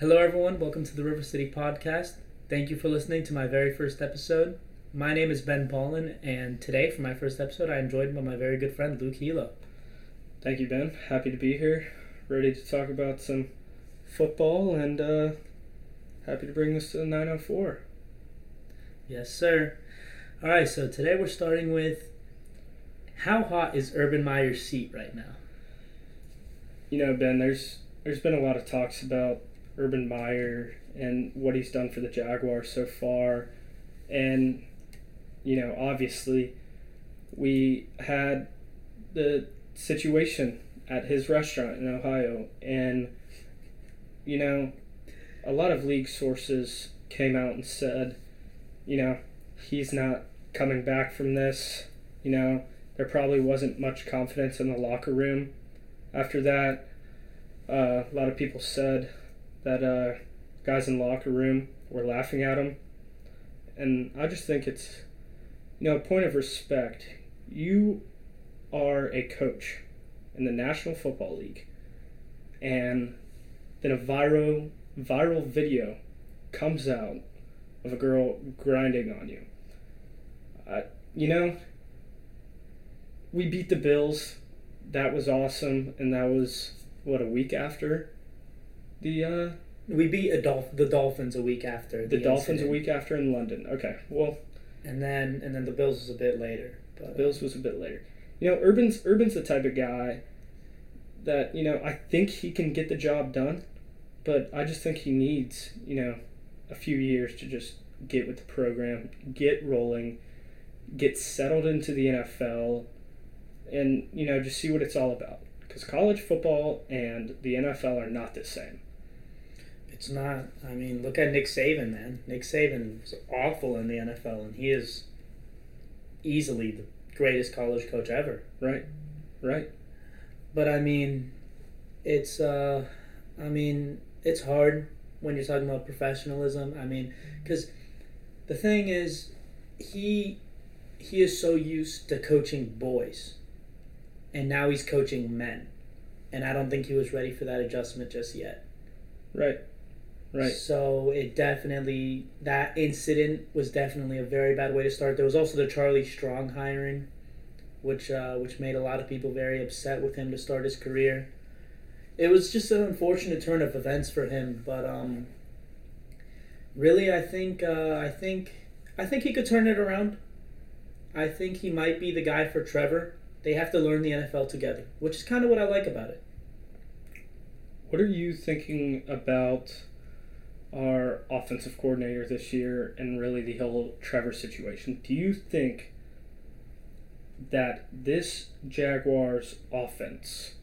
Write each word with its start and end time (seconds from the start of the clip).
Hello, 0.00 0.16
everyone. 0.16 0.58
Welcome 0.58 0.82
to 0.82 0.96
the 0.96 1.04
River 1.04 1.22
City 1.22 1.48
Podcast. 1.48 2.14
Thank 2.50 2.68
you 2.68 2.74
for 2.74 2.88
listening 2.88 3.22
to 3.22 3.32
my 3.32 3.46
very 3.46 3.72
first 3.72 4.02
episode. 4.02 4.58
My 4.92 5.14
name 5.14 5.30
is 5.30 5.40
Ben 5.40 5.68
Paulin, 5.68 6.16
and 6.20 6.60
today, 6.60 6.90
for 6.90 7.00
my 7.00 7.14
first 7.14 7.38
episode, 7.38 7.70
I 7.70 7.78
am 7.78 7.88
joined 7.88 8.12
by 8.12 8.20
my 8.20 8.34
very 8.34 8.56
good 8.56 8.74
friend 8.74 9.00
Luke 9.00 9.14
Helow. 9.14 9.50
Thank 10.42 10.58
you, 10.58 10.66
Ben. 10.66 10.98
Happy 11.10 11.30
to 11.30 11.36
be 11.36 11.58
here. 11.58 11.92
Ready 12.28 12.52
to 12.52 12.60
talk 12.68 12.88
about 12.88 13.20
some 13.20 13.50
football 14.04 14.74
and 14.74 15.00
uh, 15.00 15.30
happy 16.26 16.48
to 16.48 16.52
bring 16.52 16.74
this 16.74 16.90
to 16.90 16.98
the 16.98 17.06
904. 17.06 17.78
Yes, 19.08 19.32
sir. 19.32 19.78
All 20.42 20.48
right, 20.48 20.66
so 20.66 20.88
today 20.88 21.14
we're 21.14 21.28
starting 21.28 21.72
with 21.72 22.08
how 23.18 23.44
hot 23.44 23.76
is 23.76 23.92
Urban 23.94 24.24
Meyer's 24.24 24.60
seat 24.60 24.90
right 24.92 25.14
now? 25.14 25.36
You 26.90 26.98
know, 27.06 27.14
Ben, 27.14 27.38
there's 27.38 27.78
there's 28.02 28.18
been 28.18 28.34
a 28.34 28.40
lot 28.40 28.56
of 28.56 28.66
talks 28.66 29.00
about 29.00 29.40
Urban 29.76 30.08
Meyer 30.08 30.74
and 30.94 31.32
what 31.34 31.54
he's 31.54 31.70
done 31.70 31.90
for 31.90 32.00
the 32.00 32.08
Jaguars 32.08 32.70
so 32.70 32.86
far. 32.86 33.48
And, 34.08 34.62
you 35.42 35.56
know, 35.56 35.74
obviously, 35.78 36.54
we 37.36 37.86
had 38.00 38.48
the 39.14 39.48
situation 39.74 40.60
at 40.88 41.06
his 41.06 41.28
restaurant 41.28 41.78
in 41.78 41.88
Ohio. 41.88 42.46
And, 42.62 43.08
you 44.24 44.38
know, 44.38 44.72
a 45.46 45.52
lot 45.52 45.70
of 45.72 45.84
league 45.84 46.08
sources 46.08 46.90
came 47.08 47.36
out 47.36 47.54
and 47.54 47.66
said, 47.66 48.16
you 48.86 48.96
know, 48.96 49.18
he's 49.68 49.92
not 49.92 50.22
coming 50.52 50.82
back 50.82 51.12
from 51.12 51.34
this. 51.34 51.84
You 52.22 52.30
know, 52.30 52.64
there 52.96 53.06
probably 53.06 53.40
wasn't 53.40 53.80
much 53.80 54.06
confidence 54.06 54.60
in 54.60 54.72
the 54.72 54.78
locker 54.78 55.12
room 55.12 55.52
after 56.12 56.40
that. 56.42 56.86
Uh, 57.68 58.04
a 58.10 58.14
lot 58.14 58.28
of 58.28 58.36
people 58.36 58.60
said 58.60 59.10
that 59.64 59.82
uh, 59.82 60.18
guys 60.64 60.86
in 60.88 60.98
locker 60.98 61.30
room 61.30 61.68
were 61.90 62.04
laughing 62.04 62.42
at 62.42 62.58
him. 62.58 62.76
And 63.76 64.12
I 64.18 64.26
just 64.26 64.44
think 64.44 64.66
it's, 64.66 65.00
you 65.80 65.90
know, 65.90 65.96
a 65.96 66.00
point 66.00 66.24
of 66.24 66.34
respect. 66.34 67.06
You 67.48 68.02
are 68.72 69.12
a 69.12 69.22
coach 69.22 69.80
in 70.36 70.44
the 70.44 70.52
National 70.52 70.94
Football 70.94 71.38
League, 71.38 71.66
and 72.62 73.16
then 73.82 73.90
a 73.90 73.96
viral 73.96 74.70
viral 74.98 75.44
video 75.44 75.96
comes 76.52 76.88
out 76.88 77.16
of 77.84 77.92
a 77.92 77.96
girl 77.96 78.38
grinding 78.62 79.12
on 79.20 79.28
you. 79.28 79.44
Uh, 80.68 80.82
you 81.14 81.28
know, 81.28 81.56
we 83.32 83.46
beat 83.46 83.68
the 83.68 83.76
Bills. 83.76 84.36
That 84.90 85.12
was 85.12 85.28
awesome, 85.28 85.94
and 85.98 86.14
that 86.14 86.28
was 86.28 86.72
what 87.02 87.20
a 87.20 87.26
week 87.26 87.52
after 87.52 88.13
the 89.04 89.24
uh, 89.24 89.50
We 89.86 90.08
beat 90.08 90.30
a 90.30 90.42
Dolph- 90.42 90.74
the 90.74 90.86
Dolphins 90.86 91.36
a 91.36 91.42
week 91.42 91.64
after 91.64 92.06
the, 92.06 92.18
Dolphins 92.18 92.60
incident. 92.60 92.68
a 92.68 92.72
week 92.72 92.88
after 92.88 93.16
in 93.16 93.32
London. 93.32 93.66
Okay, 93.70 93.96
well, 94.08 94.38
and 94.82 95.00
then 95.00 95.40
and 95.44 95.54
then 95.54 95.64
the 95.64 95.70
Bills 95.72 96.00
was 96.00 96.10
a 96.10 96.18
bit 96.18 96.40
later. 96.40 96.78
the 96.96 97.06
Bills 97.08 97.40
was 97.40 97.54
a 97.54 97.58
bit 97.58 97.78
later. 97.80 98.02
You 98.40 98.50
know, 98.50 98.58
Urban's 98.60 99.00
Urban's 99.06 99.34
the 99.34 99.42
type 99.42 99.64
of 99.64 99.76
guy 99.76 100.22
that 101.22 101.54
you 101.54 101.62
know 101.64 101.80
I 101.84 101.92
think 101.92 102.30
he 102.30 102.50
can 102.50 102.72
get 102.72 102.88
the 102.88 102.96
job 102.96 103.32
done, 103.32 103.62
but 104.24 104.50
I 104.52 104.64
just 104.64 104.82
think 104.82 104.98
he 104.98 105.12
needs 105.12 105.70
you 105.86 105.96
know 106.02 106.16
a 106.70 106.74
few 106.74 106.96
years 106.96 107.36
to 107.36 107.46
just 107.46 107.74
get 108.08 108.26
with 108.26 108.38
the 108.38 108.52
program, 108.52 109.10
get 109.32 109.64
rolling, 109.64 110.18
get 110.96 111.16
settled 111.16 111.66
into 111.66 111.92
the 111.92 112.06
NFL, 112.06 112.84
and 113.72 114.08
you 114.12 114.26
know 114.26 114.42
just 114.42 114.58
see 114.60 114.70
what 114.72 114.82
it's 114.82 114.96
all 114.96 115.12
about. 115.12 115.38
Because 115.60 115.84
college 115.84 116.20
football 116.20 116.84
and 116.88 117.34
the 117.42 117.54
NFL 117.54 118.00
are 118.00 118.10
not 118.10 118.34
the 118.34 118.44
same. 118.44 118.80
It's 119.94 120.10
not. 120.10 120.46
I 120.68 120.72
mean, 120.72 121.02
look 121.04 121.18
at 121.18 121.30
Nick 121.30 121.44
Saban, 121.46 121.92
man. 121.92 122.18
Nick 122.26 122.42
Saban 122.42 123.00
was 123.00 123.14
awful 123.32 123.76
in 123.76 123.86
the 123.86 123.94
NFL, 123.94 124.40
and 124.40 124.54
he 124.56 124.72
is 124.72 125.04
easily 126.24 126.72
the 126.72 126.82
greatest 127.14 127.54
college 127.54 127.88
coach 127.88 128.10
ever. 128.10 128.42
Right, 128.60 128.86
right. 129.40 129.70
But 130.52 130.68
I 130.68 130.80
mean, 130.80 131.30
it's. 132.04 132.40
uh 132.40 132.86
I 133.38 133.48
mean, 133.48 134.00
it's 134.24 134.42
hard 134.42 134.88
when 135.20 135.36
you're 135.36 135.44
talking 135.44 135.68
about 135.68 135.86
professionalism. 135.86 136.76
I 136.80 136.84
mean, 136.86 137.14
because 137.42 137.70
the 138.48 138.54
thing 138.56 138.88
is, 138.88 139.30
he 139.78 140.38
he 140.98 141.22
is 141.22 141.40
so 141.40 141.54
used 141.54 142.08
to 142.08 142.18
coaching 142.18 142.66
boys, 142.66 143.34
and 144.32 144.48
now 144.48 144.70
he's 144.70 144.84
coaching 144.84 145.38
men, 145.38 145.68
and 146.32 146.44
I 146.44 146.52
don't 146.52 146.68
think 146.68 146.86
he 146.86 146.94
was 146.94 147.12
ready 147.12 147.30
for 147.32 147.44
that 147.44 147.60
adjustment 147.60 148.10
just 148.10 148.34
yet. 148.34 148.64
Right. 149.32 149.60
Right. 150.34 150.50
So 150.50 151.10
it 151.10 151.36
definitely 151.36 152.26
that 152.42 152.76
incident 152.76 153.46
was 153.54 153.70
definitely 153.70 154.18
a 154.18 154.24
very 154.24 154.56
bad 154.56 154.74
way 154.74 154.82
to 154.82 154.90
start. 154.90 155.16
There 155.16 155.24
was 155.24 155.36
also 155.36 155.56
the 155.56 155.68
Charlie 155.68 156.04
Strong 156.04 156.50
hiring, 156.50 157.06
which 157.82 158.10
uh, 158.10 158.34
which 158.34 158.58
made 158.58 158.74
a 158.74 158.80
lot 158.80 158.98
of 158.98 159.08
people 159.08 159.30
very 159.30 159.62
upset 159.62 160.02
with 160.02 160.16
him 160.16 160.32
to 160.32 160.38
start 160.38 160.64
his 160.64 160.74
career. 160.74 161.28
It 162.18 162.28
was 162.28 162.52
just 162.52 162.72
an 162.72 162.82
unfortunate 162.82 163.44
turn 163.44 163.62
of 163.62 163.76
events 163.76 164.10
for 164.10 164.26
him, 164.26 164.64
but 164.66 164.84
um, 164.84 165.28
really, 166.74 167.12
I 167.12 167.20
think 167.20 167.62
uh, 167.62 168.00
I 168.02 168.08
think 168.08 168.50
I 168.98 169.06
think 169.06 169.22
he 169.22 169.32
could 169.32 169.46
turn 169.46 169.68
it 169.68 169.78
around. 169.78 170.16
I 171.14 171.28
think 171.28 171.58
he 171.58 171.70
might 171.70 172.00
be 172.00 172.10
the 172.10 172.22
guy 172.22 172.48
for 172.48 172.64
Trevor. 172.64 173.14
They 173.44 173.54
have 173.54 173.70
to 173.70 173.78
learn 173.78 174.02
the 174.02 174.10
NFL 174.10 174.48
together, 174.48 174.84
which 174.98 175.14
is 175.14 175.22
kind 175.22 175.44
of 175.44 175.50
what 175.50 175.60
I 175.60 175.68
like 175.68 175.86
about 175.86 176.10
it. 176.10 176.20
What 177.90 178.00
are 178.00 178.06
you 178.06 178.32
thinking 178.32 179.04
about 179.06 179.72
our 180.74 181.20
offensive 181.30 181.78
coordinator 181.78 182.26
this 182.26 182.52
year 182.52 182.94
and 182.98 183.20
really 183.20 183.40
the 183.40 183.58
whole 183.58 183.94
Trevor 184.00 184.32
situation? 184.32 185.00
Do 185.04 185.14
you 185.14 185.32
think 185.32 185.92
that 187.50 187.86
this 187.92 188.46
Jaguars 188.66 189.56
offense 189.72 190.54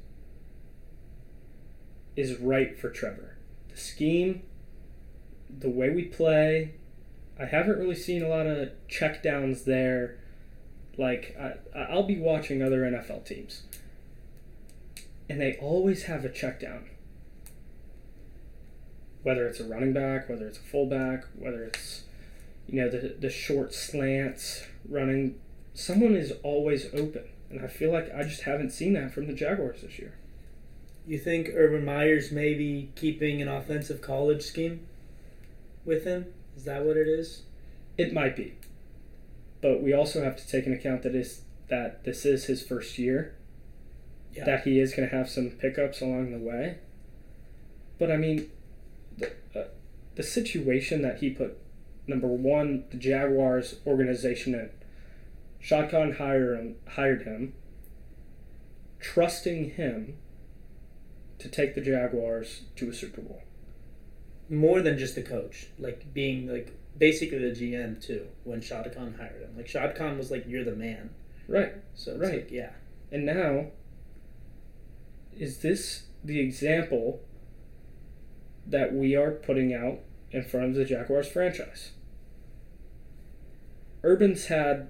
is 2.16 2.38
right 2.38 2.78
for 2.78 2.90
Trevor? 2.90 3.38
The 3.70 3.78
scheme, 3.78 4.44
the 5.50 5.70
way 5.70 5.90
we 5.90 6.04
play, 6.04 6.74
I 7.40 7.46
haven't 7.46 7.80
really 7.80 7.96
seen 7.96 8.22
a 8.22 8.28
lot 8.28 8.46
of 8.46 8.70
checkdowns 8.90 9.64
there. 9.64 10.18
Like, 10.98 11.36
I, 11.40 11.80
I'll 11.80 12.04
be 12.04 12.20
watching 12.20 12.62
other 12.62 12.82
NFL 12.82 13.26
teams, 13.26 13.64
and 15.30 15.40
they 15.40 15.58
always 15.62 16.04
have 16.04 16.26
a 16.26 16.30
check 16.30 16.60
down 16.60 16.91
whether 19.24 19.48
it's 19.48 19.60
a 19.60 19.64
running 19.64 19.94
back, 19.94 20.30
whether 20.30 20.48
it's 20.48 20.58
a 20.58 20.62
fullback, 20.62 21.26
whether 21.38 21.64
it's 21.64 22.04
you 22.68 22.82
know 22.82 22.90
the 22.90 23.16
the 23.20 23.30
short 23.30 23.74
slants 23.74 24.66
running, 24.88 25.36
someone 25.74 26.16
is 26.16 26.34
always 26.44 26.88
open, 26.94 27.24
and 27.50 27.62
I 27.62 27.68
feel 27.68 27.92
like 27.92 28.14
I 28.14 28.24
just 28.24 28.44
haven't 28.44 28.72
seen 28.72 28.94
that 28.94 29.14
from 29.14 29.28
the 29.28 29.34
Jaguars 29.34 29.82
this 29.82 30.00
year. 30.00 30.14
You 31.08 31.18
think 31.18 31.50
Urban 31.54 31.84
Meyer's 31.84 32.32
maybe 32.32 32.92
keeping 32.96 33.42
an 33.42 33.48
offensive 33.48 34.02
college 34.02 34.44
scheme 34.44 34.88
with 35.84 36.06
him? 36.06 36.28
Is 36.56 36.66
that 36.66 36.86
what 36.86 36.96
it 36.96 37.08
is? 37.08 37.44
It 37.98 38.14
might 38.14 38.36
be, 38.36 38.56
but 39.62 39.82
we 39.82 39.94
also 39.94 40.24
have 40.24 40.38
to 40.38 40.48
take 40.48 40.66
into 40.66 40.78
account 40.78 41.04
that 41.04 41.16
is 41.16 41.42
that 41.70 42.04
this 42.04 42.26
is 42.26 42.46
his 42.46 42.62
first 42.62 42.98
year. 42.98 43.36
Yeah. 44.34 44.46
That 44.46 44.64
he 44.64 44.80
is 44.80 44.94
going 44.94 45.10
to 45.10 45.16
have 45.16 45.30
some 45.30 45.50
pickups 45.50 46.00
along 46.00 46.32
the 46.32 46.38
way. 46.38 46.78
But 48.00 48.12
I 48.12 48.16
mean, 48.16 48.50
the 49.22 49.60
uh, 49.60 49.68
the 50.16 50.24
situation 50.24 51.02
that 51.02 51.20
he 51.20 51.30
put 51.30 51.58
number 52.08 52.28
one 52.28 52.84
the 52.92 52.98
Jaguars 52.98 53.76
organization 53.86 54.54
in. 54.54 54.70
Khan 55.90 56.14
hired 56.14 56.58
him, 56.58 56.76
hired 56.88 57.22
him, 57.24 57.54
trusting 59.00 59.72
him 59.72 60.18
to 61.40 61.48
take 61.50 61.76
the 61.76 61.82
Jaguars 61.82 62.62
to 62.76 62.90
a 62.90 62.94
Super 62.94 63.22
Bowl. 63.22 63.42
More 64.50 64.82
than 64.82 64.98
just 64.98 65.18
a 65.18 65.22
coach, 65.22 65.68
like 65.80 66.14
being 66.14 66.48
like 66.52 66.74
basically 66.98 67.38
the 67.40 67.56
GM 67.56 68.04
too. 68.04 68.28
When 68.44 68.62
Shad 68.62 68.94
Khan 68.94 69.16
hired 69.18 69.42
him, 69.42 69.56
like 69.56 69.68
Shad 69.68 69.96
Khan 69.96 70.18
was 70.18 70.30
like, 70.32 70.46
"You're 70.48 70.64
the 70.64 70.76
man." 70.76 71.12
Right. 71.48 71.74
So 71.96 72.12
it's 72.12 72.22
Right. 72.22 72.34
like, 72.36 72.52
yeah, 72.52 72.72
And 73.12 73.26
now, 73.26 73.68
is 75.38 75.60
this 75.60 76.04
the 76.24 76.40
example 76.40 77.22
that 78.68 78.94
we 78.94 79.16
are 79.16 79.32
putting 79.32 79.74
out 79.74 80.00
in 80.32 80.44
front 80.44 80.68
of 80.68 80.76
the 80.76 80.86
Jaguars 80.86 81.28
franchise? 81.28 81.92
Urban's 84.04 84.48
had 84.48 84.90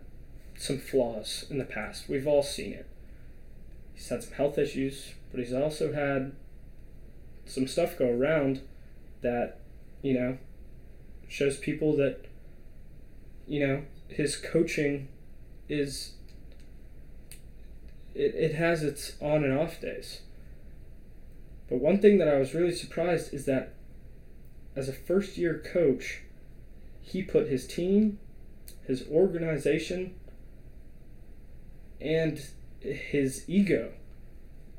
some 0.58 0.78
flaws 0.78 1.46
in 1.50 1.58
the 1.58 1.66
past. 1.66 2.08
We've 2.08 2.28
all 2.28 2.44
seen 2.44 2.74
it. 2.74 2.88
He's 3.94 4.10
had 4.10 4.24
some 4.24 4.34
health 4.34 4.58
issues, 4.58 5.14
but 5.32 5.40
he's 5.40 5.54
also 5.54 5.94
had 5.94 6.34
some 7.46 7.68
stuff 7.68 7.98
go 7.98 8.10
around 8.10 8.62
that, 9.22 9.60
you 10.02 10.14
know, 10.14 10.38
shows 11.28 11.58
people 11.58 11.96
that, 11.98 12.26
you 13.48 13.66
know, 13.66 13.84
his 14.08 14.36
coaching 14.36 15.08
is 15.68 16.14
it, 18.14 18.36
it 18.36 18.56
has 18.56 18.84
its 18.84 19.14
on 19.22 19.44
and 19.44 19.58
off 19.58 19.80
days. 19.80 20.22
But 21.72 21.80
one 21.80 22.00
thing 22.00 22.18
that 22.18 22.28
I 22.28 22.38
was 22.38 22.54
really 22.54 22.74
surprised 22.74 23.34
is 23.34 23.46
that 23.46 23.72
as 24.76 24.90
a 24.90 24.94
first 24.94 25.38
year 25.38 25.58
coach, 25.58 26.24
he 27.02 27.24
put 27.24 27.48
his 27.48 27.66
team, 27.66 28.20
his 28.86 29.08
organization, 29.10 30.14
and 32.02 32.46
his 32.82 33.46
ego 33.48 33.94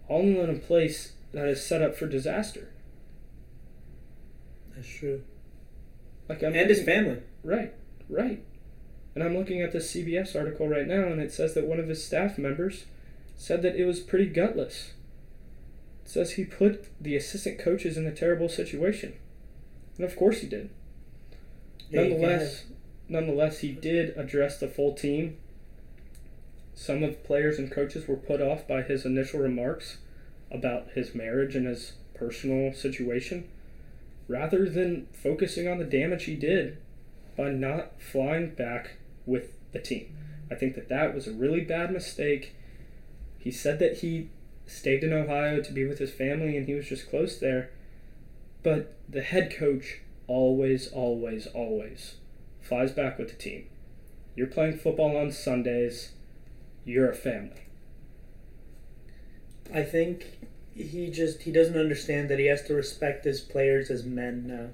all 0.06 0.20
in 0.20 0.50
a 0.50 0.58
place 0.58 1.12
that 1.32 1.48
is 1.48 1.64
set 1.64 1.80
up 1.80 1.96
for 1.96 2.06
disaster. 2.06 2.68
That's 4.76 4.86
true. 4.86 5.22
Like 6.28 6.42
I'm 6.42 6.54
And 6.54 6.68
his 6.68 6.82
family. 6.82 7.22
Right, 7.42 7.72
right. 8.10 8.44
And 9.14 9.24
I'm 9.24 9.34
looking 9.34 9.62
at 9.62 9.72
this 9.72 9.90
CBS 9.94 10.36
article 10.36 10.68
right 10.68 10.86
now, 10.86 11.04
and 11.04 11.22
it 11.22 11.32
says 11.32 11.54
that 11.54 11.66
one 11.66 11.80
of 11.80 11.88
his 11.88 12.04
staff 12.04 12.36
members 12.36 12.84
said 13.34 13.62
that 13.62 13.76
it 13.76 13.86
was 13.86 14.00
pretty 14.00 14.26
gutless. 14.26 14.92
Says 16.04 16.32
he 16.32 16.44
put 16.44 16.88
the 17.00 17.16
assistant 17.16 17.58
coaches 17.58 17.96
in 17.96 18.06
a 18.06 18.12
terrible 18.12 18.48
situation. 18.48 19.14
And 19.96 20.04
of 20.04 20.16
course 20.16 20.40
he 20.40 20.46
did. 20.46 20.70
Yeah, 21.90 22.02
you 22.02 22.10
nonetheless, 22.10 22.64
nonetheless, 23.08 23.58
he 23.58 23.72
did 23.72 24.16
address 24.16 24.58
the 24.58 24.68
full 24.68 24.94
team. 24.94 25.36
Some 26.74 27.02
of 27.02 27.10
the 27.10 27.16
players 27.18 27.58
and 27.58 27.70
coaches 27.70 28.08
were 28.08 28.16
put 28.16 28.40
off 28.40 28.66
by 28.66 28.82
his 28.82 29.04
initial 29.04 29.40
remarks 29.40 29.98
about 30.50 30.88
his 30.94 31.14
marriage 31.14 31.54
and 31.54 31.66
his 31.66 31.92
personal 32.14 32.72
situation, 32.72 33.48
rather 34.28 34.68
than 34.68 35.06
focusing 35.12 35.68
on 35.68 35.78
the 35.78 35.84
damage 35.84 36.24
he 36.24 36.36
did 36.36 36.78
by 37.36 37.50
not 37.50 38.00
flying 38.00 38.50
back 38.50 38.96
with 39.26 39.52
the 39.72 39.78
team. 39.78 40.16
I 40.50 40.54
think 40.54 40.74
that 40.74 40.88
that 40.88 41.14
was 41.14 41.26
a 41.26 41.32
really 41.32 41.60
bad 41.60 41.90
mistake. 41.90 42.54
He 43.38 43.50
said 43.50 43.78
that 43.78 43.98
he 43.98 44.28
stayed 44.72 45.04
in 45.04 45.12
Ohio 45.12 45.60
to 45.60 45.72
be 45.72 45.84
with 45.84 45.98
his 45.98 46.12
family 46.12 46.56
and 46.56 46.66
he 46.66 46.74
was 46.74 46.88
just 46.88 47.10
close 47.10 47.38
there. 47.38 47.70
But 48.62 48.94
the 49.08 49.22
head 49.22 49.54
coach 49.54 50.00
always, 50.26 50.88
always, 50.88 51.46
always 51.48 52.14
flies 52.62 52.92
back 52.92 53.18
with 53.18 53.28
the 53.28 53.34
team. 53.34 53.66
You're 54.34 54.46
playing 54.46 54.78
football 54.78 55.16
on 55.16 55.30
Sundays, 55.30 56.12
you're 56.84 57.10
a 57.10 57.14
family. 57.14 57.62
I 59.74 59.82
think 59.82 60.38
he 60.74 61.10
just 61.10 61.42
he 61.42 61.52
doesn't 61.52 61.78
understand 61.78 62.30
that 62.30 62.38
he 62.38 62.46
has 62.46 62.62
to 62.64 62.74
respect 62.74 63.24
his 63.24 63.40
players 63.40 63.90
as 63.90 64.04
men 64.04 64.46
now. 64.46 64.68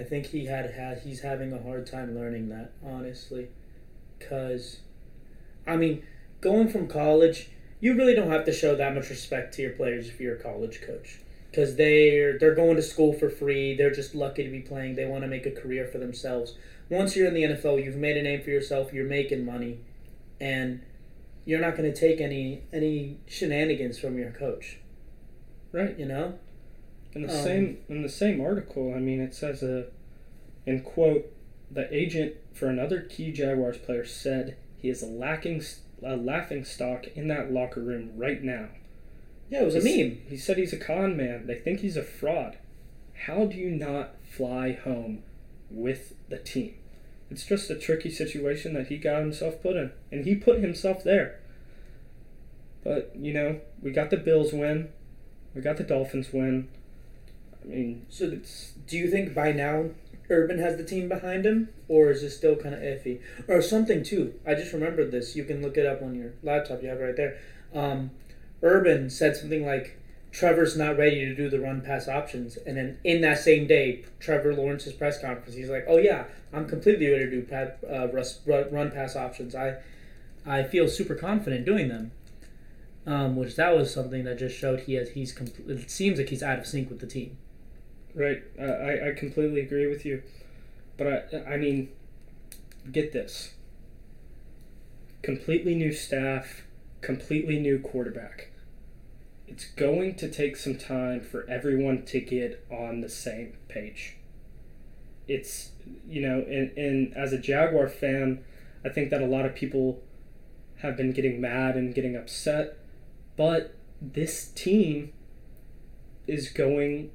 I 0.00 0.04
think 0.04 0.26
he 0.26 0.46
had 0.46 0.72
had 0.72 0.98
he's 0.98 1.20
having 1.20 1.52
a 1.52 1.62
hard 1.62 1.86
time 1.86 2.14
learning 2.14 2.48
that 2.48 2.72
honestly, 2.84 3.48
cause, 4.20 4.78
I 5.66 5.76
mean, 5.76 6.02
going 6.40 6.68
from 6.68 6.88
college, 6.88 7.50
you 7.86 7.94
really 7.94 8.16
don't 8.16 8.32
have 8.32 8.44
to 8.44 8.52
show 8.52 8.74
that 8.74 8.96
much 8.96 9.10
respect 9.10 9.54
to 9.54 9.62
your 9.62 9.70
players 9.70 10.08
if 10.08 10.18
you're 10.18 10.34
a 10.34 10.42
college 10.42 10.80
coach, 10.82 11.20
cause 11.54 11.76
they're 11.76 12.36
they're 12.36 12.56
going 12.56 12.74
to 12.74 12.82
school 12.82 13.12
for 13.12 13.30
free. 13.30 13.76
They're 13.76 13.92
just 13.92 14.12
lucky 14.12 14.42
to 14.42 14.50
be 14.50 14.58
playing. 14.58 14.96
They 14.96 15.06
want 15.06 15.22
to 15.22 15.28
make 15.28 15.46
a 15.46 15.52
career 15.52 15.86
for 15.86 15.98
themselves. 15.98 16.54
Once 16.90 17.14
you're 17.14 17.28
in 17.28 17.34
the 17.34 17.44
NFL, 17.44 17.84
you've 17.84 17.94
made 17.94 18.16
a 18.16 18.22
name 18.24 18.42
for 18.42 18.50
yourself. 18.50 18.92
You're 18.92 19.06
making 19.06 19.44
money, 19.44 19.78
and 20.40 20.82
you're 21.44 21.60
not 21.60 21.76
going 21.76 21.92
to 21.92 21.96
take 21.96 22.20
any 22.20 22.62
any 22.72 23.18
shenanigans 23.28 24.00
from 24.00 24.18
your 24.18 24.32
coach. 24.32 24.78
Right. 25.70 25.96
You 25.96 26.06
know. 26.06 26.40
In 27.14 27.22
the 27.22 27.32
Um, 27.32 27.44
same 27.44 27.78
in 27.88 28.02
the 28.02 28.08
same 28.08 28.40
article, 28.40 28.92
I 28.94 28.98
mean, 28.98 29.20
it 29.20 29.32
says 29.32 29.62
a, 29.62 29.86
in 30.66 30.80
quote, 30.80 31.32
the 31.70 31.86
agent 31.94 32.34
for 32.52 32.66
another 32.66 33.00
key 33.00 33.30
Jaguars 33.30 33.78
player 33.78 34.04
said 34.04 34.56
he 34.76 34.88
is 34.90 35.04
lacking 35.04 35.62
a 36.02 36.16
laughing 36.16 36.64
stock 36.64 37.06
in 37.14 37.28
that 37.28 37.52
locker 37.52 37.80
room 37.80 38.12
right 38.16 38.42
now. 38.42 38.68
Yeah, 39.48 39.62
it 39.62 39.66
was 39.66 39.76
a 39.76 39.80
meme. 39.80 40.20
He 40.28 40.36
said 40.36 40.58
he's 40.58 40.72
a 40.72 40.78
con 40.78 41.16
man. 41.16 41.46
They 41.46 41.54
think 41.54 41.80
he's 41.80 41.96
a 41.96 42.02
fraud. 42.02 42.58
How 43.26 43.46
do 43.46 43.56
you 43.56 43.70
not 43.70 44.14
fly 44.22 44.72
home 44.72 45.22
with 45.70 46.14
the 46.28 46.38
team? 46.38 46.74
It's 47.30 47.46
just 47.46 47.70
a 47.70 47.76
tricky 47.76 48.10
situation 48.10 48.74
that 48.74 48.88
he 48.88 48.98
got 48.98 49.20
himself 49.20 49.62
put 49.62 49.76
in, 49.76 49.92
and 50.12 50.24
he 50.24 50.34
put 50.34 50.60
himself 50.60 51.02
there. 51.02 51.40
But 52.84 53.12
you 53.16 53.32
know, 53.32 53.60
we 53.82 53.90
got 53.90 54.10
the 54.10 54.16
Bills 54.16 54.52
win, 54.52 54.90
we 55.54 55.60
got 55.60 55.76
the 55.76 55.84
Dolphins 55.84 56.32
win. 56.32 56.68
I 57.64 57.68
mean, 57.68 58.06
So 58.08 58.26
it's 58.26 58.74
Do 58.86 58.96
you 58.96 59.10
think 59.10 59.34
by 59.34 59.52
now 59.52 59.90
Urban 60.28 60.58
has 60.58 60.76
the 60.76 60.84
team 60.84 61.08
behind 61.08 61.46
him, 61.46 61.68
or 61.88 62.10
is 62.10 62.22
it 62.22 62.30
still 62.30 62.56
kind 62.56 62.74
of 62.74 62.80
iffy? 62.80 63.20
Or 63.48 63.62
something 63.62 64.02
too. 64.02 64.34
I 64.46 64.54
just 64.54 64.72
remembered 64.72 65.10
this. 65.10 65.36
You 65.36 65.44
can 65.44 65.62
look 65.62 65.76
it 65.76 65.86
up 65.86 66.02
on 66.02 66.14
your 66.14 66.32
laptop. 66.42 66.82
You 66.82 66.88
have 66.88 67.00
it 67.00 67.04
right 67.04 67.16
there. 67.16 67.38
Um, 67.74 68.10
Urban 68.62 69.10
said 69.10 69.36
something 69.36 69.64
like, 69.64 69.98
"Trevor's 70.32 70.76
not 70.76 70.98
ready 70.98 71.24
to 71.24 71.34
do 71.34 71.48
the 71.48 71.60
run 71.60 71.80
pass 71.80 72.08
options," 72.08 72.56
and 72.56 72.76
then 72.76 72.98
in 73.04 73.20
that 73.20 73.38
same 73.38 73.66
day, 73.66 74.04
Trevor 74.18 74.54
Lawrence's 74.54 74.92
press 74.92 75.20
conference, 75.20 75.54
he's 75.54 75.70
like, 75.70 75.84
"Oh 75.86 75.98
yeah, 75.98 76.24
I'm 76.52 76.66
completely 76.66 77.08
ready 77.08 77.30
to 77.30 77.42
do 77.42 77.54
uh, 77.88 78.08
run 78.70 78.90
pass 78.90 79.14
options. 79.16 79.54
I 79.54 79.76
I 80.44 80.62
feel 80.64 80.88
super 80.88 81.14
confident 81.14 81.64
doing 81.64 81.88
them." 81.88 82.12
Um, 83.06 83.36
which 83.36 83.54
that 83.54 83.76
was 83.76 83.94
something 83.94 84.24
that 84.24 84.36
just 84.36 84.58
showed 84.58 84.80
he 84.80 84.94
has 84.94 85.10
he's 85.10 85.32
compl- 85.32 85.68
it 85.68 85.88
seems 85.88 86.18
like 86.18 86.28
he's 86.28 86.42
out 86.42 86.58
of 86.58 86.66
sync 86.66 86.90
with 86.90 86.98
the 86.98 87.06
team. 87.06 87.36
Right. 88.16 88.42
Uh, 88.58 88.64
I 88.64 89.10
I 89.10 89.12
completely 89.12 89.60
agree 89.60 89.86
with 89.86 90.04
you, 90.04 90.22
but 90.96 91.06
I 91.06 91.54
I 91.54 91.56
mean, 91.56 91.90
get 92.90 93.12
this. 93.12 93.52
Completely 95.22 95.74
new 95.74 95.92
staff, 95.92 96.62
completely 97.00 97.58
new 97.58 97.78
quarterback. 97.78 98.50
It's 99.46 99.66
going 99.66 100.16
to 100.16 100.28
take 100.28 100.56
some 100.56 100.76
time 100.76 101.20
for 101.20 101.48
everyone 101.48 102.04
to 102.06 102.20
get 102.20 102.64
on 102.70 103.00
the 103.00 103.08
same 103.08 103.56
page. 103.68 104.16
It's 105.28 105.70
you 106.08 106.22
know, 106.22 106.44
and, 106.48 106.76
and 106.76 107.16
as 107.16 107.32
a 107.32 107.38
Jaguar 107.38 107.88
fan, 107.88 108.44
I 108.84 108.88
think 108.88 109.10
that 109.10 109.22
a 109.22 109.26
lot 109.26 109.44
of 109.44 109.54
people 109.54 110.02
have 110.78 110.96
been 110.96 111.12
getting 111.12 111.40
mad 111.40 111.76
and 111.76 111.94
getting 111.94 112.16
upset, 112.16 112.76
but 113.36 113.74
this 114.00 114.48
team 114.48 115.12
is 116.26 116.50
going 116.50 117.10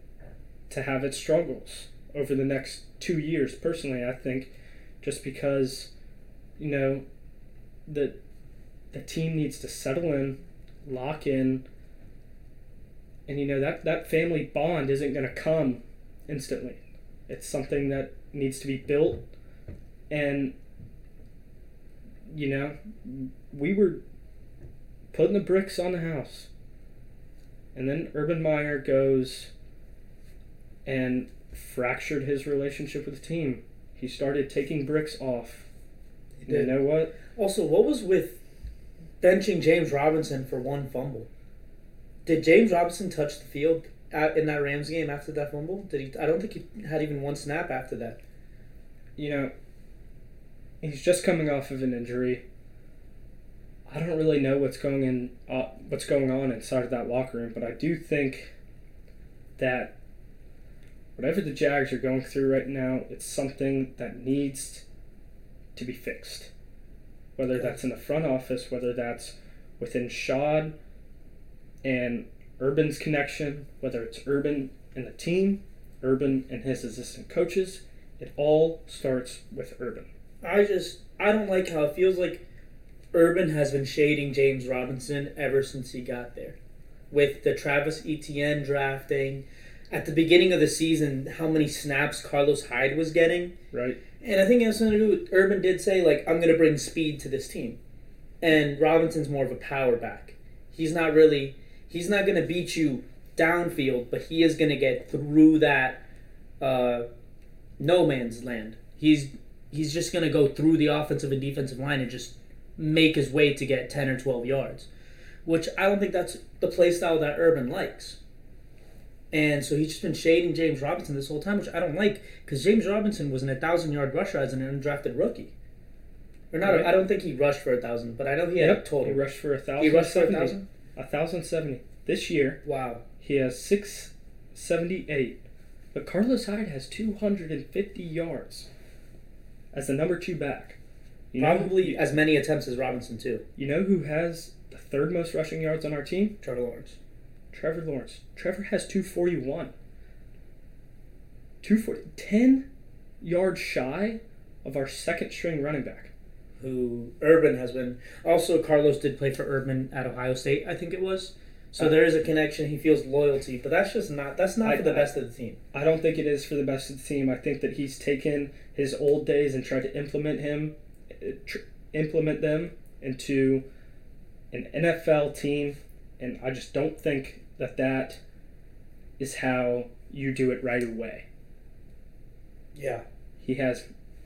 to 0.71 0.83
have 0.83 1.03
its 1.03 1.17
struggles 1.17 1.87
over 2.15 2.35
the 2.35 2.43
next 2.43 2.83
two 2.99 3.19
years. 3.19 3.55
Personally, 3.55 4.05
I 4.05 4.13
think, 4.13 4.51
just 5.01 5.23
because, 5.23 5.89
you 6.59 6.69
know, 6.69 7.03
the 7.87 8.15
the 8.91 9.01
team 9.01 9.35
needs 9.35 9.59
to 9.59 9.67
settle 9.67 10.13
in, 10.13 10.37
lock 10.87 11.25
in, 11.25 11.65
and 13.27 13.39
you 13.39 13.45
know 13.45 13.59
that 13.59 13.85
that 13.85 14.09
family 14.09 14.43
bond 14.43 14.89
isn't 14.89 15.13
going 15.13 15.25
to 15.25 15.33
come 15.33 15.83
instantly. 16.27 16.75
It's 17.29 17.47
something 17.47 17.89
that 17.89 18.13
needs 18.33 18.59
to 18.59 18.67
be 18.67 18.77
built, 18.77 19.19
and 20.09 20.53
you 22.35 22.49
know, 22.49 22.77
we 23.53 23.73
were 23.73 23.99
putting 25.13 25.33
the 25.33 25.39
bricks 25.39 25.79
on 25.79 25.91
the 25.91 25.99
house. 25.99 26.47
And 27.75 27.89
then 27.89 28.11
Urban 28.13 28.41
Meyer 28.41 28.79
goes 28.79 29.51
and 30.85 31.29
fractured 31.53 32.23
his 32.23 32.47
relationship 32.47 33.05
with 33.05 33.21
the 33.21 33.25
team. 33.25 33.63
He 33.93 34.07
started 34.07 34.49
taking 34.49 34.85
bricks 34.85 35.17
off. 35.19 35.65
He 36.39 36.45
did. 36.45 36.67
You 36.67 36.73
know 36.73 36.81
what? 36.81 37.15
Also, 37.37 37.63
what 37.63 37.85
was 37.85 38.01
with 38.01 38.39
benching 39.21 39.61
James 39.61 39.91
Robinson 39.91 40.45
for 40.45 40.59
one 40.59 40.89
fumble? 40.89 41.27
Did 42.25 42.43
James 42.43 42.71
Robinson 42.71 43.09
touch 43.09 43.39
the 43.39 43.45
field 43.45 43.85
in 44.11 44.45
that 44.45 44.61
Rams 44.61 44.89
game 44.89 45.09
after 45.09 45.31
that 45.33 45.51
fumble? 45.51 45.83
Did 45.83 46.01
he? 46.01 46.19
I 46.19 46.25
don't 46.25 46.39
think 46.39 46.53
he 46.53 46.83
had 46.83 47.01
even 47.01 47.21
one 47.21 47.35
snap 47.35 47.69
after 47.69 47.95
that. 47.97 48.21
You 49.15 49.29
know, 49.29 49.51
he's 50.81 51.03
just 51.03 51.23
coming 51.23 51.49
off 51.49 51.71
of 51.71 51.83
an 51.83 51.93
injury. 51.93 52.45
I 53.93 53.99
don't 53.99 54.17
really 54.17 54.39
know 54.39 54.57
what's 54.57 54.77
going 54.77 55.03
in, 55.03 55.31
uh, 55.49 55.69
what's 55.89 56.05
going 56.05 56.31
on 56.31 56.51
inside 56.51 56.83
of 56.83 56.89
that 56.91 57.07
locker 57.09 57.37
room, 57.37 57.51
but 57.53 57.63
I 57.63 57.71
do 57.71 57.97
think 57.97 58.53
that 59.57 59.97
whatever 61.21 61.41
the 61.41 61.53
Jags 61.53 61.93
are 61.93 61.99
going 61.99 62.23
through 62.23 62.51
right 62.51 62.67
now, 62.67 63.01
it's 63.11 63.27
something 63.27 63.93
that 63.97 64.25
needs 64.25 64.85
to 65.75 65.85
be 65.85 65.93
fixed. 65.93 66.49
Whether 67.35 67.59
that's 67.59 67.83
in 67.83 67.91
the 67.91 67.97
front 67.97 68.25
office, 68.25 68.71
whether 68.71 68.91
that's 68.91 69.35
within 69.79 70.09
Shad 70.09 70.73
and 71.85 72.25
Urban's 72.59 72.97
connection, 72.97 73.67
whether 73.81 74.01
it's 74.01 74.19
Urban 74.25 74.71
and 74.95 75.05
the 75.05 75.11
team, 75.11 75.63
Urban 76.01 76.45
and 76.49 76.63
his 76.63 76.83
assistant 76.83 77.29
coaches, 77.29 77.83
it 78.19 78.33
all 78.35 78.81
starts 78.87 79.41
with 79.51 79.75
Urban. 79.79 80.05
I 80.43 80.63
just 80.63 81.01
I 81.19 81.31
don't 81.31 81.49
like 81.49 81.69
how 81.69 81.83
it 81.83 81.95
feels 81.95 82.17
like 82.17 82.47
Urban 83.13 83.49
has 83.49 83.71
been 83.71 83.85
shading 83.85 84.33
James 84.33 84.67
Robinson 84.67 85.33
ever 85.37 85.61
since 85.61 85.91
he 85.91 86.01
got 86.01 86.35
there. 86.35 86.55
With 87.11 87.43
the 87.43 87.53
Travis 87.53 88.01
Etienne 88.07 88.63
drafting, 88.63 89.45
at 89.91 90.05
the 90.05 90.11
beginning 90.11 90.53
of 90.53 90.59
the 90.59 90.67
season, 90.67 91.33
how 91.37 91.47
many 91.47 91.67
snaps 91.67 92.21
Carlos 92.21 92.67
Hyde 92.67 92.97
was 92.97 93.11
getting. 93.11 93.57
Right? 93.71 93.97
And 94.23 94.39
I 94.39 94.45
think 94.45 94.61
it 94.61 94.65
has 94.65 94.79
something 94.79 94.97
to 94.97 95.05
do 95.05 95.09
with 95.09 95.29
Urban 95.33 95.61
did 95.61 95.81
say, 95.81 96.05
like, 96.05 96.23
I'm 96.27 96.39
going 96.39 96.51
to 96.51 96.57
bring 96.57 96.77
speed 96.77 97.19
to 97.21 97.29
this 97.29 97.47
team. 97.47 97.79
And 98.41 98.79
Robinson's 98.79 99.29
more 99.29 99.45
of 99.45 99.51
a 99.51 99.55
power 99.55 99.95
back. 99.97 100.35
He's 100.71 100.93
not 100.93 101.13
really, 101.13 101.55
he's 101.87 102.09
not 102.09 102.25
going 102.25 102.39
to 102.39 102.47
beat 102.47 102.75
you 102.75 103.03
downfield, 103.37 104.09
but 104.09 104.23
he 104.23 104.43
is 104.43 104.55
going 104.55 104.69
to 104.69 104.77
get 104.77 105.09
through 105.09 105.59
that 105.59 106.05
uh, 106.61 107.03
no 107.79 108.05
man's 108.05 108.43
land. 108.43 108.77
He's 108.97 109.29
he's 109.71 109.93
just 109.93 110.13
gonna 110.13 110.29
go 110.29 110.47
through 110.47 110.77
the 110.77 110.87
offensive 110.87 111.31
and 111.31 111.41
defensive 111.41 111.79
line 111.79 111.99
and 111.99 112.11
just 112.11 112.35
make 112.77 113.15
his 113.15 113.31
way 113.31 113.53
to 113.53 113.65
get 113.65 113.89
ten 113.89 114.07
or 114.07 114.19
twelve 114.19 114.45
yards, 114.45 114.87
which 115.45 115.67
I 115.77 115.87
don't 115.87 115.99
think 115.99 116.13
that's 116.13 116.37
the 116.59 116.67
play 116.67 116.91
style 116.91 117.19
that 117.19 117.39
Urban 117.39 117.69
likes. 117.69 118.17
And 119.33 119.63
so 119.63 119.77
he's 119.77 119.87
just 119.89 120.01
been 120.01 120.13
shading 120.13 120.53
James 120.53 120.81
Robinson 120.81 121.15
this 121.15 121.29
whole 121.29 121.41
time, 121.41 121.57
which 121.59 121.69
I 121.73 121.79
don't 121.79 121.95
like 121.95 122.21
because 122.45 122.63
James 122.63 122.85
Robinson 122.85 123.31
was 123.31 123.43
an 123.43 123.49
1,000 123.49 123.91
yard 123.93 124.13
rusher 124.13 124.37
as 124.39 124.51
an 124.53 124.59
undrafted 124.61 125.17
rookie. 125.17 125.53
Or 126.53 126.59
not, 126.59 126.71
Right. 126.71 126.85
I 126.85 126.91
don't 126.91 127.07
think 127.07 127.21
he 127.21 127.33
rushed 127.33 127.61
for 127.61 127.71
a 127.71 127.75
1,000, 127.77 128.17
but 128.17 128.27
I 128.27 128.35
know 128.35 128.47
he 128.49 128.59
had 128.59 128.69
a 128.69 128.81
total. 128.81 129.05
He 129.05 129.11
rushed 129.13 129.37
for 129.37 129.53
a 129.53 129.57
thousand. 129.57 129.83
He 129.83 129.89
rushed 129.89 130.11
for 130.13 130.23
a 130.23 130.31
1,000? 130.31 130.67
Thousand 131.09 131.43
seventy. 131.45 131.81
This 132.05 132.29
year, 132.29 132.61
Wow. 132.65 132.97
he 133.19 133.35
has 133.37 133.57
six 133.59 134.13
seventy 134.53 135.05
eight, 135.09 135.39
but 135.93 136.05
Carlos 136.05 136.45
Hyde 136.45 136.67
has 136.67 136.87
two 136.89 137.15
hundred 137.15 137.51
and 137.51 137.65
fifty 137.67 138.03
yards 138.03 138.67
as 139.73 139.87
the 139.87 139.93
number 139.93 140.19
two 140.19 140.35
back. 140.35 140.77
You 141.31 141.41
know, 141.41 141.55
Probably 141.57 141.95
as 141.97 142.11
many 142.13 142.35
attempts 142.35 142.67
as 142.67 142.77
Robinson, 142.77 143.17
too. 143.17 143.45
you 143.55 143.65
know 143.65 143.83
who 143.83 144.03
has 144.03 144.51
the 144.69 144.77
third 144.77 145.11
most 145.13 145.33
rushing 145.33 145.61
yards 145.61 145.85
on 145.85 145.93
our 145.93 146.03
team? 146.03 146.37
Trevor 146.41 146.61
Lawrence. 146.61 146.97
Trevor 147.51 147.81
Lawrence. 147.85 148.21
Trevor 148.35 148.63
has 148.63 148.87
241. 148.87 149.73
240. 151.63 152.09
10 152.17 152.69
yards 153.21 153.59
shy 153.59 154.19
of 154.65 154.75
our 154.75 154.87
second 154.87 155.31
string 155.31 155.61
running 155.61 155.83
back. 155.83 156.07
who 156.61 157.11
Urban 157.23 157.57
has 157.57 157.71
been. 157.71 157.97
Also, 158.23 158.61
Carlos 158.61 158.99
did 158.99 159.17
play 159.17 159.31
for 159.31 159.41
Urban 159.43 159.89
at 159.91 160.05
Ohio 160.05 160.35
State, 160.35 160.63
I 160.67 160.75
think 160.75 160.93
it 160.93 161.01
was. 161.01 161.33
So 161.71 161.87
Uh, 161.87 161.89
there 161.89 162.05
is 162.05 162.13
a 162.13 162.21
connection. 162.21 162.67
He 162.69 162.77
feels 162.77 163.03
loyalty, 163.03 163.57
but 163.57 163.71
that's 163.71 163.93
just 163.93 164.11
not. 164.11 164.37
That's 164.37 164.57
not 164.57 164.73
I- 164.73 164.77
for 164.77 164.83
the 164.83 164.93
best 164.93 165.17
of 165.17 165.27
the 165.27 165.35
team. 165.35 165.57
I 165.73 165.83
don't 165.83 166.03
think 166.03 166.19
it 166.19 166.27
is 166.27 166.45
for 166.45 166.53
the 166.53 166.63
best 166.63 166.91
of 166.91 166.99
the 167.01 167.03
team. 167.03 167.31
I 167.31 167.35
think 167.37 167.61
that 167.61 167.73
he's 167.77 167.97
taken 167.97 168.51
his 168.75 168.93
old 168.93 169.25
days 169.25 169.55
and 169.55 169.65
tried 169.65 169.81
to 169.83 169.97
implement 169.97 170.41
him, 170.41 170.75
tr- 171.47 171.57
implement 171.93 172.41
them 172.41 172.73
into 173.01 173.63
an 174.53 174.67
NFL 174.71 175.31
team, 175.31 175.77
and 176.19 176.39
I 176.43 176.51
just 176.51 176.75
don't 176.75 176.99
think 176.99 177.40
that 177.61 177.77
that 177.77 178.17
is 179.19 179.35
how 179.35 179.85
you 180.11 180.33
do 180.33 180.49
it 180.49 180.63
right 180.63 180.83
away. 180.83 181.25
Yeah, 182.75 183.01
He 183.39 183.53
has 183.55 183.85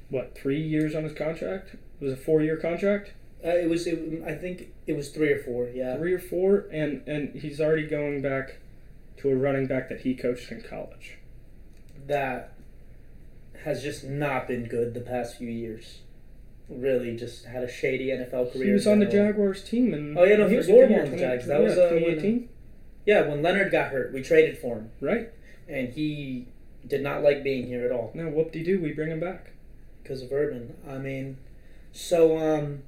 what 0.09 0.35
three 0.37 0.61
years 0.61 0.95
on 0.95 1.03
his 1.03 1.13
contract? 1.13 1.73
It 1.99 2.03
was 2.03 2.13
a 2.13 2.17
four-year 2.17 2.57
contract. 2.57 3.11
uh, 3.43 3.49
it 3.49 3.69
was. 3.69 3.85
It, 3.87 4.23
I 4.25 4.33
think 4.35 4.71
it 4.87 4.95
was 4.95 5.09
three 5.09 5.31
or 5.33 5.39
four. 5.43 5.67
Yeah, 5.67 5.97
three 5.97 6.13
or 6.13 6.19
four, 6.19 6.65
and 6.71 7.05
and 7.07 7.35
he's 7.35 7.59
already 7.59 7.87
going 7.87 8.21
back 8.21 8.57
to 9.17 9.29
a 9.29 9.35
running 9.35 9.67
back 9.67 9.89
that 9.89 10.01
he 10.01 10.15
coached 10.15 10.51
in 10.51 10.61
college. 10.61 11.17
that 12.07 12.53
has 13.63 13.81
just 13.81 14.03
not 14.03 14.47
been 14.47 14.65
good 14.65 14.93
the 14.93 15.01
past 15.01 15.37
few 15.37 15.49
years. 15.49 15.99
Really, 16.69 17.15
just 17.17 17.45
had 17.45 17.63
a 17.63 17.69
shady 17.71 18.07
NFL 18.07 18.53
career. 18.53 18.65
He 18.65 18.71
was 18.71 18.87
on 18.87 18.99
the. 18.99 19.05
Jaguars 19.07 19.63
team, 19.63 19.93
and 19.93 20.17
Oh, 20.17 20.23
yeah, 20.23 20.37
no, 20.37 20.47
he 20.47 20.55
was 20.55 20.67
horrible 20.69 20.99
on 21.01 21.11
the 21.11 21.17
Jags. 21.17 21.47
That 21.47 21.61
was, 21.61 21.73
uh, 21.77 21.89
when- 21.91 21.99
2018, 22.03 22.49
Yeah, 23.05 23.27
when 23.27 23.41
Leonard 23.41 23.71
got 23.71 23.91
hurt, 23.91 24.13
we 24.13 24.21
traded 24.21 24.57
for 24.57 24.75
him, 24.77 24.91
right? 24.99 25.29
and 25.67 25.89
he 25.89 26.47
did 26.87 27.01
not 27.01 27.23
like 27.23 27.43
being 27.43 27.67
here 27.67 27.85
at 27.85 27.91
all. 27.91 28.11
Now, 28.13 28.29
whoop 28.29 28.51
de 28.51 28.63
doo, 28.63 28.79
we 28.79 28.91
bring 28.93 29.11
him 29.11 29.19
back. 29.19 29.51
because 30.03 30.21
of 30.21 30.31
Urban. 30.31 30.75
I 30.87 30.97
mean, 30.99 31.37
so 31.91 32.37
um, 32.37 32.83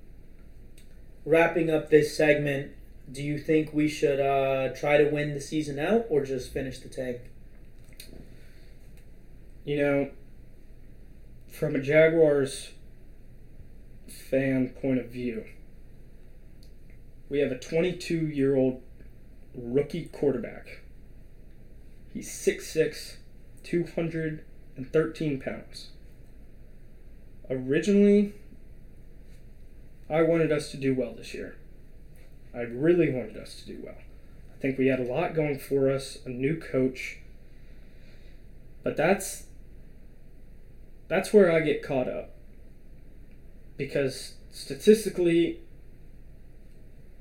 wrapping 1.25 1.69
up 1.71 1.89
this 1.89 2.15
segment, 2.15 2.73
do 3.11 3.23
you 3.23 3.39
think 3.39 3.73
we 3.73 3.87
should 3.87 4.19
uh, 4.19 4.75
try 4.75 4.97
to 4.97 5.09
win 5.09 5.33
the 5.33 5.41
season 5.41 5.79
out 5.79 6.05
or 6.09 6.23
just 6.23 6.51
finish 6.53 6.79
the 6.79 6.89
tank? 6.89 7.17
You 9.65 9.77
know, 9.77 10.11
from 11.51 11.75
a 11.75 11.79
Jaguars 11.79 12.69
fan 14.07 14.69
point 14.81 14.99
of 14.99 15.07
view, 15.09 15.45
we 17.29 17.39
have 17.39 17.51
a 17.51 17.57
22 17.57 18.27
year 18.27 18.55
old 18.55 18.81
rookie 19.57 20.05
quarterback. 20.05 20.81
He's 22.13 22.29
6'6, 22.29 23.17
213 23.63 25.41
pounds. 25.41 25.89
Originally, 27.49 28.33
I 30.09 30.21
wanted 30.21 30.51
us 30.51 30.71
to 30.71 30.77
do 30.77 30.93
well 30.93 31.13
this 31.13 31.33
year. 31.33 31.57
I 32.53 32.61
really 32.61 33.11
wanted 33.11 33.37
us 33.37 33.55
to 33.61 33.65
do 33.65 33.81
well. 33.83 33.97
I 34.53 34.59
think 34.59 34.77
we 34.77 34.87
had 34.87 34.99
a 34.99 35.03
lot 35.03 35.35
going 35.35 35.59
for 35.59 35.91
us, 35.91 36.17
a 36.25 36.29
new 36.29 36.59
coach. 36.59 37.19
But 38.83 38.97
that's 38.97 39.43
that's 41.07 41.31
where 41.31 41.51
I 41.51 41.59
get 41.59 41.83
caught 41.83 42.07
up. 42.07 42.31
Because 43.77 44.35
statistically 44.51 45.59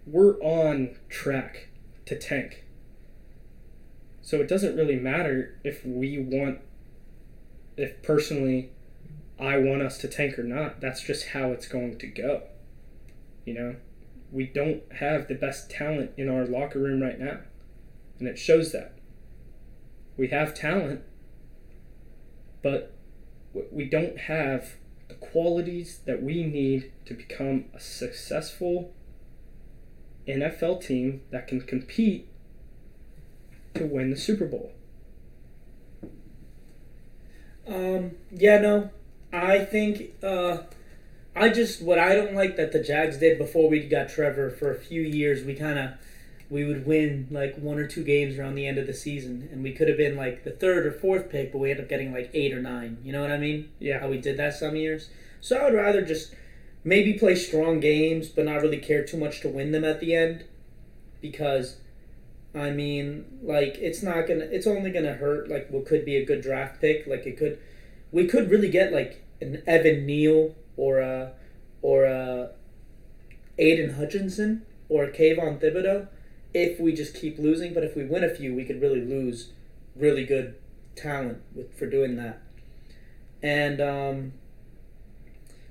we're 0.06 0.38
on 0.40 0.96
track 1.08 1.65
to 2.06 2.16
tank. 2.18 2.64
So 4.22 4.40
it 4.40 4.48
doesn't 4.48 4.76
really 4.76 4.96
matter 4.96 5.58
if 5.62 5.84
we 5.84 6.18
want 6.18 6.60
if 7.76 8.02
personally 8.02 8.70
I 9.38 9.58
want 9.58 9.82
us 9.82 9.98
to 9.98 10.08
tank 10.08 10.38
or 10.38 10.42
not. 10.42 10.80
That's 10.80 11.02
just 11.02 11.28
how 11.28 11.52
it's 11.52 11.68
going 11.68 11.98
to 11.98 12.06
go. 12.06 12.42
You 13.44 13.54
know, 13.54 13.76
we 14.32 14.46
don't 14.46 14.82
have 14.94 15.28
the 15.28 15.34
best 15.34 15.70
talent 15.70 16.12
in 16.16 16.28
our 16.28 16.44
locker 16.46 16.78
room 16.78 17.02
right 17.02 17.18
now. 17.18 17.38
And 18.18 18.26
it 18.26 18.38
shows 18.38 18.72
that. 18.72 18.94
We 20.16 20.28
have 20.28 20.54
talent, 20.54 21.02
but 22.62 22.94
we 23.70 23.84
don't 23.84 24.18
have 24.20 24.76
the 25.08 25.14
qualities 25.14 26.00
that 26.06 26.22
we 26.22 26.44
need 26.44 26.92
to 27.04 27.14
become 27.14 27.66
a 27.74 27.80
successful 27.80 28.94
NFL 30.26 30.84
team 30.84 31.22
that 31.30 31.46
can 31.46 31.60
compete 31.60 32.28
to 33.74 33.84
win 33.84 34.10
the 34.10 34.16
Super 34.16 34.46
Bowl. 34.46 34.72
Um, 37.66 38.12
yeah, 38.30 38.58
no, 38.60 38.90
I 39.32 39.64
think 39.64 40.14
uh, 40.22 40.58
I 41.34 41.48
just 41.48 41.82
what 41.82 41.98
I 41.98 42.14
don't 42.14 42.34
like 42.34 42.56
that 42.56 42.72
the 42.72 42.82
Jags 42.82 43.18
did 43.18 43.38
before 43.38 43.68
we 43.68 43.80
got 43.80 44.08
Trevor 44.08 44.50
for 44.50 44.70
a 44.70 44.78
few 44.78 45.02
years. 45.02 45.44
We 45.44 45.54
kind 45.54 45.78
of 45.78 45.90
we 46.48 46.64
would 46.64 46.86
win 46.86 47.26
like 47.30 47.56
one 47.56 47.78
or 47.78 47.86
two 47.88 48.04
games 48.04 48.38
around 48.38 48.54
the 48.54 48.66
end 48.66 48.78
of 48.78 48.86
the 48.86 48.94
season, 48.94 49.48
and 49.50 49.62
we 49.62 49.72
could 49.72 49.88
have 49.88 49.96
been 49.96 50.16
like 50.16 50.44
the 50.44 50.52
third 50.52 50.86
or 50.86 50.92
fourth 50.92 51.28
pick, 51.28 51.52
but 51.52 51.58
we 51.58 51.70
ended 51.70 51.84
up 51.84 51.90
getting 51.90 52.12
like 52.12 52.30
eight 52.34 52.52
or 52.52 52.62
nine. 52.62 52.98
You 53.02 53.12
know 53.12 53.20
what 53.20 53.32
I 53.32 53.38
mean? 53.38 53.70
Yeah. 53.80 53.98
How 53.98 54.08
we 54.08 54.18
did 54.18 54.36
that 54.36 54.54
some 54.54 54.76
years. 54.76 55.10
So 55.40 55.56
I 55.56 55.64
would 55.64 55.74
rather 55.74 56.02
just 56.02 56.34
maybe 56.86 57.12
play 57.12 57.34
strong 57.34 57.80
games, 57.80 58.28
but 58.28 58.46
not 58.46 58.62
really 58.62 58.78
care 58.78 59.04
too 59.04 59.18
much 59.18 59.40
to 59.42 59.48
win 59.50 59.72
them 59.72 59.84
at 59.84 60.00
the 60.00 60.14
end, 60.14 60.44
because. 61.20 61.76
I 62.54 62.70
mean, 62.70 63.26
like 63.42 63.76
it's 63.82 64.02
not 64.02 64.26
gonna. 64.26 64.46
It's 64.46 64.66
only 64.66 64.90
gonna 64.90 65.12
hurt. 65.12 65.50
Like 65.50 65.68
what 65.68 65.84
could 65.84 66.06
be 66.06 66.16
a 66.16 66.24
good 66.24 66.40
draft 66.40 66.80
pick. 66.80 67.06
Like 67.06 67.26
it 67.26 67.36
could. 67.36 67.58
We 68.12 68.26
could 68.26 68.50
really 68.50 68.70
get 68.70 68.94
like 68.94 69.22
an 69.42 69.62
Evan 69.66 70.06
Neal 70.06 70.54
or 70.78 71.00
a 71.00 71.32
or 71.82 72.04
a 72.04 72.52
Aidan 73.58 73.94
Hutchinson 73.94 74.64
or 74.88 75.04
a 75.04 75.12
Kayvon 75.12 75.60
Thibodeaux 75.60 76.08
if 76.54 76.80
we 76.80 76.94
just 76.94 77.14
keep 77.14 77.38
losing. 77.38 77.74
But 77.74 77.84
if 77.84 77.94
we 77.94 78.04
win 78.06 78.24
a 78.24 78.30
few, 78.30 78.54
we 78.54 78.64
could 78.64 78.80
really 78.80 79.02
lose 79.02 79.50
really 79.94 80.24
good 80.24 80.54
talent 80.94 81.42
with, 81.54 81.76
for 81.78 81.86
doing 81.86 82.16
that. 82.16 82.40
And 83.42 83.80
um, 83.82 84.32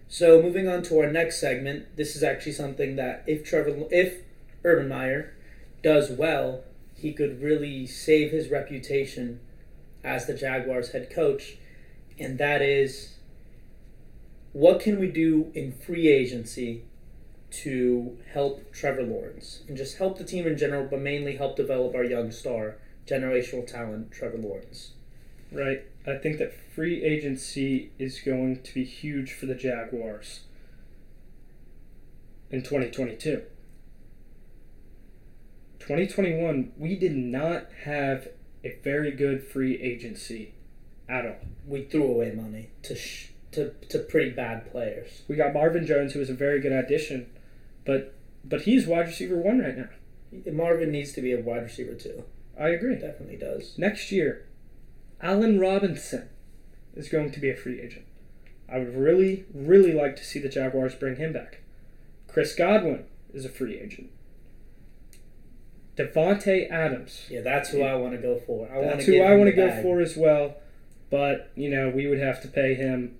so 0.07 0.41
moving 0.41 0.67
on 0.67 0.83
to 0.83 0.99
our 0.99 1.11
next 1.11 1.39
segment, 1.39 1.95
this 1.95 2.15
is 2.15 2.23
actually 2.23 2.51
something 2.53 2.95
that 2.95 3.23
if 3.27 3.43
Trevor, 3.43 3.85
if 3.91 4.21
Urban 4.63 4.87
Meyer 4.87 5.33
does 5.83 6.09
well, 6.09 6.63
he 6.95 7.13
could 7.13 7.41
really 7.41 7.85
save 7.85 8.31
his 8.31 8.49
reputation 8.49 9.39
as 10.03 10.25
the 10.25 10.33
Jaguars 10.33 10.91
head 10.91 11.09
coach, 11.09 11.57
and 12.19 12.37
that 12.37 12.61
is 12.61 13.15
what 14.53 14.79
can 14.79 14.99
we 14.99 15.07
do 15.07 15.51
in 15.53 15.71
free 15.71 16.07
agency 16.07 16.83
to 17.51 18.17
help 18.33 18.71
Trevor 18.71 19.03
Lawrence 19.03 19.63
and 19.67 19.75
just 19.77 19.97
help 19.97 20.17
the 20.17 20.23
team 20.23 20.47
in 20.47 20.57
general, 20.57 20.87
but 20.89 20.99
mainly 20.99 21.37
help 21.37 21.55
develop 21.55 21.95
our 21.95 22.03
young 22.03 22.31
star, 22.31 22.77
generational 23.07 23.65
talent, 23.65 24.11
Trevor 24.11 24.37
Lawrence. 24.37 24.91
Right. 25.51 25.83
I 26.07 26.17
think 26.17 26.37
that 26.37 26.53
free 26.75 27.03
agency 27.03 27.91
is 27.97 28.19
going 28.19 28.61
to 28.61 28.73
be 28.73 28.83
huge 28.83 29.33
for 29.33 29.47
the 29.47 29.55
Jaguars 29.55 30.41
in 32.51 32.61
2022. 32.61 33.41
2021, 35.79 36.73
we 36.77 36.95
did 36.95 37.15
not 37.15 37.67
have 37.83 38.27
a 38.63 38.77
very 38.83 39.11
good 39.11 39.43
free 39.43 39.79
agency 39.81 40.53
at 41.07 41.25
all. 41.25 41.35
We 41.67 41.83
threw 41.83 42.03
away 42.03 42.31
money 42.31 42.69
to 42.83 42.95
sh- 42.95 43.29
to 43.51 43.71
to 43.89 43.99
pretty 43.99 44.31
bad 44.31 44.71
players. 44.71 45.21
We 45.27 45.35
got 45.35 45.53
Marvin 45.53 45.85
Jones, 45.85 46.13
who 46.13 46.19
was 46.19 46.29
a 46.29 46.33
very 46.33 46.59
good 46.59 46.71
addition, 46.71 47.27
but 47.85 48.13
but 48.43 48.61
he's 48.61 48.87
wide 48.87 49.07
receiver 49.07 49.37
one 49.37 49.59
right 49.59 49.77
now. 49.77 49.89
Marvin 50.51 50.91
needs 50.91 51.13
to 51.13 51.21
be 51.21 51.33
a 51.33 51.39
wide 51.39 51.63
receiver 51.63 51.93
too. 51.93 52.23
I 52.59 52.69
agree. 52.69 52.95
Definitely 52.95 53.37
does. 53.37 53.77
Next 53.77 54.11
year, 54.11 54.47
Allen 55.21 55.59
Robinson. 55.59 56.29
is 56.95 57.09
going 57.09 57.31
to 57.31 57.39
be 57.39 57.49
a 57.49 57.55
free 57.55 57.81
agent. 57.81 58.05
I 58.71 58.77
would 58.79 58.95
really, 58.95 59.45
really 59.53 59.91
like 59.93 60.15
to 60.15 60.23
see 60.23 60.39
the 60.39 60.49
Jaguars 60.49 60.95
bring 60.95 61.17
him 61.17 61.33
back. 61.33 61.61
Chris 62.27 62.55
Godwin 62.55 63.05
is 63.33 63.45
a 63.45 63.49
free 63.49 63.77
agent. 63.79 64.09
Davante 65.97 66.69
Adams. 66.69 67.25
Yeah, 67.29 67.41
that's 67.41 67.69
who 67.69 67.81
I 67.81 67.95
want 67.95 68.13
to 68.13 68.17
go 68.21 68.37
for. 68.39 68.69
I 68.71 68.77
want 68.77 68.89
That's 68.91 69.05
who 69.05 69.21
I 69.21 69.35
want 69.35 69.49
to 69.49 69.55
go 69.55 69.67
bag. 69.67 69.81
for 69.83 70.01
as 70.01 70.17
well. 70.17 70.55
But, 71.09 71.51
you 71.55 71.69
know, 71.69 71.89
we 71.89 72.07
would 72.07 72.19
have 72.19 72.41
to 72.41 72.47
pay 72.47 72.73
him 72.73 73.17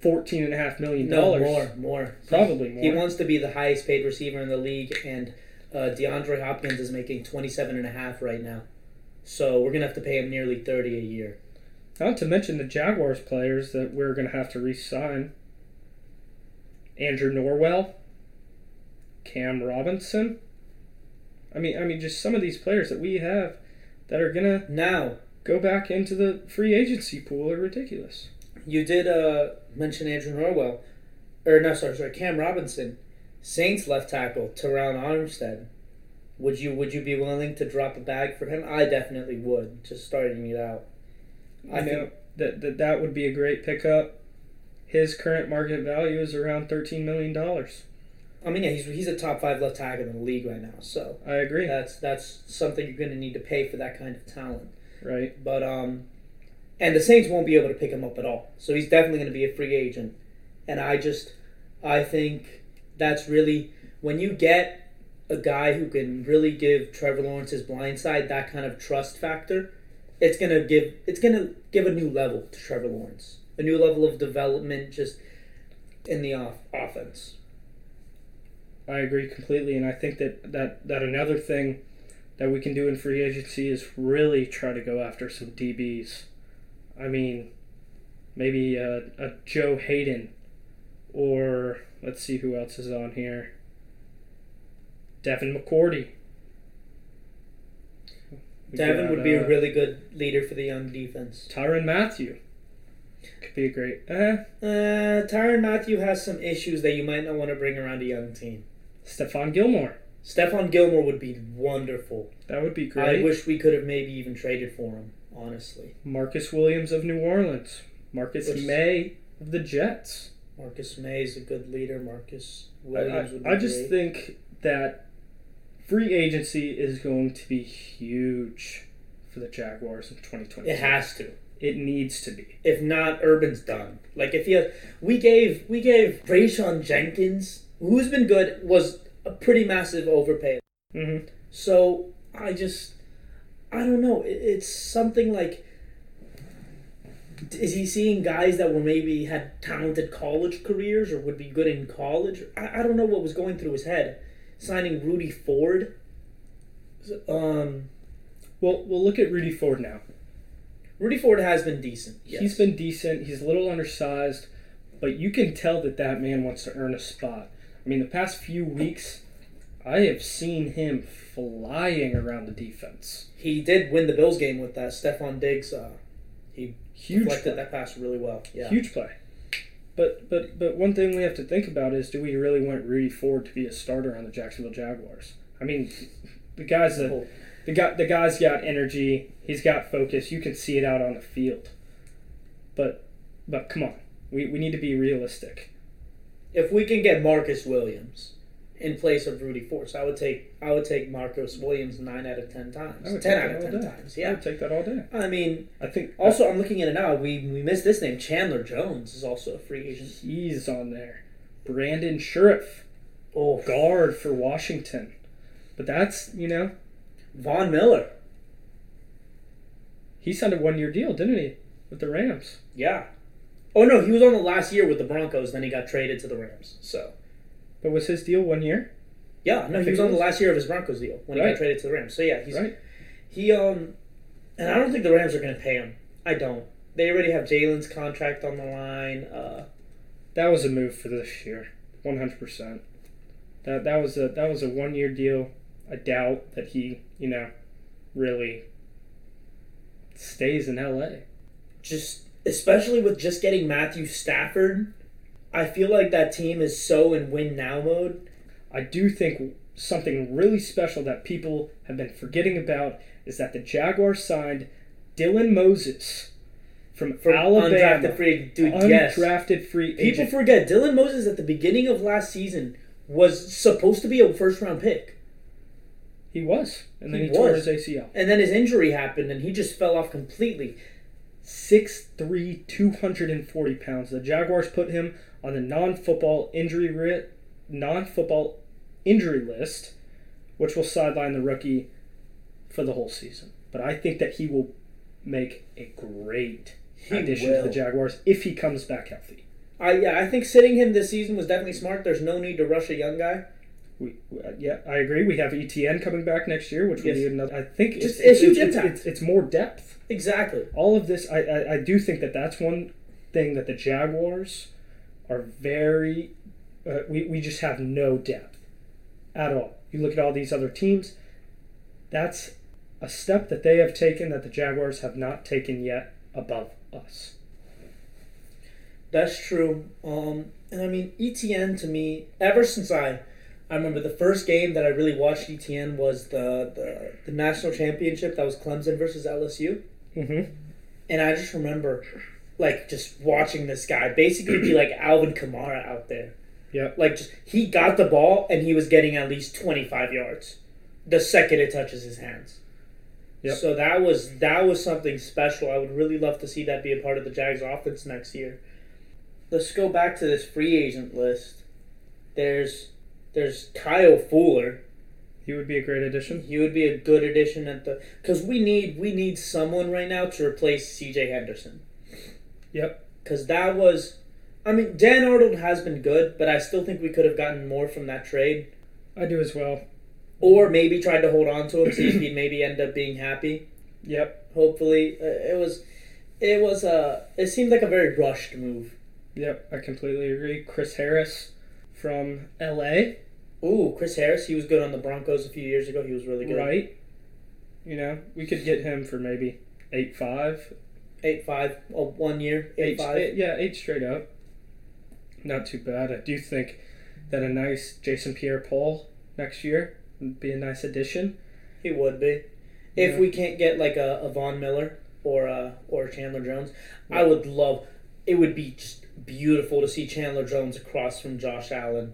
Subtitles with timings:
[0.00, 1.42] fourteen and a half million No, dollars.
[1.42, 2.16] more, more.
[2.28, 2.82] Probably more.
[2.82, 5.34] He wants to be the highest paid receiver in the league, and
[5.74, 8.62] uh, DeAndre Hopkins is making twenty-seven and a half right now.
[9.26, 11.36] So we're gonna have to pay him nearly thirty a year.
[11.98, 15.32] Not to mention the Jaguars players that we're going to have to re-sign.
[16.98, 17.94] Andrew Norwell,
[19.24, 20.38] Cam Robinson.
[21.54, 23.56] I mean, I mean, just some of these players that we have
[24.08, 28.28] that are going to Now, go back into the free agency pool are ridiculous.
[28.66, 30.80] you did uh, mention Andrew Norwell,
[31.46, 32.98] or no, sorry, sorry, Cam Robinson,
[33.40, 35.66] Saints left tackle, Terron Armstead.
[36.38, 38.64] Would you would you be willing to drop a bag for him?
[38.68, 39.84] I definitely would.
[39.84, 40.84] Just starting it out.
[41.72, 44.20] I I know think that, that that would be a great pickup.
[44.86, 47.84] His current market value is around thirteen million dollars.
[48.44, 50.74] I mean, yeah, he's he's a top five left tackle in the league right now.
[50.80, 51.66] So I agree.
[51.66, 54.68] that's that's something you're going to need to pay for that kind of talent.
[55.02, 55.42] right.
[55.42, 56.04] But um,
[56.78, 58.50] and the Saints won't be able to pick him up at all.
[58.58, 60.14] So he's definitely going to be a free agent.
[60.68, 61.32] And I just,
[61.82, 62.62] I think
[62.98, 64.85] that's really when you get
[65.28, 69.72] a guy who can really give Trevor Lawrence's blind side that kind of trust factor,
[70.20, 74.04] it's gonna give it's gonna give a new level to Trevor Lawrence, a new level
[74.04, 75.18] of development just
[76.06, 77.34] in the off- offense.
[78.88, 81.80] I agree completely, and I think that, that, that another thing
[82.38, 86.24] that we can do in free agency is really try to go after some DBs.
[86.98, 87.50] I mean,
[88.36, 90.32] maybe a, a Joe Haden,
[91.12, 93.55] or let's see who else is on here.
[95.26, 96.06] Devin McCourty.
[98.70, 101.48] We Devin got, would be uh, a really good leader for the young defense.
[101.52, 102.36] Tyrann Mathieu.
[103.42, 104.02] Could be a great.
[104.08, 108.02] Eh, Uh, Tyrann Mathieu has some issues that you might not want to bring around
[108.02, 108.64] a young team.
[109.04, 109.96] Stephon Gilmore.
[110.24, 112.30] Stephon Gilmore would be wonderful.
[112.46, 113.20] That would be great.
[113.20, 115.96] I wish we could have maybe even traded for him, honestly.
[116.04, 117.82] Marcus Williams of New Orleans.
[118.12, 120.30] Marcus Which- Maye of the Jets.
[120.56, 121.98] Marcus Maye is a good leader.
[121.98, 123.90] Marcus I, Williams would be I, I just great.
[123.90, 125.05] think that
[125.88, 128.86] free agency is going to be huge
[129.30, 130.68] for the Jaguars in 2020.
[130.68, 131.32] it has to.
[131.60, 132.58] It needs to be.
[132.64, 133.98] If not, Urban's done.
[134.14, 134.70] Like if you,
[135.00, 140.60] we gave we gave Rayshawn Jenkins, who's been good, was a pretty massive overpay.
[140.92, 141.18] hmm
[141.50, 142.94] So I just,
[143.72, 144.22] I don't know.
[144.22, 145.64] It, it's something like,
[147.52, 151.66] is he seeing guys that were maybe had talented college careers or would be good
[151.66, 152.42] in college?
[152.56, 154.18] I, I don't know what was going through his head.
[154.58, 155.94] Signing Rudy Ford.
[157.28, 157.88] Um,
[158.60, 160.00] Well, we'll look at Rudy Ford now.
[160.98, 162.18] Rudy Ford has been decent.
[162.24, 162.40] Yes.
[162.40, 163.26] He's been decent.
[163.26, 164.46] He's a little undersized,
[165.00, 167.48] but you can tell that that man wants to earn a spot.
[167.84, 169.20] I mean, the past few weeks,
[169.84, 173.26] I have seen him flying around the defense.
[173.36, 174.90] He did win the Bills game with that.
[174.92, 175.72] Stefon Diggs.
[175.72, 175.90] Uh,
[176.52, 177.62] he Huge deflected play.
[177.62, 178.42] that pass really well.
[178.54, 178.70] Yeah.
[178.70, 179.10] Huge play.
[179.96, 182.84] But but but one thing we have to think about is do we really want
[182.84, 185.34] Rudy Ford to be a starter on the Jacksonville Jaguars?
[185.60, 185.90] I mean,
[186.56, 187.26] the guy's a, Oh,
[187.66, 189.32] the guy the guy's got energy.
[189.42, 190.30] He's got focus.
[190.32, 191.70] You can see it out on the field.
[192.74, 193.04] But
[193.48, 193.94] but come on,
[194.30, 195.70] we, we need to be realistic.
[196.54, 198.34] if we can get Marcus Williams
[198.80, 202.26] in place of Rudy Ford, so I would take I would take Marcus Williams nine
[202.26, 203.08] out of ten times.
[203.08, 203.96] I would Ten take out that of all ten day.
[203.96, 204.18] times.
[204.18, 205.04] I would take that all day.
[205.12, 207.14] I mean, I think also I'm looking at it now.
[207.14, 208.18] We we missed this name.
[208.18, 210.10] Chandler Jones is also a free agent.
[210.22, 211.24] he's on there.
[211.64, 212.84] Brandon Scherff,
[213.34, 215.12] Oh, guard for Washington.
[215.76, 216.70] But that's you know
[217.34, 218.10] Von Miller.
[220.20, 221.54] he signed a one year deal, didn't he,
[221.90, 222.58] with the Rams?
[222.74, 223.04] Yeah.
[223.74, 225.52] Oh no, he was on the last year with the Broncos.
[225.52, 226.78] Then he got traded to the Rams.
[226.80, 227.12] So
[227.82, 228.92] But was his deal one year?
[229.44, 231.56] yeah, no, he was on the last year of his Broncos deal when he got
[231.56, 232.14] traded to the Rams.
[232.16, 232.76] So yeah, he's Right.
[233.30, 233.94] he um,
[234.58, 235.94] and I don't think the Rams are going to pay him.
[236.24, 236.64] I don't.
[236.96, 239.24] They already have Jalen's contract on the line.
[239.24, 239.66] Uh,
[240.34, 241.68] That was a move for this year,
[242.02, 242.82] one hundred percent.
[243.64, 245.50] That that was a that was a one year deal.
[245.90, 247.50] I doubt that he you know
[248.14, 248.64] really
[250.14, 251.22] stays in L.A.
[251.82, 254.92] just especially with just getting Matthew Stafford,
[255.56, 258.28] I feel like that team is so in win now mode.
[258.72, 263.58] I do think something really special that people have been forgetting about is that the
[263.58, 264.68] Jaguars signed
[265.16, 266.32] Dylan Moses
[266.94, 269.16] from, For Alabama, undrafted free dude, yes.
[269.16, 272.76] undrafted free People forget Dylan Moses at the beginning of last season
[273.08, 275.18] was supposed to be a first round pick.
[276.32, 278.08] he was, and then He he, tore his ACL.
[278.14, 280.76] And then his injury happened and he just fell off completely.
[281.46, 284.10] 6'3", 240 pounds.
[284.10, 287.24] The Jaguars put him on the non-football injury ri-
[287.68, 288.58] non-football
[289.04, 289.94] injury list,
[290.58, 291.88] which will sideline the rookie
[292.68, 293.52] for the whole season.
[293.70, 294.74] But I think that he will
[295.24, 299.44] make a great He addition to the Jaguars if he comes back healthy.
[299.78, 302.02] I yeah, I think sitting him this season was definitely smart.
[302.04, 303.44] There's no need to rush a young guy.
[303.98, 305.24] We, uh, yeah, I agree.
[305.24, 307.16] We have ETN coming back next year, which will Yes.
[307.18, 307.56] be another.
[307.56, 308.96] I think Just it's, huge it's, impact.
[308.98, 309.95] It's, it's more depth.
[310.08, 310.66] Exactly.
[310.74, 312.92] All of this, I, I, I do think that that's one
[313.32, 314.68] thing that the Jaguars
[315.28, 316.30] are very.
[316.88, 318.58] Uh, we, we just have no depth
[319.34, 319.74] at all.
[319.90, 321.14] You look at all these other teams,
[322.10, 322.52] that's
[323.00, 327.34] a step that they have taken that the Jaguars have not taken yet above us.
[329.10, 329.86] That's true.
[330.04, 333.20] Um, and I mean ETN to me, ever since I,
[333.70, 337.72] I remember the first game that I really watched ETN was the the, the national
[337.72, 339.82] championship that was Clemson versus LSU,
[340.16, 340.50] Mm-hmm.
[341.10, 342.04] and I just remember,
[342.58, 346.32] like just watching this guy basically be like Alvin Kamara out there.
[346.72, 346.92] Yeah.
[346.96, 350.56] Like just he got the ball and he was getting at least twenty five yards,
[351.06, 352.60] the second it touches his hands.
[353.42, 353.58] Yep.
[353.58, 355.70] So that was that was something special.
[355.70, 358.34] I would really love to see that be a part of the Jags offense next
[358.34, 358.58] year.
[359.50, 361.62] Let's go back to this free agent list.
[362.34, 362.88] There's
[363.34, 364.80] there's Kyle Fuller.
[365.46, 366.42] He would be a great addition.
[366.42, 370.08] He would be a good addition at the because we need we need someone right
[370.08, 371.30] now to replace C.J.
[371.30, 371.80] Henderson.
[372.72, 373.06] Yep.
[373.22, 374.18] Because that was,
[374.64, 377.68] I mean, Dan Arnold has been good, but I still think we could have gotten
[377.68, 378.68] more from that trade,
[379.16, 379.82] I do as well.
[380.40, 383.16] or maybe tried to hold on to him, see if he'd maybe end up being
[383.16, 383.68] happy.
[384.04, 384.52] Yep.
[384.54, 385.84] Hopefully, uh, it was,
[386.40, 388.94] it was a, it seemed like a very rushed move.
[389.34, 389.68] Yep.
[389.72, 390.62] I completely agree.
[390.64, 391.52] Chris Harris
[391.94, 393.18] from L.A.
[393.64, 396.02] Ooh, Chris Harris, he was good on the Broncos a few years ago.
[396.02, 396.56] He was really good.
[396.56, 396.96] Right.
[397.84, 399.58] You know, we could get him for maybe
[399.92, 400.72] eight five,
[401.24, 403.16] Eight five, oh, one year, eight, eight, five.
[403.16, 404.28] eight- yeah, eight straight up.
[405.42, 406.12] Not too bad.
[406.12, 406.78] I do think
[407.30, 411.38] that a nice Jason Pierre-Paul next year would be a nice addition.
[411.82, 412.42] He would be.
[412.96, 413.18] If Yeah.
[413.18, 416.70] we can't get like a, a Von Miller or a, or a Chandler Jones,
[417.10, 417.86] I would love.
[418.26, 422.12] It would be just beautiful to see Chandler Jones across from Josh Allen,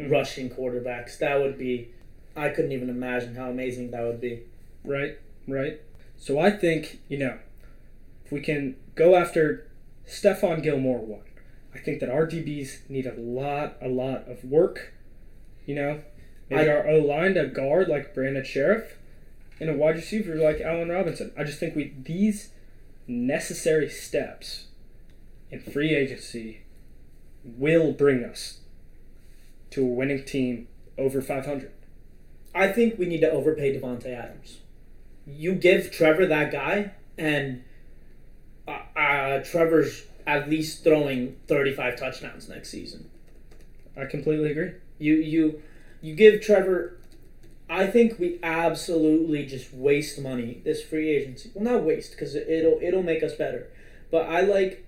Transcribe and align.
Mhm. 0.00 0.10
rushing 0.10 0.50
quarterbacks. 0.50 1.18
That 1.18 1.40
would 1.40 1.58
be. 1.58 1.88
I 2.36 2.48
couldn't 2.50 2.72
even 2.72 2.88
imagine 2.90 3.34
how 3.34 3.50
amazing 3.50 3.90
that 3.90 4.02
would 4.04 4.20
be. 4.20 4.40
Right, 4.84 5.18
right. 5.48 5.80
So 6.16 6.38
I 6.38 6.50
think, 6.50 6.98
you 7.08 7.18
know, 7.18 7.38
if 8.24 8.30
we 8.32 8.40
can 8.40 8.76
go 8.94 9.16
after 9.16 9.66
Stephon 10.06 10.62
Gilmore 10.62 10.98
one, 10.98 11.22
I 11.74 11.78
think 11.78 12.00
that 12.00 12.08
our 12.08 12.26
DBs 12.26 12.88
need 12.88 13.06
a 13.06 13.14
lot, 13.14 13.76
a 13.80 13.88
lot 13.88 14.28
of 14.28 14.44
work. 14.44 14.92
You 15.66 15.74
know, 15.74 16.00
maybe 16.48 16.70
I- 16.70 16.74
our 16.74 16.88
O 16.88 16.98
line 16.98 17.34
to 17.34 17.46
guard 17.46 17.88
like 17.88 18.14
Brandon 18.14 18.42
Scherff, 18.44 18.96
and 19.60 19.68
a 19.68 19.74
wide 19.74 19.96
receiver 19.96 20.34
like 20.36 20.60
Allen 20.60 20.88
Robinson. 20.88 21.32
I 21.36 21.44
just 21.44 21.58
think 21.58 21.74
we 21.76 21.92
these 22.02 22.50
necessary 23.06 23.88
steps 23.88 24.68
in 25.50 25.60
free 25.60 25.94
agency 25.94 26.60
will 27.44 27.92
bring 27.92 28.24
us 28.24 28.59
to 29.70 29.82
a 29.82 29.86
winning 29.86 30.24
team 30.24 30.68
over 30.98 31.22
500. 31.22 31.72
I 32.54 32.68
think 32.68 32.98
we 32.98 33.06
need 33.06 33.20
to 33.20 33.30
overpay 33.30 33.78
Davante 33.78 34.06
Adams. 34.06 34.58
You 35.26 35.54
give 35.54 35.92
Trevor 35.92 36.26
that 36.26 36.50
guy, 36.50 36.92
and 37.16 37.62
uh, 38.66 38.80
uh, 38.98 39.44
Trevor's 39.44 40.04
at 40.26 40.48
least 40.50 40.82
throwing 40.82 41.36
thirty-five 41.46 41.96
touchdowns 41.96 42.48
next 42.48 42.70
season. 42.70 43.08
I 43.96 44.06
completely 44.06 44.50
agree. 44.50 44.72
You 44.98 45.14
you 45.14 45.62
you 46.00 46.14
give 46.14 46.40
Trevor. 46.40 46.96
I 47.68 47.86
think 47.86 48.18
we 48.18 48.40
absolutely 48.42 49.46
just 49.46 49.72
waste 49.72 50.18
money 50.20 50.60
this 50.64 50.82
free 50.82 51.10
agency. 51.10 51.52
Well, 51.54 51.72
not 51.72 51.84
waste 51.84 52.12
because 52.12 52.34
it'll 52.34 52.78
it'll 52.82 53.04
make 53.04 53.22
us 53.22 53.34
better. 53.34 53.68
But 54.10 54.28
I 54.28 54.40
like 54.40 54.84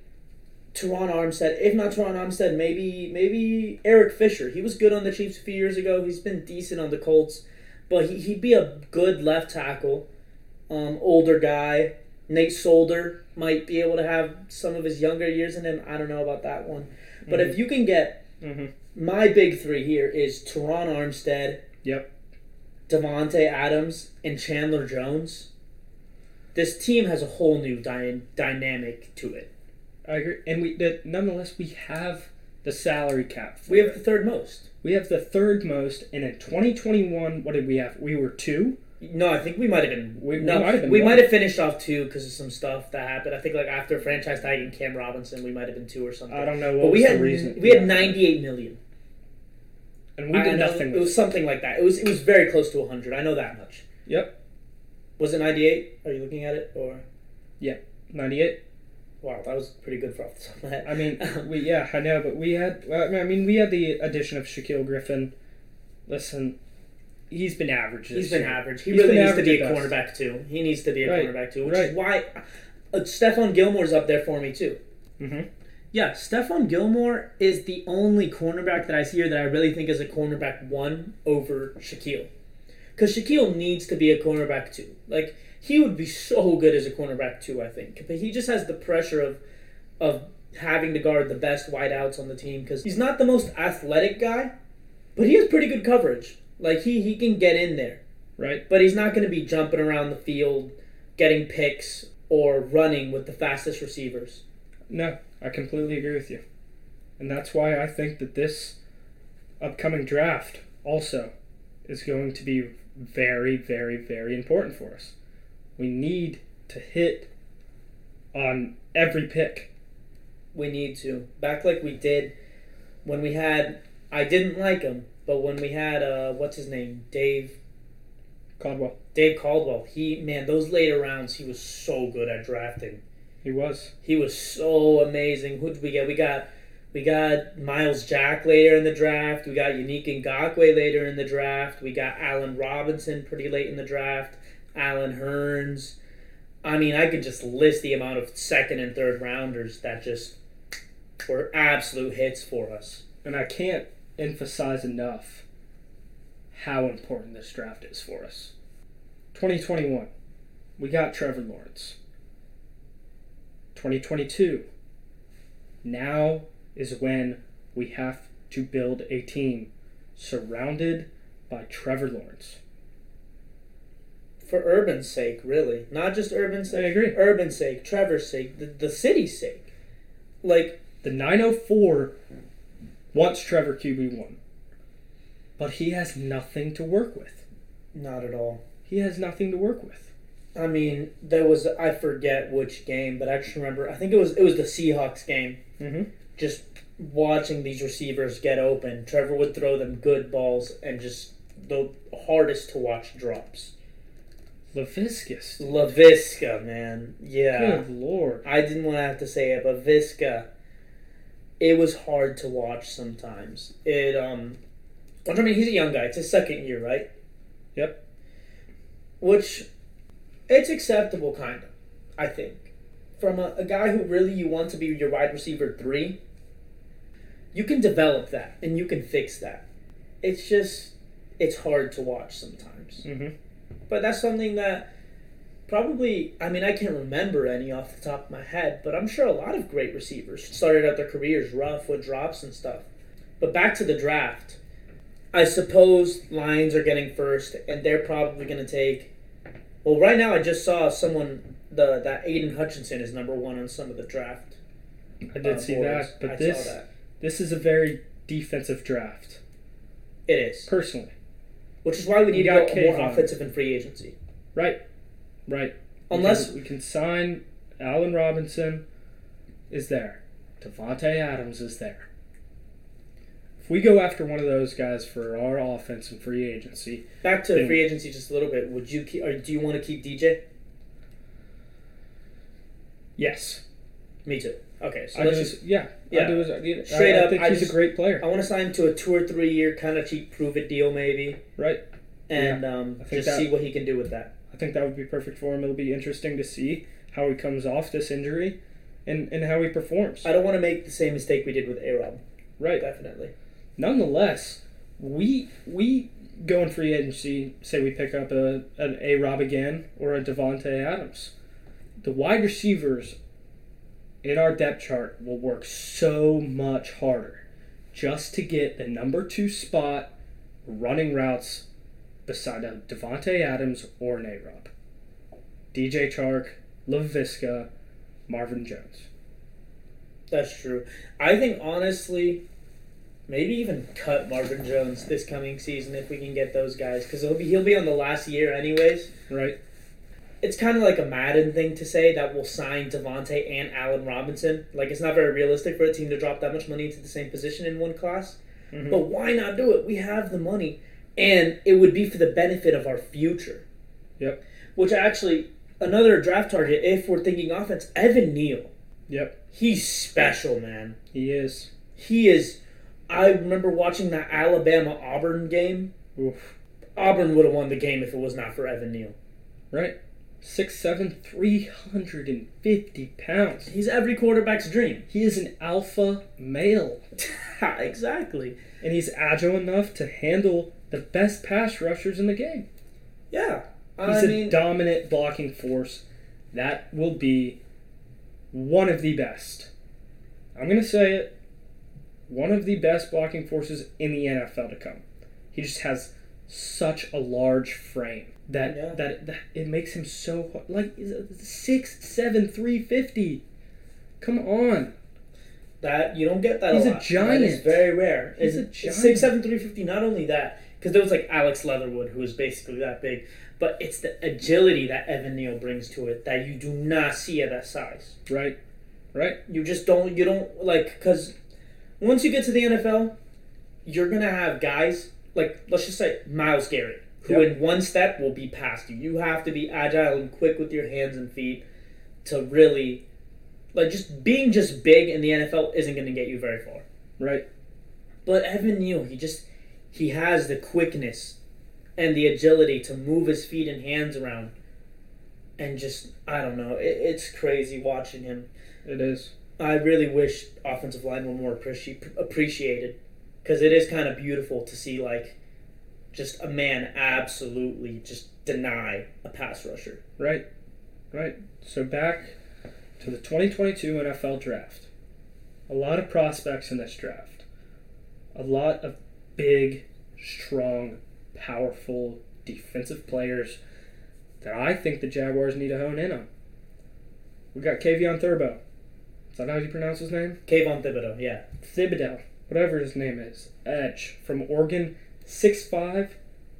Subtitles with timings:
[0.74, 1.61] Terron Armstead.
[1.61, 4.48] If not Terron Armstead, maybe maybe Eric Fisher.
[4.50, 6.04] He was good on the Chiefs a few years ago.
[6.04, 7.44] He's been decent on the Colts,
[7.90, 10.08] but he, he'd be a good left tackle.
[10.70, 11.94] Um, older guy.
[12.28, 15.82] Nate Solder might be able to have some of his younger years in him.
[15.87, 16.87] I don't know about that one.
[17.28, 19.04] But if you can get Mm-hmm.
[19.04, 22.11] my big three here is Terron Armstead, Yep.
[22.88, 25.50] Davante Adams, and Chandler Jones.
[26.54, 29.51] This team has a whole new dy- dynamic to it.
[30.08, 32.28] I agree, and we that nonetheless we have
[32.64, 33.58] the salary cap.
[33.58, 33.94] For We have it.
[33.94, 34.68] the third most.
[34.82, 37.96] we have the third most, and in 2021, what did we have?
[38.00, 38.78] We were two.
[39.00, 40.16] No, I think we might have been.
[40.20, 42.50] We- we no, might have been we might have finished off two because of some
[42.50, 43.34] stuff that happened.
[43.34, 46.36] I think like after franchise tagging Cam Robinson, we might have been two or something.
[46.38, 47.60] I don't know what but we had the reason.
[47.60, 48.78] we had 98 million.
[50.18, 50.94] and we I did know nothing.
[50.94, 51.78] It was something like that.
[51.80, 53.12] It was it was very close to 100.
[53.12, 53.84] I know that much.
[54.06, 54.40] Yep,
[55.18, 55.98] Was it 98?
[56.04, 57.00] Are you looking at it or?
[57.60, 57.76] Yeah,
[58.12, 58.60] 98.
[59.22, 60.85] Wow, that was pretty good for off the top of my head.
[60.88, 62.85] I mean, we yeah, I know, but we had.
[62.88, 65.32] well, I mean, we had the addition of Shaquill Griffin.
[66.08, 66.58] Listen,
[67.30, 68.08] he's been average.
[68.08, 68.50] This He's been year.
[68.50, 68.82] average.
[68.82, 70.44] He He's really needs to be a cornerback too.
[70.48, 71.85] He needs to be a Right, cornerback too, which right.
[71.90, 72.24] is why
[72.92, 74.78] uh, Stephon Gilmore's up there for me too.
[75.20, 75.48] Mhm.
[75.92, 79.88] Yeah, Stephon Gilmore is the only cornerback that I see here that I really think
[79.88, 82.26] is a cornerback one over Shaquill.
[82.96, 84.96] Because Shaquill needs to be a cornerback too.
[85.06, 87.62] Like he would be so good as a cornerback too.
[87.62, 88.05] I think.
[88.07, 89.38] But he just has the pressure of
[90.01, 90.25] of
[90.61, 94.20] having to guard the best wideouts on the team because he's not the most athletic
[94.20, 94.53] guy,
[95.16, 96.38] but he has pretty good coverage.
[96.59, 98.03] Like he he can get in there
[98.37, 98.68] right.
[98.68, 100.72] but he's not going to be jumping around the field,
[101.16, 104.42] getting picks, or running with the fastest receivers.
[104.88, 106.42] No, I completely agree with you.
[107.18, 108.77] And that's why I think that this
[109.61, 111.31] upcoming draft also
[111.87, 115.12] is going to be very, very, very important for us.
[115.78, 117.30] We need to hit
[118.35, 119.74] on every pick.
[120.54, 122.32] We need to back like we did
[123.04, 123.82] when we had.
[124.11, 127.58] I didn't like him, but when we had uh, what's his name, Dave
[128.58, 128.96] Caldwell.
[129.14, 129.85] Dave Caldwell.
[129.88, 133.02] He man, those later rounds, he was so good at drafting.
[133.42, 133.92] He was.
[134.02, 135.58] He was so amazing.
[135.58, 136.06] Who did we get?
[136.06, 136.48] We got
[136.92, 139.46] we got Myles Jack later in the draft.
[139.46, 141.82] We got Yannick Ngakoue later in the draft.
[141.82, 144.37] We got Allen Robinson pretty late in the draft.
[144.74, 145.96] Allen Hurns.
[146.64, 150.37] I mean, I could just list the amount of second and third rounders that just
[151.28, 153.04] were absolute hits for us.
[153.24, 153.87] And I can't
[154.18, 155.42] emphasize enough
[156.64, 158.52] how important this draft is for us.
[159.35, 160.08] 2021,
[160.78, 161.96] we got Trevor Lawrence.
[163.74, 164.64] 2022,
[165.82, 166.42] now
[166.76, 167.42] is when
[167.74, 169.72] we have to build a team
[170.14, 171.11] surrounded
[171.50, 172.58] by Trevor Lawrence.
[174.52, 175.86] For Urban's sake, really.
[175.90, 176.84] Not just Urban's sake.
[176.84, 177.16] I agree.
[177.16, 179.72] Urban's sake, Trevor's sake, the, the city's sake.
[180.42, 182.12] Like, The 904
[183.14, 184.34] wants Trevor QB1,
[185.56, 187.46] but he has nothing to work with.
[187.94, 188.60] not at all.
[188.84, 190.10] He has nothing to work with.
[190.54, 194.18] I mean, there was I forget which game, but I just remember I think it
[194.18, 195.56] was it was the Seahawks game.
[195.80, 196.10] Mm-hmm.
[196.36, 196.64] Just
[196.98, 201.32] watching these receivers get open, Trevor would throw them good balls and just
[201.68, 201.88] the
[202.26, 203.72] hardest to watch drops.
[204.74, 205.61] LaViscus.
[205.61, 207.76] Laviska, man, yeah.
[207.76, 208.42] Good lord.
[208.46, 210.46] I didn't want to have to say it, but Visca,
[211.61, 213.74] it was hard to watch sometimes.
[213.85, 214.58] It um,
[215.28, 216.04] I mean he's a young guy.
[216.04, 217.11] It's his second year, right?
[217.76, 218.04] Yep.
[219.20, 219.64] Which,
[220.48, 221.68] it's acceptable, kind of.
[222.18, 222.54] I think,
[223.20, 226.20] from a, a guy who really you want to be your wide receiver three.
[227.54, 229.66] You can develop that and you can fix that.
[230.22, 230.92] It's just
[231.38, 233.04] it's hard to watch sometimes.
[233.04, 233.37] Mm-hmm.
[233.88, 234.94] But that's something that
[235.68, 239.08] probably, I mean, I can't remember any off the top of my head, but I'm
[239.08, 242.82] sure a lot of great receivers started out their careers rough with drops and stuff.
[243.40, 244.58] But back to the draft,
[245.35, 249.12] I suppose Lions are getting first, and they're probably going to take.
[249.82, 253.68] Well, right now I just saw someone the that Aidan Hutchinson is number one on
[253.68, 254.56] some of the draft.
[255.22, 256.08] I did uh, see boards.
[256.08, 256.90] that, but I this saw that.
[257.20, 259.40] this is a very defensive draft.
[260.28, 261.12] It is, Personally,
[261.83, 264.14] which is why we need You to got go more offensive and free agency.
[264.55, 264.83] right,
[265.49, 265.75] right.
[266.11, 267.45] Unless Because we can sign
[267.81, 268.87] Allen Robinson
[269.71, 270.23] is there,
[270.61, 272.09] Davante Adams is there.
[273.61, 277.45] If we go after one of those guys for our offense and free agency, back
[277.45, 278.68] to free agency just a little bit.
[278.71, 280.42] Would you keep, or do you want to keep DJ?
[283.16, 283.62] yes,
[284.27, 284.55] Me too.
[284.83, 285.62] Okay, so I just.
[285.62, 286.25] yeah, Yeah.
[286.25, 286.40] I do.
[286.42, 288.21] I, Straight I, up, I think I he's just- a great player.
[288.23, 290.57] I want to sign him to a two or three year kind of cheap prove
[290.57, 291.81] it deal maybe, Right.
[292.29, 294.35] and um, just that- see what he can do with that.
[294.53, 295.62] I think that would be perfect for him.
[295.62, 298.61] It'll be interesting to see how he comes off this injury,
[299.07, 300.27] and and how he performs.
[300.27, 302.18] I don't want to make the same mistake we did with A Rob.
[302.59, 302.81] Right.
[302.81, 303.31] Definitely.
[303.77, 304.62] nonetheless,
[305.01, 306.11] we we
[306.47, 307.55] go in free agency.
[307.62, 311.31] Say we pick up a an A Rob again or a Davante Adams.
[312.03, 313.16] The wide receivers
[314.24, 317.46] in our depth chart will work so much harder
[317.92, 320.11] just to get the number two spot
[320.66, 321.66] running routes
[322.26, 324.68] beside a Davante Adams or Rob.
[325.74, 326.50] DJ Chark,
[326.88, 327.68] Laviska,
[328.28, 329.08] Marvin Jones.
[330.30, 330.87] That's true.
[331.20, 332.48] I think honestly,
[333.28, 337.22] maybe even cut Marvin Jones this coming season if we can get those guys because
[337.22, 339.11] he'll be he'll be on the last year anyways.
[339.30, 339.58] Right?
[340.42, 344.05] It's kind of like a Madden thing to say that we'll sign Davante and Allen
[344.05, 344.66] Robinson.
[344.74, 347.09] Like it's not very realistic for a team to drop that much money into the
[347.09, 348.38] same position in one class.
[348.72, 348.90] Mhm.
[348.90, 349.85] But why not do it?
[349.85, 350.81] We have the money,
[351.16, 353.62] and it would be for the benefit of our future.
[354.18, 354.42] Yep.
[354.74, 358.70] Which actually, another draft target, if we're thinking offense, Evan Neal.
[359.09, 359.38] Yep.
[359.52, 360.96] He's special, man.
[361.12, 361.70] He is.
[361.94, 362.61] He is.
[363.11, 365.92] I remember watching that Alabama Auburn game.
[366.18, 366.57] Oof.
[366.96, 369.12] Auburn would have won the game if it was not for Evan Neal.
[369.70, 369.98] Right?
[370.44, 373.68] Six seven, three hundred and fifty pounds.
[373.68, 375.05] He's every quarterback's dream.
[375.09, 377.00] He is an alpha male,
[377.62, 378.57] exactly.
[378.83, 382.68] and he's agile enough to handle the best pass rushers in the game.
[383.31, 383.62] Yeah.
[383.98, 386.05] He's I a mean, dominant blocking force.
[386.52, 387.61] That will be
[388.50, 389.70] one of the best.
[390.61, 391.38] I'm gonna say it.
[392.28, 395.02] One of the best blocking forces in the NFL to come.
[395.52, 396.14] He just has
[396.54, 398.94] such a large frame that Yeah.
[398.94, 400.64] that, that it makes him so hard.
[400.68, 400.92] like
[401.38, 403.42] six seven three fifty.
[404.20, 404.92] Come on,
[405.80, 406.74] That you don't get that.
[406.74, 407.42] He's a a giant.
[407.44, 408.36] is very rare.
[408.38, 408.96] He's And a giant.
[408.96, 409.82] Six seven three fifty.
[409.82, 413.24] Not only that, because there was like Alex Leatherwood, who was basically that big,
[413.58, 417.40] but it's the agility that Evan Neal brings to it that you do not see
[417.42, 418.14] at that size.
[418.30, 418.58] right,
[419.14, 420.16] right, You just don't.
[420.16, 421.34] You don't like because
[421.98, 423.16] once you get to the NFL,
[423.86, 427.53] you're gonna have guys like let's just say Myles Garrett, who Yep.
[427.53, 428.97] in one step will be past you.
[428.97, 431.64] You have to be agile and quick with your hands and feet
[432.27, 433.07] to really
[433.75, 436.83] like just being just big in the NFL isn't gonna get you very far.
[437.18, 437.49] right.
[438.25, 439.47] But Evan Neal, he just
[439.90, 441.38] he has the quickness
[441.99, 444.53] and the agility to move his feet and hands around,
[445.59, 448.49] and just I don't know, it, it's crazy watching him.
[448.87, 449.31] It is.
[449.61, 452.97] I really wish offensive line were more appreci- appreciated
[453.42, 455.38] because it is kind of beautiful to see like
[456.12, 460.02] just a man absolutely just deny a pass rusher.
[460.18, 460.46] Right,
[461.12, 461.37] right.
[461.61, 462.31] So back
[463.00, 464.87] to the 2022 NFL draft.
[465.70, 467.44] A lot of prospects in this draft.
[468.37, 468.96] A lot of
[469.37, 469.85] big,
[470.22, 470.98] strong,
[471.35, 473.59] powerful defensive players
[474.42, 476.28] that I think the Jaguars need to hone in on.
[477.55, 478.59] We got Kavion Thurbo.
[479.31, 480.38] Is that how you pronounce his name?
[480.46, 481.42] Kayvon Thibodeaux, yeah.
[481.74, 482.20] Thibodeaux,
[482.52, 483.48] whatever his name is.
[483.64, 486.10] Edge from Oregon, 6'5,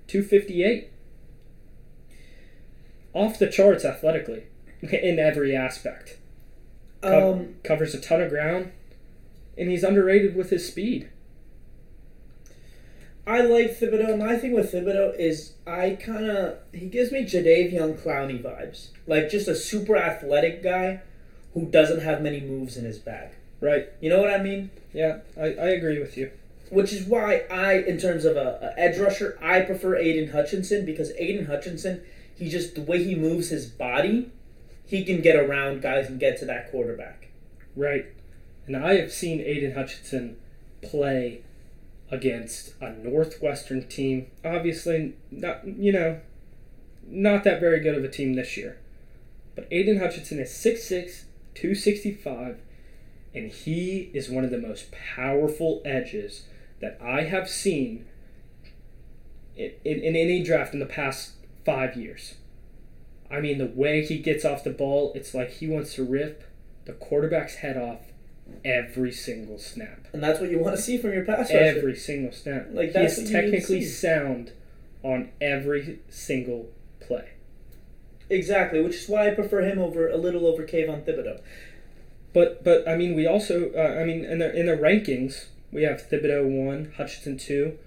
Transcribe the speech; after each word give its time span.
258. 0.07 0.91
Off 3.13 3.39
the 3.39 3.49
charts 3.49 3.85
athletically 3.85 4.45
in 4.83 5.19
every 5.19 5.55
aspect. 5.55 6.17
Co- 7.03 7.33
Um, 7.33 7.57
covers 7.65 7.95
a 7.95 8.01
ton 8.01 8.23
of 8.23 8.31
ground, 8.31 8.73
and 9.59 9.69
he's 9.69 9.85
underrated 9.85 10.35
with 10.35 10.51
his 10.51 10.67
speed. 10.67 11.09
I 13.27 13.41
like 13.43 13.79
Thibodeaux. 13.79 14.19
My 14.19 14.37
thing 14.37 14.53
with 14.53 14.73
Thibodeaux 14.73 15.17
is 15.19 15.53
I 15.67 15.91
kind 16.01 16.29
of 16.29 16.57
he 16.73 16.87
gives 16.87 17.13
me 17.13 17.25
Jadeveon 17.25 17.97
Clowney 17.99 18.43
vibes, 18.43 18.89
like 19.07 19.29
just 19.31 19.47
a 19.47 19.55
super 19.55 19.97
athletic 19.97 20.61
guy 20.63 21.03
who 21.55 21.67
doesn't 21.67 22.01
have 22.01 22.21
many 22.23 22.41
moves 22.41 22.77
in 22.77 22.85
his 22.85 22.99
bag. 22.99 23.31
Right. 23.63 23.91
You 24.01 24.11
know 24.11 24.21
what 24.21 24.35
I 24.35 24.43
mean? 24.43 24.71
Yeah, 24.93 25.21
I, 25.37 25.45
I 25.45 25.69
agree 25.69 26.01
with 26.01 26.17
you. 26.17 26.33
Which 26.71 26.93
is 26.93 27.07
why 27.07 27.45
I, 27.49 27.75
in 27.75 27.97
terms 27.97 28.25
of 28.25 28.37
a, 28.37 28.59
a 28.61 28.81
edge 28.81 28.99
rusher, 28.99 29.39
I 29.41 29.61
prefer 29.61 29.95
Aidan 29.97 30.33
Hutchinson 30.33 30.85
because 30.85 31.13
Aidan 31.17 31.47
Hutchinson, 31.47 32.03
he 32.35 32.49
just 32.49 32.75
the 32.75 32.83
way 32.83 33.05
he 33.05 33.15
moves 33.15 33.51
his 33.51 33.67
body, 33.67 34.33
he 34.85 35.05
can 35.05 35.21
get 35.23 35.37
around 35.37 35.81
guys 35.81 36.09
and 36.09 36.19
get 36.19 36.39
to 36.41 36.45
that 36.47 36.73
quarterback. 36.73 37.29
Right. 37.77 38.07
And 38.67 38.77
I 38.77 38.97
have 38.97 39.13
seen 39.13 39.41
Aidan 39.41 39.75
Hutchinson 39.75 40.39
play 40.83 41.43
against 42.11 42.75
a 42.81 42.91
Northwestern 42.91 43.87
team. 43.87 44.27
Obviously, 44.45 45.15
not 45.31 45.65
you 45.65 45.93
know, 45.93 46.21
not 47.07 47.45
that 47.45 47.61
very 47.61 47.79
good 47.79 47.95
of 47.95 48.03
a 48.03 48.09
team 48.09 48.35
this 48.35 48.57
year. 48.57 48.79
But 49.55 49.69
Aidan 49.71 49.99
Hutchinson 49.99 50.41
is 50.41 50.51
6'6", 50.51 51.25
265, 51.55 52.59
and 53.35 53.51
he 53.51 54.11
is 54.13 54.29
one 54.29 54.45
of 54.45 54.51
the 54.51 54.59
most 54.59 54.93
powerful 54.93 55.83
edges 55.85 56.45
that 56.81 56.99
I 57.03 57.23
have 57.23 57.49
seen 57.49 58.07
in, 59.57 59.73
in, 59.85 60.01
in 60.01 60.17
any 60.17 60.43
draft 60.43 60.75
in 60.75 60.81
the 60.81 60.87
past 60.87 61.33
five 61.65 61.97
years. 61.97 62.35
I 63.31 63.41
mean, 63.41 63.59
the 63.59 63.67
way 63.67 64.05
he 64.05 64.19
gets 64.19 64.45
off 64.45 64.65
the 64.65 64.71
ball, 64.71 65.13
it's 65.15 65.35
like 65.35 65.51
he 65.51 65.67
wants 65.67 65.95
to 65.95 66.05
rip 66.05 66.45
the 66.85 66.93
quarterback's 66.93 67.57
head 67.57 67.77
off 67.77 68.01
every 68.65 69.13
single 69.13 69.59
snap. 69.59 70.07
And 70.13 70.23
that's 70.23 70.41
what 70.41 70.51
you 70.51 70.59
want 70.59 70.77
to 70.77 70.83
see 70.83 70.99
from 70.99 71.13
your 71.13 71.25
pass 71.25 71.51
rusher. 71.51 71.59
Every 71.59 71.97
single 71.97 72.33
snap. 72.33 72.69
Like, 72.73 72.89
he 72.89 72.93
that's 72.93 73.19
is 73.19 73.25
what 73.25 73.31
you 73.31 73.37
need 73.37 73.45
to 73.45 73.51
technically 73.51 73.85
sound 73.85 74.53
on 75.03 75.31
every 75.41 76.01
single 76.11 76.69
play. 77.01 77.31
Exactly, 78.29 78.81
which 78.83 78.97
is 78.97 79.09
why 79.09 79.29
I 79.29 79.35
prefer 79.35 79.63
him 79.63 79.79
over 79.79 80.09
a 80.09 80.17
little 80.17 80.47
over 80.47 80.65
Kayvon 80.65 81.05
Thibodeaux. 81.05 81.41
But 82.33 82.65
but 82.65 82.89
I 82.89 82.97
mean, 82.97 83.15
we 83.15 83.27
also 83.27 83.73
uh, 83.77 84.01
I 84.01 84.05
mean 84.05 84.25
in 84.25 84.39
the 84.39 84.55
in 84.55 84.67
the 84.67 84.77
rankings 84.77 85.47
we 85.71 85.83
have 85.83 86.09
Thibodeaux 86.09 86.45
one, 86.45 86.93
Hutchinson 86.97 87.39
two, 87.39 87.79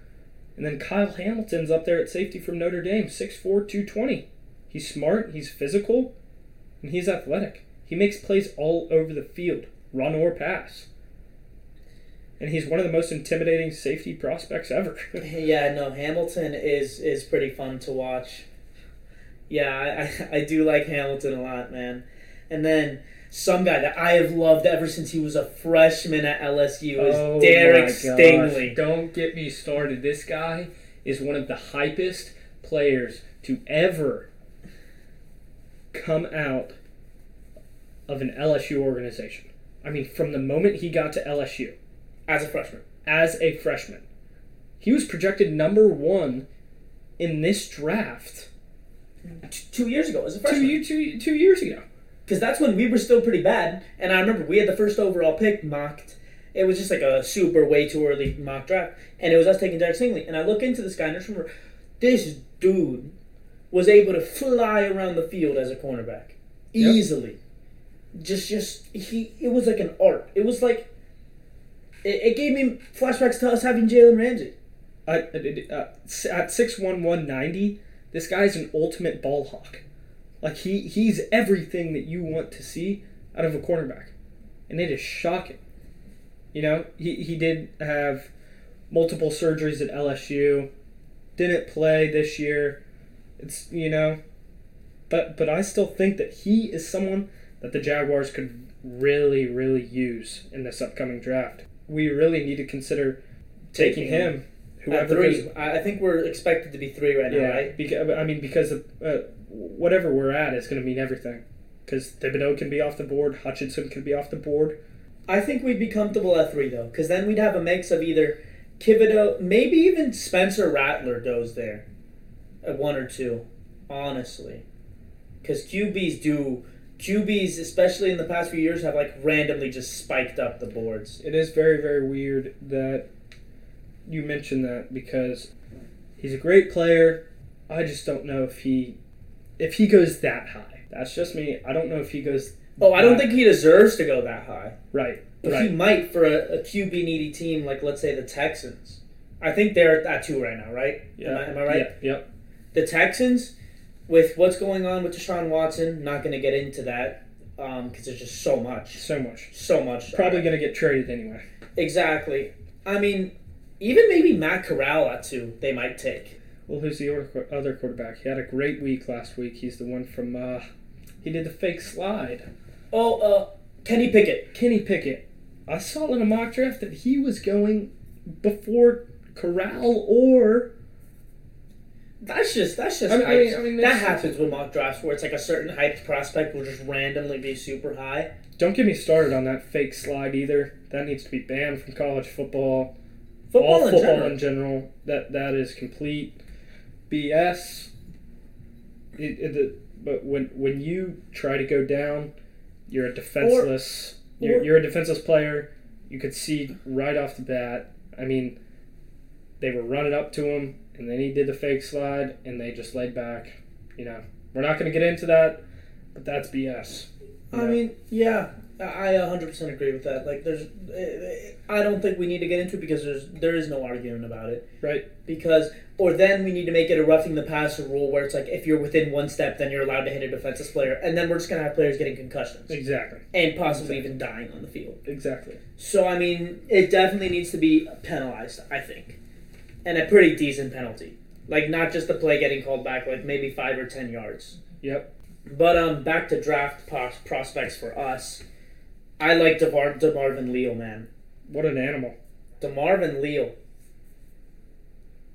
and 0.57 0.65
then 0.65 0.79
Kyle 0.79 1.11
Hamilton's 1.11 1.71
up 1.71 1.85
there 1.85 1.99
at 1.99 2.09
safety 2.09 2.39
from 2.39 2.57
Notre 2.57 2.81
Dame, 2.81 3.05
6'4", 3.05 3.43
220. 3.43 4.27
He's 4.69 4.91
smart, 4.91 5.31
he's 5.33 5.51
physical, 5.51 6.15
and 6.81 6.91
he's 6.91 7.07
athletic. 7.07 7.65
He 7.85 7.95
makes 7.95 8.17
plays 8.17 8.53
all 8.57 8.87
over 8.89 9.13
the 9.13 9.23
field, 9.23 9.65
run 9.93 10.15
or 10.15 10.31
pass. 10.31 10.87
And 12.39 12.49
he's 12.49 12.65
one 12.65 12.79
of 12.79 12.85
the 12.85 12.91
most 12.91 13.11
intimidating 13.11 13.71
safety 13.71 14.13
prospects 14.13 14.71
ever. 14.71 14.97
Yeah, 15.13 15.73
no, 15.73 15.91
Hamilton 15.91 16.53
is 16.53 16.99
is 16.99 17.23
pretty 17.23 17.49
fun 17.49 17.79
to 17.79 17.91
watch. 17.91 18.45
Yeah, 19.47 19.69
I, 19.69 20.35
I, 20.35 20.37
I 20.39 20.43
do 20.43 20.65
like 20.65 20.87
Hamilton 20.87 21.35
a 21.35 21.41
lot, 21.41 21.71
man. 21.71 22.03
And 22.49 22.65
then 22.65 23.01
some 23.37 23.65
guy 23.65 23.79
that 23.79 23.97
I 23.97 24.11
have 24.13 24.31
loved 24.31 24.65
ever 24.65 24.87
since 24.87 25.11
he 25.11 25.19
was 25.19 25.35
a 25.35 25.43
freshman 25.43 26.23
at 26.23 26.39
LSU 26.39 27.05
is 27.05 27.15
Oh 27.15 27.41
Derek. 27.41 27.89
Stingley. 27.89 28.73
Don't 28.73 29.13
get 29.13 29.35
me 29.35 29.49
started. 29.49 30.01
This 30.01 30.23
guy 30.23 30.69
is 31.03 31.19
one 31.19 31.35
of 31.35 31.49
the 31.49 31.55
hypest 31.73 32.29
players 32.63 33.23
to 33.43 33.59
ever 33.67 34.29
come 35.91 36.25
out 36.27 36.71
of 38.07 38.21
an 38.21 38.33
LSU 38.39 38.77
organization. 38.77 39.49
I 39.83 39.89
mean, 39.89 40.05
from 40.07 40.31
the 40.31 40.39
moment 40.39 40.77
he 40.77 40.89
got 40.89 41.11
to 41.13 41.23
LSU 41.27 41.73
As 42.29 42.41
a 42.41 42.47
freshman. 42.47 42.83
as 43.05 43.35
a 43.41 43.57
freshman, 43.57 44.03
he 44.79 44.93
was 44.93 45.03
projected 45.03 45.51
number 45.51 45.89
one 45.89 46.47
in 47.19 47.41
this 47.41 47.67
draft 47.67 48.47
two 49.73 49.89
years 49.89 50.07
ago 50.07 50.23
as 50.25 50.37
a 50.37 50.39
freshman. 50.39 50.69
ye- 50.69 50.83
two, 50.85 51.19
two 51.19 51.35
years 51.35 51.61
ago. 51.61 51.83
Because 52.25 52.39
that's 52.39 52.59
when 52.59 52.75
we 52.75 52.87
were 52.87 52.97
still 52.97 53.21
pretty 53.21 53.43
bad. 53.43 53.83
And 53.99 54.11
I 54.11 54.19
remember 54.19 54.45
we 54.45 54.57
had 54.57 54.67
the 54.67 54.75
first 54.75 54.97
overall 54.97 55.37
pick 55.37 55.63
mocked. 55.63 56.17
It 56.55 56.63
was 56.63 56.79
just 56.79 56.89
like 56.89 57.01
a 57.01 57.23
super 57.23 57.63
way 57.63 57.87
too 57.87 58.05
early 58.07 58.33
mock 58.39 58.65
draft. 58.65 58.93
And 59.19 59.31
it 59.31 59.37
was 59.37 59.45
us 59.45 59.59
taking 59.59 59.77
Derek 59.77 59.95
Stingley. 59.95 60.27
And 60.27 60.35
I 60.35 60.41
look 60.41 60.63
into 60.63 60.81
this 60.81 60.95
guy 60.95 61.05
and 61.05 61.15
I 61.15 61.19
just 61.19 61.29
remember 61.29 61.51
this 61.99 62.37
dude 62.59 63.11
was 63.69 63.87
able 63.87 64.13
to 64.13 64.21
fly 64.21 64.83
around 64.83 65.15
the 65.15 65.27
field 65.27 65.57
as 65.57 65.69
a 65.69 65.75
cornerback. 65.75 66.31
Yep. 66.73 66.95
Easily. 66.95 67.37
Just, 68.21 68.49
just, 68.49 68.85
he, 68.87 69.33
it 69.39 69.49
was 69.49 69.67
like 69.67 69.79
an 69.79 69.93
art. 70.01 70.29
It 70.33 70.45
was 70.45 70.61
like, 70.61 70.91
it, 72.03 72.21
it 72.23 72.37
gave 72.37 72.53
me 72.53 72.79
flashbacks 72.97 73.39
to 73.41 73.51
us 73.51 73.61
having 73.61 73.87
Jalen 73.87 74.17
Ramsey. 74.17 74.53
Uh, 75.07 75.85
at 76.31 76.51
six 76.51 76.79
one 76.79 77.03
one 77.03 77.27
ninety, 77.27 77.79
this 78.11 78.27
guy's 78.27 78.55
an 78.55 78.71
ultimate 78.73 79.21
ball 79.21 79.43
hawk. 79.43 79.81
Like 80.45 80.57
he 80.57 80.81
he's 80.81 81.21
everything 81.31 81.93
that 81.93 82.03
you 82.05 82.21
want 82.23 82.51
to 82.51 82.61
see 82.61 83.03
out 83.35 83.45
of 83.45 83.55
a 83.55 83.57
cornerback, 83.57 84.09
and 84.69 84.79
it 84.79 84.91
is 84.91 85.01
shocking. 85.01 85.57
You 86.53 86.61
know, 86.61 86.85
he 86.99 87.15
he 87.15 87.35
did 87.35 87.69
have 87.79 88.27
multiple 88.91 89.31
surgeries 89.31 89.81
at 89.81 89.91
LSU, 89.91 90.69
didn't 91.35 91.67
play 91.69 92.11
this 92.11 92.37
year. 92.37 92.85
It's 93.39 93.71
you 93.71 93.89
know, 93.89 94.19
but 95.09 95.35
but 95.35 95.49
I 95.49 95.63
still 95.63 95.87
think 95.87 96.17
that 96.17 96.31
he 96.31 96.65
is 96.65 96.87
someone 96.87 97.29
that 97.61 97.73
the 97.73 97.79
Jaguars 97.81 98.29
could 98.29 98.67
really 98.83 99.47
really 99.47 99.83
use 99.83 100.43
in 100.51 100.63
this 100.63 100.79
upcoming 100.79 101.19
draft. 101.21 101.63
We 101.87 102.09
really 102.09 102.45
need 102.45 102.57
to 102.57 102.67
consider 102.67 103.23
taking 103.73 104.03
Taking 104.03 104.07
him. 104.09 104.45
Whoever 104.81 105.15
three. 105.15 105.41
goes- 105.41 105.51
I 105.55 105.79
I 105.79 105.83
think 105.83 106.01
we're 106.01 106.23
expected 106.23 106.71
to 106.73 106.77
be 106.77 106.89
three 106.89 107.15
right 107.15 107.31
now, 107.31 107.37
yeah, 107.39 107.47
right? 107.47 107.75
because 107.75 108.11
I 108.11 108.23
mean 108.23 108.39
because 108.39 108.71
of, 108.71 108.85
uh, 109.03 109.17
whatever 109.55 110.13
we're 110.13 110.31
at 110.31 110.53
is 110.53 110.67
going 110.67 110.81
to 110.81 110.85
mean 110.85 110.99
everything. 110.99 111.43
Because 111.85 112.11
Thibodeaux 112.11 112.57
can 112.57 112.69
be 112.69 112.81
off 112.81 112.97
the 112.97 113.03
board, 113.03 113.39
Hutchinson 113.43 113.89
can 113.89 114.03
be 114.03 114.13
off 114.13 114.29
the 114.29 114.35
board. 114.35 114.79
I 115.27 115.39
think 115.39 115.63
we'd 115.63 115.79
be 115.79 115.87
comfortable 115.87 116.37
at 116.39 116.51
three 116.51 116.69
though, 116.69 116.87
because 116.87 117.07
then 117.07 117.27
we'd 117.27 117.37
have 117.37 117.55
a 117.55 117.61
mix 117.61 117.91
of 117.91 118.01
either 118.01 118.39
Kivido, 118.79 119.39
maybe 119.39 119.77
even 119.77 120.13
Spencer 120.13 120.69
Rattler 120.69 121.19
goes 121.19 121.55
there. 121.55 121.85
uh, 122.67 122.73
one 122.73 122.95
or 122.95 123.07
two, 123.07 123.45
honestly, 123.89 124.63
because 125.41 125.65
QBs 125.65 126.21
do 126.21 126.63
QBs, 126.97 127.59
especially 127.59 128.11
in 128.11 128.17
the 128.17 128.23
past 128.25 128.51
few 128.51 128.59
years, 128.59 128.83
have 128.83 128.95
like 128.95 129.15
randomly 129.23 129.69
just 129.69 129.97
spiked 129.97 130.39
up 130.39 130.59
the 130.59 130.65
boards. 130.65 131.21
It 131.21 131.35
is 131.35 131.51
very, 131.51 131.81
very 131.81 132.07
weird 132.07 132.55
that 132.61 133.07
you 134.07 134.21
mentioned 134.23 134.63
that 134.65 134.93
because 134.93 135.51
he's 136.17 136.33
a 136.33 136.37
great 136.37 136.71
player. 136.71 137.29
I 137.69 137.83
just 137.83 138.05
don't 138.05 138.25
know 138.25 138.43
if 138.43 138.59
he 138.59 138.97
if 139.59 139.75
he 139.75 139.87
goes 139.87 140.21
that 140.21 140.49
high. 140.49 140.83
That's 140.91 141.13
just 141.13 141.35
me. 141.35 141.59
I 141.67 141.73
don't 141.73 141.89
know 141.89 141.97
if 141.97 142.11
he 142.11 142.21
goes. 142.21 142.53
Oh, 142.79 142.93
I 142.93 143.01
don't 143.01 143.17
think 143.17 143.31
he 143.31 143.43
deserves 143.43 143.95
to 143.97 144.05
go 144.05 144.21
that 144.21 144.45
high, 144.47 144.73
right. 144.91 145.23
but 145.41 145.53
right. 145.53 145.69
he 145.69 145.75
might 145.75 146.11
for 146.11 146.25
a, 146.25 146.59
a 146.59 146.59
QB 146.59 146.91
needy 146.91 147.31
team 147.31 147.65
like 147.65 147.81
let's 147.83 148.01
say 148.01 148.15
the 148.15 148.23
Texans. 148.23 149.01
I 149.41 149.51
think 149.51 149.73
they're 149.73 150.05
at 150.07 150.23
two 150.23 150.41
right 150.41 150.57
now, 150.57 150.71
right? 150.71 151.01
yeah. 151.17 151.29
Am 151.29 151.37
I, 151.37 151.43
am 151.43 151.57
I 151.57 151.63
right? 151.63 151.77
Yeah. 152.01 152.11
Yep. 152.13 152.31
The 152.73 152.87
Texans, 152.87 153.55
with 154.07 154.37
what's 154.37 154.57
going 154.57 154.85
on 154.85 155.03
with 155.03 155.15
Deshaun 155.15 155.49
Watson, 155.49 156.03
not 156.03 156.23
going 156.23 156.31
to 156.31 156.39
get 156.39 156.53
into 156.53 156.81
that 156.83 157.27
um, 157.59 157.89
because 157.89 158.05
there's 158.05 158.19
just 158.19 158.41
so 158.41 158.57
much, 158.57 158.97
So 158.97 159.19
much. 159.19 159.49
so 159.53 159.83
much. 159.83 160.13
Probably 160.13 160.41
going 160.41 160.59
to 160.59 160.65
get 160.65 160.75
traded 160.75 161.09
anyway. 161.09 161.43
exactly. 161.77 162.53
I 162.85 162.99
mean, 162.99 163.31
even 163.79 164.09
maybe 164.09 164.33
Matt 164.33 164.65
Corral 164.65 165.09
at 165.09 165.23
two, 165.23 165.57
they 165.61 165.71
might 165.71 165.97
take. 165.97 166.41
Well, 166.67 166.79
who's 166.79 166.97
the 166.97 167.09
other 167.51 167.73
quarterback? 167.75 168.19
He 168.23 168.29
had 168.29 168.39
a 168.39 168.43
great 168.43 168.81
week 168.81 169.07
last 169.07 169.37
week. 169.37 169.57
He's 169.57 169.77
the 169.77 169.85
one 169.85 170.03
from. 170.05 170.35
Uh, 170.35 170.61
he 171.23 171.31
did 171.31 171.45
the 171.45 171.49
fake 171.51 171.81
slide. 171.81 172.51
Oh, 172.91 173.19
uh, 173.19 173.49
Kenny 173.83 174.09
Pickett. 174.09 174.53
Kenny 174.53 174.79
Pickett. 174.79 175.29
I 175.67 175.77
saw 175.79 176.13
in 176.13 176.21
a 176.21 176.25
mock 176.25 176.53
draft 176.53 176.79
that 176.81 176.93
he 176.93 177.17
was 177.17 177.39
going 177.39 177.91
before 178.41 179.05
Corral 179.35 180.05
or 180.07 180.71
That's 182.21 182.53
just 182.53 182.77
that's 182.77 182.99
just 182.99 183.13
I 183.13 183.17
mean- 183.17 183.27
I 183.27 183.35
mean- 183.35 183.53
I 183.55 183.57
mean, 183.59 183.77
that 183.77 183.99
happens 183.99 184.37
with 184.37 184.49
mock 184.49 184.71
drafts 184.73 185.03
where 185.03 185.13
it's 185.13 185.21
like 185.23 185.33
a 185.33 185.39
certain 185.39 185.75
hyped 185.75 186.05
prospect 186.05 186.55
will 186.55 186.63
just 186.63 186.81
randomly 186.83 187.37
be 187.37 187.53
super 187.55 187.95
high. 187.95 188.31
Don't 188.57 188.73
get 188.75 188.85
me 188.85 188.93
started 188.93 189.33
on 189.33 189.43
that 189.45 189.63
fake 189.63 189.93
slide 189.93 190.33
either. 190.33 190.73
That 190.91 191.05
needs 191.07 191.23
to 191.25 191.29
be 191.31 191.39
banned 191.39 191.81
from 191.81 191.93
college 191.93 192.27
football. 192.27 192.95
Football 193.51 193.73
all 193.73 193.87
in 193.87 193.93
football 193.93 194.11
general. 194.15 194.31
in 194.31 194.37
general. 194.39 194.91
That 195.05 195.31
that 195.33 195.53
is 195.53 195.73
complete 195.75 196.41
BS. 197.15 197.89
It, 199.17 199.39
it, 199.39 199.53
the- 199.53 199.75
but 200.03 200.23
when 200.23 200.51
when 200.53 200.81
you 200.81 201.21
try 201.31 201.57
to 201.57 201.63
go 201.65 201.83
down, 201.83 202.33
you're 202.87 203.07
a 203.07 203.13
defenseless. 203.15 204.15
you're, 204.39 204.59
or- 204.59 204.63
you're 204.63 204.77
a 204.77 204.81
defenseless 204.81 205.19
player. 205.19 205.71
You 206.09 206.19
could 206.19 206.33
see 206.35 206.77
right 206.85 207.17
off 207.17 207.35
the 207.37 207.41
bat. 207.41 207.91
I 208.17 208.25
mean, 208.25 208.59
they 209.59 209.71
were 209.71 209.81
running 209.81 210.13
up 210.13 210.31
to 210.33 210.45
him, 210.45 210.75
and 210.95 211.09
then 211.09 211.19
he 211.19 211.33
did 211.33 211.47
the 211.47 211.53
fake 211.53 211.81
slide, 211.81 212.37
and 212.45 212.61
they 212.61 212.71
just 212.71 212.93
laid 212.93 213.15
back. 213.15 213.63
You 213.97 214.05
know, 214.05 214.23
we're 214.53 214.61
not 214.61 214.77
going 214.77 214.91
to 214.91 214.97
get 214.97 215.01
into 215.07 215.25
that, 215.25 215.63
but 216.13 216.23
that's 216.25 216.49
BS. 216.49 217.07
I 217.51 217.65
mean, 217.65 217.95
yeah, 218.09 218.51
I 218.79 219.13
100% 219.13 219.73
agree 219.73 219.93
with 219.93 220.03
that. 220.03 220.27
Like, 220.27 220.43
there's, 220.43 220.67
eh, 220.93 221.53
I 221.69 221.81
don't 221.81 222.01
think 222.01 222.19
we 222.19 222.27
need 222.27 222.39
to 222.39 222.47
get 222.47 222.59
into 222.59 222.75
it 222.77 222.81
because 222.81 223.03
there's 223.03 223.29
there 223.31 223.55
is 223.55 223.69
no 223.69 223.83
argument 223.83 224.25
about 224.25 224.49
it. 224.49 224.69
Right. 224.81 225.05
Because, 225.25 225.71
or 225.97 226.13
then 226.13 226.43
we 226.43 226.51
need 226.51 226.65
to 226.65 226.71
make 226.71 226.89
it 226.89 226.99
a 226.99 227.05
roughing 227.05 227.35
the 227.35 227.43
passer 227.43 227.83
rule 227.83 228.11
where 228.11 228.25
it's 228.25 228.33
like 228.33 228.47
if 228.47 228.67
you're 228.67 228.79
within 228.79 229.11
one 229.11 229.29
step, 229.29 229.57
then 229.57 229.71
you're 229.71 229.83
allowed 229.83 230.03
to 230.03 230.11
hit 230.11 230.23
a 230.23 230.27
defenseless 230.29 230.71
player, 230.71 230.93
and 231.01 231.17
then 231.17 231.29
we're 231.29 231.37
just 231.37 231.49
gonna 231.49 231.63
have 231.63 231.75
players 231.75 231.97
getting 231.97 232.15
concussions 232.15 232.69
Exactly. 232.69 233.19
and 233.33 233.55
possibly 233.57 233.97
even 233.97 234.17
dying 234.17 234.51
on 234.51 234.61
the 234.61 234.67
field. 234.67 234.97
Exactly. 235.05 235.57
So 235.77 236.07
I 236.07 236.17
mean, 236.19 236.65
it 236.69 236.91
definitely 236.91 237.29
needs 237.29 237.51
to 237.51 237.57
be 237.57 237.87
penalized. 238.03 238.59
I 238.71 238.79
think, 238.79 239.19
and 239.85 239.97
a 239.97 240.05
pretty 240.05 240.35
decent 240.35 240.73
penalty. 240.73 241.17
Like 241.47 241.69
not 241.69 241.91
just 241.91 242.07
the 242.07 242.15
play 242.15 242.39
getting 242.39 242.63
called 242.63 242.83
back, 242.83 243.07
like 243.07 243.23
maybe 243.23 243.51
five 243.51 243.77
or 243.77 243.85
ten 243.85 244.11
yards. 244.11 244.57
Yep. 244.81 245.13
But 245.57 245.77
um, 245.77 246.03
back 246.03 246.27
to 246.29 246.41
draft 246.41 246.87
pos- 246.87 247.19
prospects 247.23 247.77
for 247.77 247.97
us. 247.97 248.43
I 249.21 249.35
like 249.35 249.59
DeMar- 249.59 249.93
DeMarvin 249.99 250.51
Leal, 250.51 250.73
man. 250.75 251.07
What 251.47 251.65
an 251.65 251.77
animal. 251.77 252.15
DeMarvin 252.61 253.21
Leal 253.21 253.53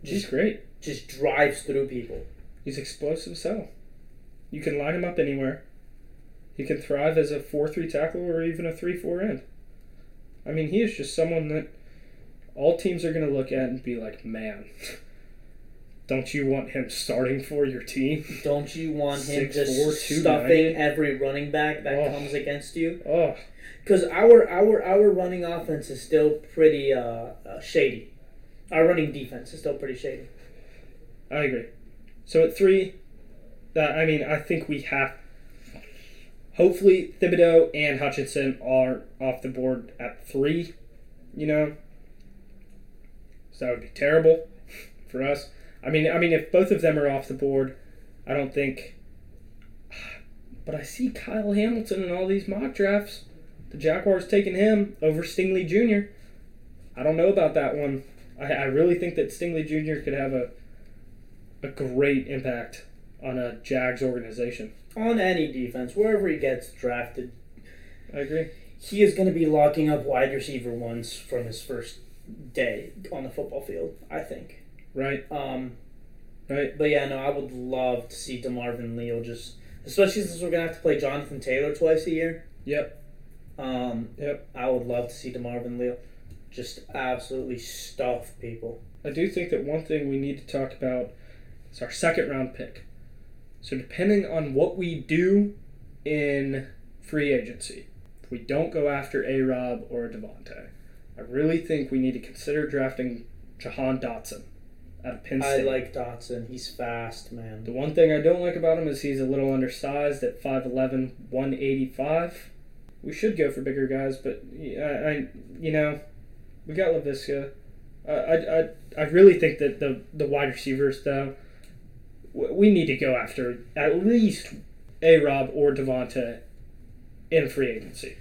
He's 0.03 0.27
great. 0.27 0.61
just 0.81 1.09
drives 1.09 1.63
through 1.63 1.89
people. 1.89 2.25
He's 2.65 2.79
explosive 2.79 3.41
hell. 3.43 3.69
You 4.51 4.61
can 4.61 4.79
line 4.79 4.95
him 4.95 5.05
up 5.05 5.19
anywhere. 5.19 5.63
He 6.57 6.65
can 6.65 6.79
thrive 6.79 7.17
as 7.19 7.31
a 7.31 7.41
4 7.41 7.69
3 7.69 7.89
tackle 7.89 8.23
or 8.23 8.43
even 8.43 8.67
a 8.67 8.73
3 8.75 8.97
4 8.97 9.21
end. 9.21 9.43
I 10.47 10.51
mean, 10.53 10.69
he 10.71 10.81
is 10.83 10.97
just 10.97 11.15
someone 11.15 11.49
that 11.49 11.69
all 12.55 12.77
teams 12.77 13.05
are 13.05 13.13
going 13.13 13.27
to 13.27 13.33
look 13.33 13.53
at 13.53 13.69
and 13.69 13.83
be 13.83 13.97
like, 13.97 14.25
man, 14.25 14.65
don't 16.07 16.33
you 16.35 16.47
want 16.47 16.71
him 16.71 16.91
starting 16.91 17.41
for 17.43 17.65
your 17.65 17.83
team? 17.83 18.25
Don't 18.43 18.75
you 18.75 18.93
want 18.93 19.23
him 19.23 19.45
6'4", 19.49 19.53
just 19.53 20.09
290? 20.09 20.21
stuffing 20.21 20.77
every 20.77 21.17
running 21.17 21.51
back 21.51 21.85
that 21.85 21.95
Oh. 21.95 22.11
comes 22.13 22.33
against 22.35 22.75
you? 22.77 23.01
Oh, 23.07 23.37
Because 23.85 24.05
our 24.05 24.49
our 24.51 24.83
our 24.85 25.11
running 25.11 25.45
offense 25.45 25.89
is 25.91 26.03
still 26.03 26.31
pretty 26.53 26.93
uh, 26.93 27.01
uh, 27.47 27.61
shady. 27.61 28.11
Our 28.71 28.87
running 28.87 29.13
defense 29.13 29.53
is 29.53 29.61
still 29.61 29.75
pretty 29.75 29.97
shady. 29.97 30.29
I 31.31 31.39
agree. 31.39 31.67
So 32.25 32.45
at 32.45 32.57
3, 32.57 32.95
that 33.75 33.99
I 33.99 34.05
mean, 34.05 34.23
I 34.23 34.39
think 34.39 34.69
we 34.69 34.83
have. 34.83 35.15
Hopefully, 36.57 37.15
Thibodeaux 37.21 37.71
and 37.75 38.01
Hutchinson 38.01 38.59
are 38.63 39.03
off 39.21 39.43
the 39.43 39.49
board 39.49 39.93
at 39.99 40.27
3, 40.29 40.75
you 41.35 41.47
know? 41.47 41.77
So 43.53 43.67
that 43.67 43.73
would 43.73 43.81
be 43.83 43.89
terrible 43.89 44.49
for 45.09 45.23
us. 45.23 45.51
I 45.85 45.91
mean, 45.91 46.11
I 46.11 46.19
mean, 46.19 46.33
if 46.33 46.53
both 46.53 46.71
of 46.71 46.83
them 46.83 46.99
are 46.99 47.09
off 47.11 47.29
the 47.29 47.35
board, 47.35 47.77
I 48.27 48.35
don't 48.35 48.55
think. 48.55 48.97
But 50.67 50.75
I 50.75 50.83
see 50.83 51.11
Kyle 51.11 51.53
Hamilton 51.53 52.05
in 52.05 52.13
all 52.15 52.29
these 52.29 52.47
mock 52.47 52.75
drafts. 52.75 53.25
The 53.71 53.79
Jaguars 53.79 54.29
taking 54.29 54.55
him 54.55 54.97
over 55.03 55.23
Stingley 55.23 55.67
Jr. 55.67 56.13
I 56.97 57.03
don't 57.03 57.17
know 57.17 57.29
about 57.29 57.55
that 57.55 57.77
one. 57.77 58.05
I, 58.41 58.45
I 58.53 58.65
really 58.65 58.95
think 58.97 59.15
that 59.17 59.29
Stingley 59.29 59.67
Jr. 59.67 60.03
could 60.03 60.15
have 60.15 60.33
a 60.33 60.51
a 61.63 61.69
great 61.69 62.27
impact 62.27 62.87
on 63.23 63.39
a 63.39 63.57
Jags 63.57 64.03
organization. 64.03 64.73
On 64.97 65.21
any 65.21 65.53
defense, 65.53 65.95
wherever 65.95 66.27
he 66.27 66.39
gets 66.39 66.73
drafted, 66.73 67.33
I 68.15 68.21
agree. 68.21 68.49
he 68.81 69.03
is 69.03 69.15
going 69.15 69.29
to 69.29 69.35
be 69.35 69.45
locking 69.47 69.91
up 69.91 70.05
wide 70.05 70.33
receiver 70.33 70.71
ones 70.73 71.15
from 71.17 71.45
his 71.45 71.61
first 71.63 71.99
day 72.55 72.93
on 73.13 73.25
the 73.25 73.31
football 73.31 73.61
field. 73.61 73.95
I 74.11 74.21
think. 74.21 74.63
Right, 74.95 75.31
Um, 75.31 75.73
right. 76.49 76.77
but 76.77 76.89
yeah, 76.91 77.05
no, 77.07 77.19
I 77.19 77.29
would 77.31 77.53
love 77.53 78.09
to 78.09 78.17
see 78.17 78.41
Demarvin 78.43 78.97
Leal 78.97 79.23
just, 79.23 79.55
especially 79.85 80.23
since 80.23 80.41
we're 80.43 80.51
gonna 80.51 80.67
have 80.67 80.77
to 80.77 80.83
play 80.83 80.99
Jonathan 80.99 81.39
Taylor 81.41 81.75
twice 81.75 82.07
a 82.07 82.11
year. 82.11 82.45
Yep, 82.65 83.01
Um, 83.59 84.09
yep. 84.19 84.49
I 84.55 84.69
would 84.71 84.87
love 84.87 85.09
to 85.09 85.15
see 85.15 85.31
Demarvin 85.33 85.79
Leal 85.79 85.97
just 86.51 86.81
absolutely 86.95 87.59
stuff 87.59 88.33
people. 88.41 88.81
I 89.05 89.11
do 89.11 89.29
think 89.29 89.51
that 89.51 89.65
one 89.65 89.85
thing 89.85 90.09
we 90.09 90.19
need 90.19 90.39
to 90.39 90.47
talk 90.47 90.73
about 90.73 91.13
is 91.73 91.81
our 91.81 91.91
second 91.91 92.29
round 92.31 92.55
pick. 92.55 92.85
So 93.61 93.77
depending 93.77 94.27
on 94.27 94.55
what 94.55 94.77
we 94.77 94.95
do 94.95 95.55
in 96.05 96.69
free 97.03 97.33
agency, 97.33 97.87
if 98.23 98.31
we 98.31 98.39
don't 98.39 98.73
go 98.73 98.89
after 98.89 99.25
A 99.25 99.41
Rob 99.41 99.87
or 99.91 100.09
Davante, 100.09 100.69
I 101.17 101.21
really 101.21 101.59
think 101.59 101.91
we 101.91 101.99
need 101.99 102.13
to 102.13 102.21
consider 102.21 102.67
drafting 102.67 103.27
Jahan 103.59 104.01
Dotson 104.01 104.43
out 105.05 105.15
of 105.15 105.25
Penn 105.25 105.43
I 105.43 105.59
like 105.59 105.95
Dotson. 105.95 106.49
He's 106.49 106.69
fast, 106.69 107.33
man. 107.33 107.65
The 107.65 107.73
one 107.73 107.95
thing 107.95 108.13
I 108.13 108.21
don't 108.21 108.41
like 108.41 108.57
about 108.57 108.79
him 108.79 108.89
is 108.89 109.03
he's 109.03 109.21
a 109.21 109.25
little 109.25 109.53
undersized 109.53 110.23
at 110.23 110.43
5'11", 110.43 111.13
185. 111.31 112.51
We 113.03 113.13
should 113.13 113.37
go 113.37 113.51
for 113.51 113.63
bigger 113.63 113.87
guys, 113.87 114.19
but 114.19 114.43
I, 114.55 115.09
I 115.09 115.29
you 115.59 115.73
know, 115.73 116.01
we 116.67 116.75
got 116.75 116.93
Laviska. 116.93 117.51
I, 118.09 118.13
I, 118.13 118.59
I, 118.61 118.69
I 118.99 119.03
really 119.05 119.39
think 119.39 119.59
that 119.59 119.79
the 119.81 120.01
the 120.13 120.27
wide 120.27 120.49
receivers 120.49 121.03
though, 121.05 121.35
w- 122.35 122.55
we 122.55 122.71
need 122.71 122.87
to 122.87 122.97
go 122.97 123.15
after 123.17 123.59
at 123.77 124.05
least 124.05 124.55
a 125.03 125.19
Rob 125.19 125.51
or 125.55 125.73
Davante 125.73 126.41
in 127.31 127.49
free 127.49 127.71
agency. 127.71 128.17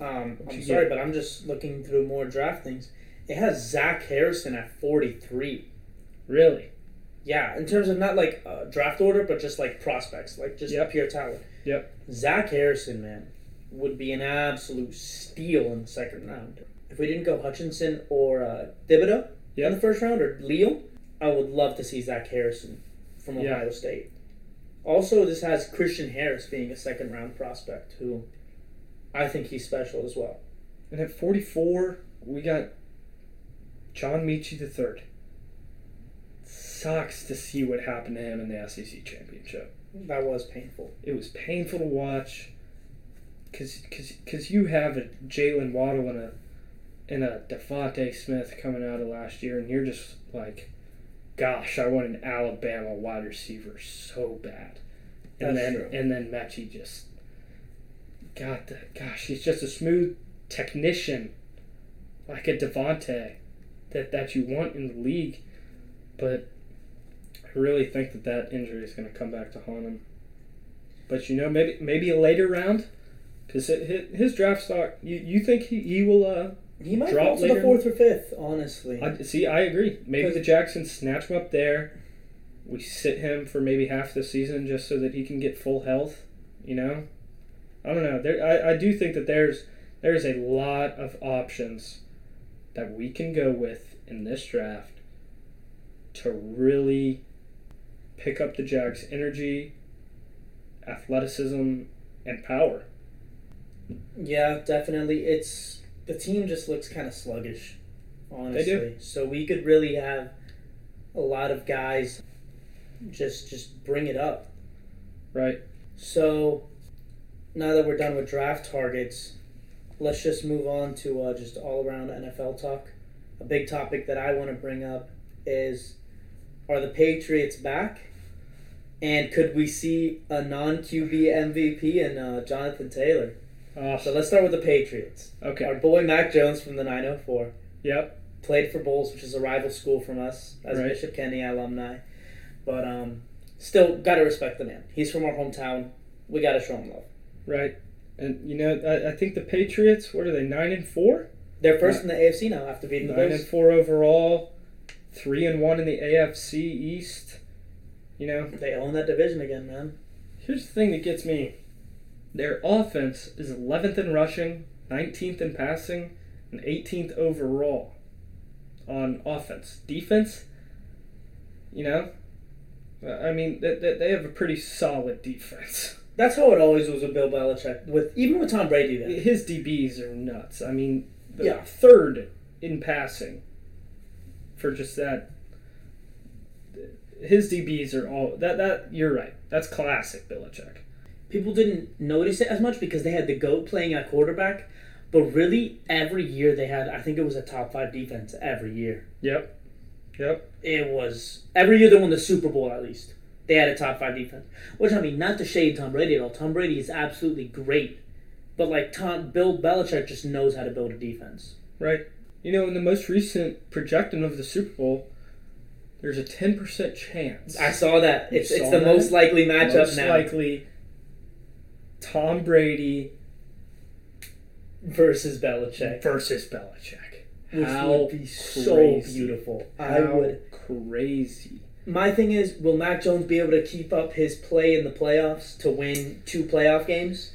Um, 0.00 0.38
I'm 0.50 0.62
sorry, 0.62 0.84
get? 0.84 0.90
but 0.90 0.98
I'm 0.98 1.12
just 1.12 1.46
looking 1.46 1.82
through 1.82 2.06
more 2.06 2.24
draft 2.26 2.64
things. 2.64 2.90
It 3.28 3.36
has 3.36 3.68
Zach 3.70 4.04
Harrison 4.04 4.54
at 4.54 4.70
43. 4.80 5.64
Really? 6.28 6.70
Yeah, 7.24 7.56
in 7.56 7.66
terms 7.66 7.88
of 7.88 7.98
not 7.98 8.14
like 8.14 8.42
uh, 8.46 8.64
draft 8.64 9.00
order, 9.00 9.24
but 9.24 9.40
just 9.40 9.58
like 9.58 9.80
prospects, 9.80 10.38
like 10.38 10.56
just 10.58 10.72
Yep. 10.72 10.90
pure 10.92 11.06
talent. 11.08 11.40
Yep. 11.64 11.92
Zach 12.12 12.50
Harrison, 12.50 13.02
man, 13.02 13.26
would 13.72 13.98
be 13.98 14.12
an 14.12 14.20
absolute 14.22 14.94
steal 14.94 15.64
in 15.72 15.82
the 15.82 15.88
second 15.88 16.28
round. 16.28 16.60
If 16.90 16.98
we 16.98 17.06
didn't 17.06 17.24
go 17.24 17.40
Hutchinson 17.40 18.02
or 18.08 18.42
uh, 18.44 18.66
Thibodeaux 18.88 19.28
in 19.56 19.72
the 19.72 19.80
first 19.80 20.02
round 20.02 20.20
or 20.22 20.38
Leo, 20.42 20.82
I 21.20 21.28
would 21.28 21.50
love 21.50 21.76
to 21.78 21.84
see 21.84 22.00
Zach 22.02 22.28
Harrison 22.28 22.82
from 23.18 23.38
Yeah. 23.40 23.54
Ohio 23.56 23.70
State. 23.70 24.10
Also, 24.84 25.24
this 25.24 25.42
has 25.42 25.66
Christian 25.68 26.10
Harris 26.10 26.46
being 26.46 26.70
a 26.70 26.76
second 26.76 27.10
round 27.12 27.36
prospect, 27.36 27.94
who 27.98 28.22
I 29.14 29.26
think 29.28 29.48
he's 29.48 29.64
special 29.66 30.04
as 30.04 30.14
well. 30.14 30.36
And 30.92 31.00
at 31.00 31.10
44, 31.10 31.98
we 32.24 32.40
got 32.42 32.68
John 33.94 34.26
Metchie 34.26 34.58
the 34.58 34.68
third. 34.68 35.02
sucks 36.44 37.24
to 37.26 37.34
see 37.34 37.64
what 37.64 37.80
happened 37.80 38.16
to 38.16 38.22
him 38.22 38.40
in 38.40 38.48
the 38.48 38.68
SEC 38.68 39.04
championship. 39.04 39.74
That 39.94 40.24
was 40.24 40.44
painful. 40.44 40.92
It 41.02 41.16
was 41.16 41.28
painful 41.28 41.78
to 41.80 41.84
watch 41.86 42.50
because 43.50 43.82
cause, 43.90 44.12
cause 44.30 44.50
you 44.50 44.66
have 44.66 44.96
a 44.98 45.08
Jaylen 45.26 45.72
Waddle 45.72 46.08
and 46.10 46.18
a 46.18 46.32
and 47.08 47.22
a 47.22 47.42
DeVonta 47.48 48.14
Smith 48.14 48.54
coming 48.60 48.84
out 48.84 49.00
of 49.00 49.06
last 49.06 49.42
year, 49.42 49.58
and 49.58 49.68
you're 49.68 49.84
just 49.84 50.16
like, 50.32 50.70
gosh, 51.36 51.78
I 51.78 51.86
want 51.86 52.06
an 52.06 52.24
Alabama 52.24 52.94
wide 52.94 53.24
receiver 53.24 53.78
so 53.78 54.38
bad. 54.42 54.78
And 55.38 55.56
That's 55.56 55.66
then 55.66 55.74
true. 55.74 55.98
and 55.98 56.10
then 56.10 56.30
Metchie 56.30 56.70
just 56.70 57.06
got 58.34 58.66
the 58.68 58.78
gosh, 58.98 59.26
he's 59.26 59.44
just 59.44 59.62
a 59.62 59.68
smooth 59.68 60.16
technician, 60.48 61.32
like 62.26 62.48
a 62.48 62.56
DeVonta, 62.56 63.34
that 63.90 64.12
that 64.12 64.34
you 64.34 64.44
want 64.46 64.74
in 64.74 64.88
the 64.88 64.94
league, 64.94 65.40
but 66.18 66.48
I 67.44 67.58
really 67.58 67.86
think 67.86 68.12
that 68.12 68.24
that 68.24 68.52
injury 68.52 68.82
is 68.84 68.94
going 68.94 69.08
to 69.08 69.14
come 69.14 69.30
back 69.30 69.52
to 69.52 69.60
haunt 69.60 69.84
him. 69.84 70.00
But 71.08 71.28
you 71.28 71.36
know, 71.36 71.50
maybe 71.50 71.76
maybe 71.80 72.10
a 72.10 72.18
later 72.18 72.48
round, 72.48 72.86
because 73.46 73.66
his, 73.68 74.08
his 74.14 74.34
draft 74.34 74.62
stock. 74.62 74.94
You, 75.02 75.16
you 75.16 75.40
think 75.40 75.64
he, 75.64 75.80
he 75.80 76.02
will? 76.02 76.26
Uh, 76.26 76.50
He 76.78 76.96
might 76.96 77.10
Drop 77.10 77.38
fall 77.38 77.48
to 77.48 77.54
the 77.54 77.60
fourth 77.62 77.86
or 77.86 77.92
fifth, 77.92 78.34
honestly. 78.38 79.00
I, 79.02 79.16
see, 79.22 79.46
I 79.46 79.60
agree. 79.60 79.98
Maybe 80.06 80.30
the 80.30 80.40
Jacksons 80.40 80.92
snatch 80.92 81.26
him 81.26 81.36
up 81.36 81.50
there. 81.50 82.00
We 82.66 82.80
sit 82.80 83.18
him 83.18 83.46
for 83.46 83.60
maybe 83.60 83.86
half 83.86 84.12
the 84.12 84.22
season 84.22 84.66
just 84.66 84.88
so 84.88 84.98
that 84.98 85.14
he 85.14 85.24
can 85.24 85.40
get 85.40 85.56
full 85.56 85.84
health. 85.84 86.24
You 86.64 86.74
know, 86.74 87.04
I 87.84 87.94
don't 87.94 88.02
know. 88.02 88.20
There, 88.20 88.44
I, 88.44 88.72
I 88.72 88.76
do 88.76 88.96
think 88.96 89.14
that 89.14 89.26
there's 89.26 89.64
there's 90.02 90.24
a 90.24 90.34
lot 90.34 90.90
of 90.92 91.16
options 91.22 92.00
that 92.74 92.92
we 92.92 93.10
can 93.10 93.32
go 93.32 93.50
with 93.50 93.96
in 94.06 94.24
this 94.24 94.44
draft 94.44 95.00
to 96.14 96.30
really 96.30 97.24
pick 98.16 98.40
up 98.40 98.56
the 98.56 98.62
Jags' 98.62 99.06
energy, 99.10 99.74
athleticism, 100.86 101.82
and 102.24 102.44
power. 102.44 102.84
Yeah, 104.16 104.58
definitely. 104.58 105.24
It's 105.24 105.82
the 106.06 106.14
team 106.14 106.46
just 106.46 106.68
looks 106.68 106.88
kind 106.88 107.06
of 107.06 107.14
sluggish, 107.14 107.76
honestly. 108.30 108.96
So 108.98 109.24
we 109.24 109.46
could 109.46 109.64
really 109.64 109.96
have 109.96 110.30
a 111.14 111.20
lot 111.20 111.50
of 111.50 111.66
guys 111.66 112.22
just 113.10 113.50
just 113.50 113.84
bring 113.84 114.06
it 114.06 114.16
up. 114.16 114.52
Right. 115.32 115.60
So 115.96 116.64
now 117.54 117.74
that 117.74 117.86
we're 117.86 117.96
done 117.96 118.16
with 118.16 118.28
draft 118.28 118.70
targets, 118.70 119.32
let's 119.98 120.22
just 120.22 120.44
move 120.44 120.66
on 120.66 120.94
to 120.96 121.22
uh, 121.22 121.34
just 121.34 121.56
all 121.56 121.86
around 121.86 122.08
NFL 122.10 122.60
talk. 122.60 122.88
A 123.40 123.44
big 123.44 123.68
topic 123.68 124.06
that 124.06 124.16
I 124.16 124.32
want 124.32 124.48
to 124.48 124.54
bring 124.54 124.84
up 124.84 125.10
is 125.44 125.96
are 126.68 126.80
the 126.80 126.88
Patriots 126.88 127.56
back? 127.56 128.00
And 129.02 129.30
could 129.30 129.54
we 129.54 129.66
see 129.66 130.22
a 130.30 130.42
non 130.42 130.78
QB 130.78 131.12
MVP 131.12 131.96
in 131.96 132.16
uh, 132.18 132.44
Jonathan 132.44 132.88
Taylor? 132.88 133.34
Uh, 133.76 133.98
So 133.98 134.12
let's 134.12 134.28
start 134.28 134.42
with 134.42 134.52
the 134.52 134.58
Patriots. 134.58 135.32
okay. 135.42 135.64
Our 135.64 135.74
boy 135.74 136.02
Mac 136.02 136.32
Jones 136.32 136.62
from 136.62 136.76
the 136.76 136.84
904 136.84 137.52
Yep. 137.82 138.18
played 138.42 138.70
for 138.72 138.78
Bolles, 138.78 139.12
which 139.12 139.22
is 139.22 139.34
a 139.34 139.40
rival 139.40 139.70
school 139.70 140.00
from 140.00 140.18
us 140.20 140.56
as 140.64 140.78
Right. 140.78 140.88
Bishop 140.88 141.14
Kenny 141.14 141.42
alumni. 141.42 141.98
But 142.64 142.84
um, 142.86 143.22
still, 143.58 143.96
got 143.98 144.16
to 144.16 144.22
respect 144.22 144.58
the 144.58 144.64
man. 144.64 144.84
He's 144.92 145.10
from 145.12 145.24
our 145.24 145.32
hometown. 145.32 145.90
We 146.28 146.40
got 146.40 146.52
to 146.54 146.60
show 146.60 146.76
him 146.76 146.90
love. 146.90 147.04
Right. 147.46 147.76
And 148.18 148.48
you 148.48 148.56
know, 148.56 148.80
I, 148.84 149.10
I 149.10 149.12
think 149.16 149.34
the 149.34 149.40
Patriots. 149.42 150.12
What 150.14 150.26
are 150.26 150.32
they? 150.32 150.42
Nine 150.42 150.72
and 150.72 150.86
four. 150.86 151.28
They're 151.60 151.78
first 151.78 152.02
in 152.02 152.08
the 152.08 152.14
AFC 152.14 152.50
now 152.50 152.66
after 152.66 152.86
beating 152.86 153.08
the 153.08 153.14
Nine 153.14 153.28
Bills. 153.28 153.40
and 153.42 153.48
four 153.48 153.70
overall. 153.70 154.52
Three 155.12 155.46
and 155.46 155.60
one 155.60 155.78
in 155.80 155.86
the 155.86 155.98
AFC 155.98 156.54
East. 156.54 157.38
You 158.18 158.26
know, 158.26 158.48
They 158.48 158.74
own 158.74 158.94
that 158.94 159.06
division 159.06 159.40
again, 159.40 159.66
man. 159.66 159.98
here's 160.38 160.66
the 160.66 160.72
thing 160.72 160.90
that 160.92 161.02
gets 161.02 161.24
me. 161.24 161.56
Their 162.36 162.60
offense 162.62 163.28
is 163.38 163.50
11th 163.50 163.96
in 163.96 164.12
rushing, 164.12 164.66
19th 164.90 165.40
in 165.40 165.54
passing, 165.54 166.16
and 166.52 166.60
18th 166.60 167.16
overall 167.16 167.94
on 168.86 169.22
offense. 169.24 169.80
Defense, 169.86 170.44
you 171.72 171.82
know, 171.84 172.10
uh, 173.02 173.10
I 173.10 173.32
mean, 173.32 173.60
they, 173.60 173.74
they 173.98 174.10
have 174.10 174.24
a 174.26 174.28
pretty 174.28 174.56
solid 174.56 175.22
defense. 175.22 175.96
That's 176.16 176.36
how 176.36 176.52
it 176.52 176.60
always 176.60 176.88
was 176.88 177.02
with 177.02 177.14
Bill 177.14 177.28
Belichick. 177.30 177.86
With 177.86 178.16
even 178.16 178.38
with 178.38 178.50
Tom 178.50 178.68
Brady, 178.68 178.98
then 178.98 179.10
His 179.10 179.44
DBs 179.44 179.98
are 180.00 180.14
nuts. 180.14 180.60
I 180.62 180.72
mean, 180.72 181.08
the 181.34 181.44
Yeah. 181.44 181.62
third 181.62 182.30
in 182.62 182.80
passing 182.80 183.42
for 184.56 184.72
just 184.72 184.96
that. 184.96 185.30
His 187.20 187.50
DBs 187.50 187.94
are 187.94 188.08
all 188.08 188.36
that. 188.38 188.56
That 188.58 188.92
you're 188.92 189.12
right. 189.14 189.34
That's 189.48 189.66
classic 189.68 190.28
Belichick. 190.28 190.78
People 191.28 191.52
didn't 191.54 191.98
notice 192.00 192.40
it 192.40 192.48
as 192.48 192.60
much 192.60 192.80
because 192.80 193.02
they 193.02 193.10
had 193.12 193.26
the 193.26 193.34
goat 193.36 193.66
playing 193.66 193.94
at 193.94 194.10
quarterback. 194.10 194.68
But 195.12 195.22
really, 195.22 195.80
every 195.88 196.24
year 196.24 196.54
they 196.56 196.66
had, 196.66 196.88
I 196.88 197.00
think 197.00 197.16
it 197.16 197.24
was 197.24 197.36
a 197.36 197.42
top 197.42 197.72
five 197.72 197.92
defense 197.92 198.34
every 198.42 198.74
year. 198.74 199.06
Yep. 199.20 199.56
Yep. 200.18 200.50
It 200.62 200.88
was 200.88 201.44
every 201.54 201.78
year 201.78 201.90
they 201.90 201.96
won 201.96 202.10
the 202.10 202.18
Super 202.18 202.48
Bowl 202.48 202.70
at 202.72 202.82
least. 202.82 203.14
They 203.46 203.54
had 203.54 203.68
a 203.68 203.76
top 203.76 204.00
five 204.00 204.16
defense. 204.16 204.44
Which 204.78 204.92
I 204.92 205.00
mean, 205.00 205.18
not 205.18 205.38
to 205.38 205.44
shade 205.44 205.76
Tom 205.76 205.92
Brady 205.92 206.16
at 206.16 206.20
all. 206.22 206.30
Tom 206.30 206.52
Brady 206.52 206.78
is 206.80 206.90
absolutely 206.90 207.44
great, 207.44 208.00
but 208.56 208.68
like 208.68 208.92
Tom 208.92 209.30
Bill 209.30 209.56
Belichick 209.56 210.08
just 210.08 210.24
knows 210.24 210.56
how 210.56 210.64
to 210.64 210.70
build 210.70 210.90
a 210.90 210.96
defense. 210.98 211.54
Right. 211.78 212.06
You 212.42 212.52
know, 212.52 212.66
in 212.66 212.74
the 212.74 212.80
most 212.80 213.08
recent 213.08 213.70
projection 213.70 214.24
of 214.24 214.36
the 214.36 214.42
Super 214.44 214.70
Bowl, 214.76 215.06
there's 216.00 216.18
a 216.18 216.24
ten 216.24 216.58
percent 216.58 216.96
chance. 216.96 217.56
I 217.56 217.70
saw 217.70 218.00
that. 218.00 218.32
You 218.32 218.40
It's 218.40 218.50
it's 218.50 218.70
the 218.70 218.80
that? 218.80 218.86
most 218.86 219.12
likely 219.12 219.46
matchup 219.46 219.76
most 219.76 219.96
now 219.96 220.08
likely 220.08 220.66
Tom 222.12 222.42
Brady 222.44 223.12
versus 224.82 225.40
Belichick, 225.40 226.02
versus 226.02 226.46
Belichick. 226.48 227.22
which 227.50 227.66
How 227.66 227.92
would 227.92 228.10
be 228.10 228.26
so 228.26 228.74
crazy. 228.74 229.18
beautiful. 229.18 229.66
I 229.78 230.00
would. 230.00 230.42
crazy. 230.66 231.60
My 231.86 232.10
thing 232.10 232.32
is, 232.32 232.54
will 232.58 232.76
Mac 232.76 233.02
Jones 233.02 233.26
be 233.26 233.38
able 233.38 233.52
to 233.52 233.62
keep 233.64 233.92
up 233.92 234.14
his 234.14 234.34
play 234.34 234.74
in 234.76 234.84
the 234.84 234.90
playoffs 234.90 235.56
to 235.58 235.70
win 235.70 236.22
two 236.26 236.42
playoff 236.44 236.86
games 236.86 237.32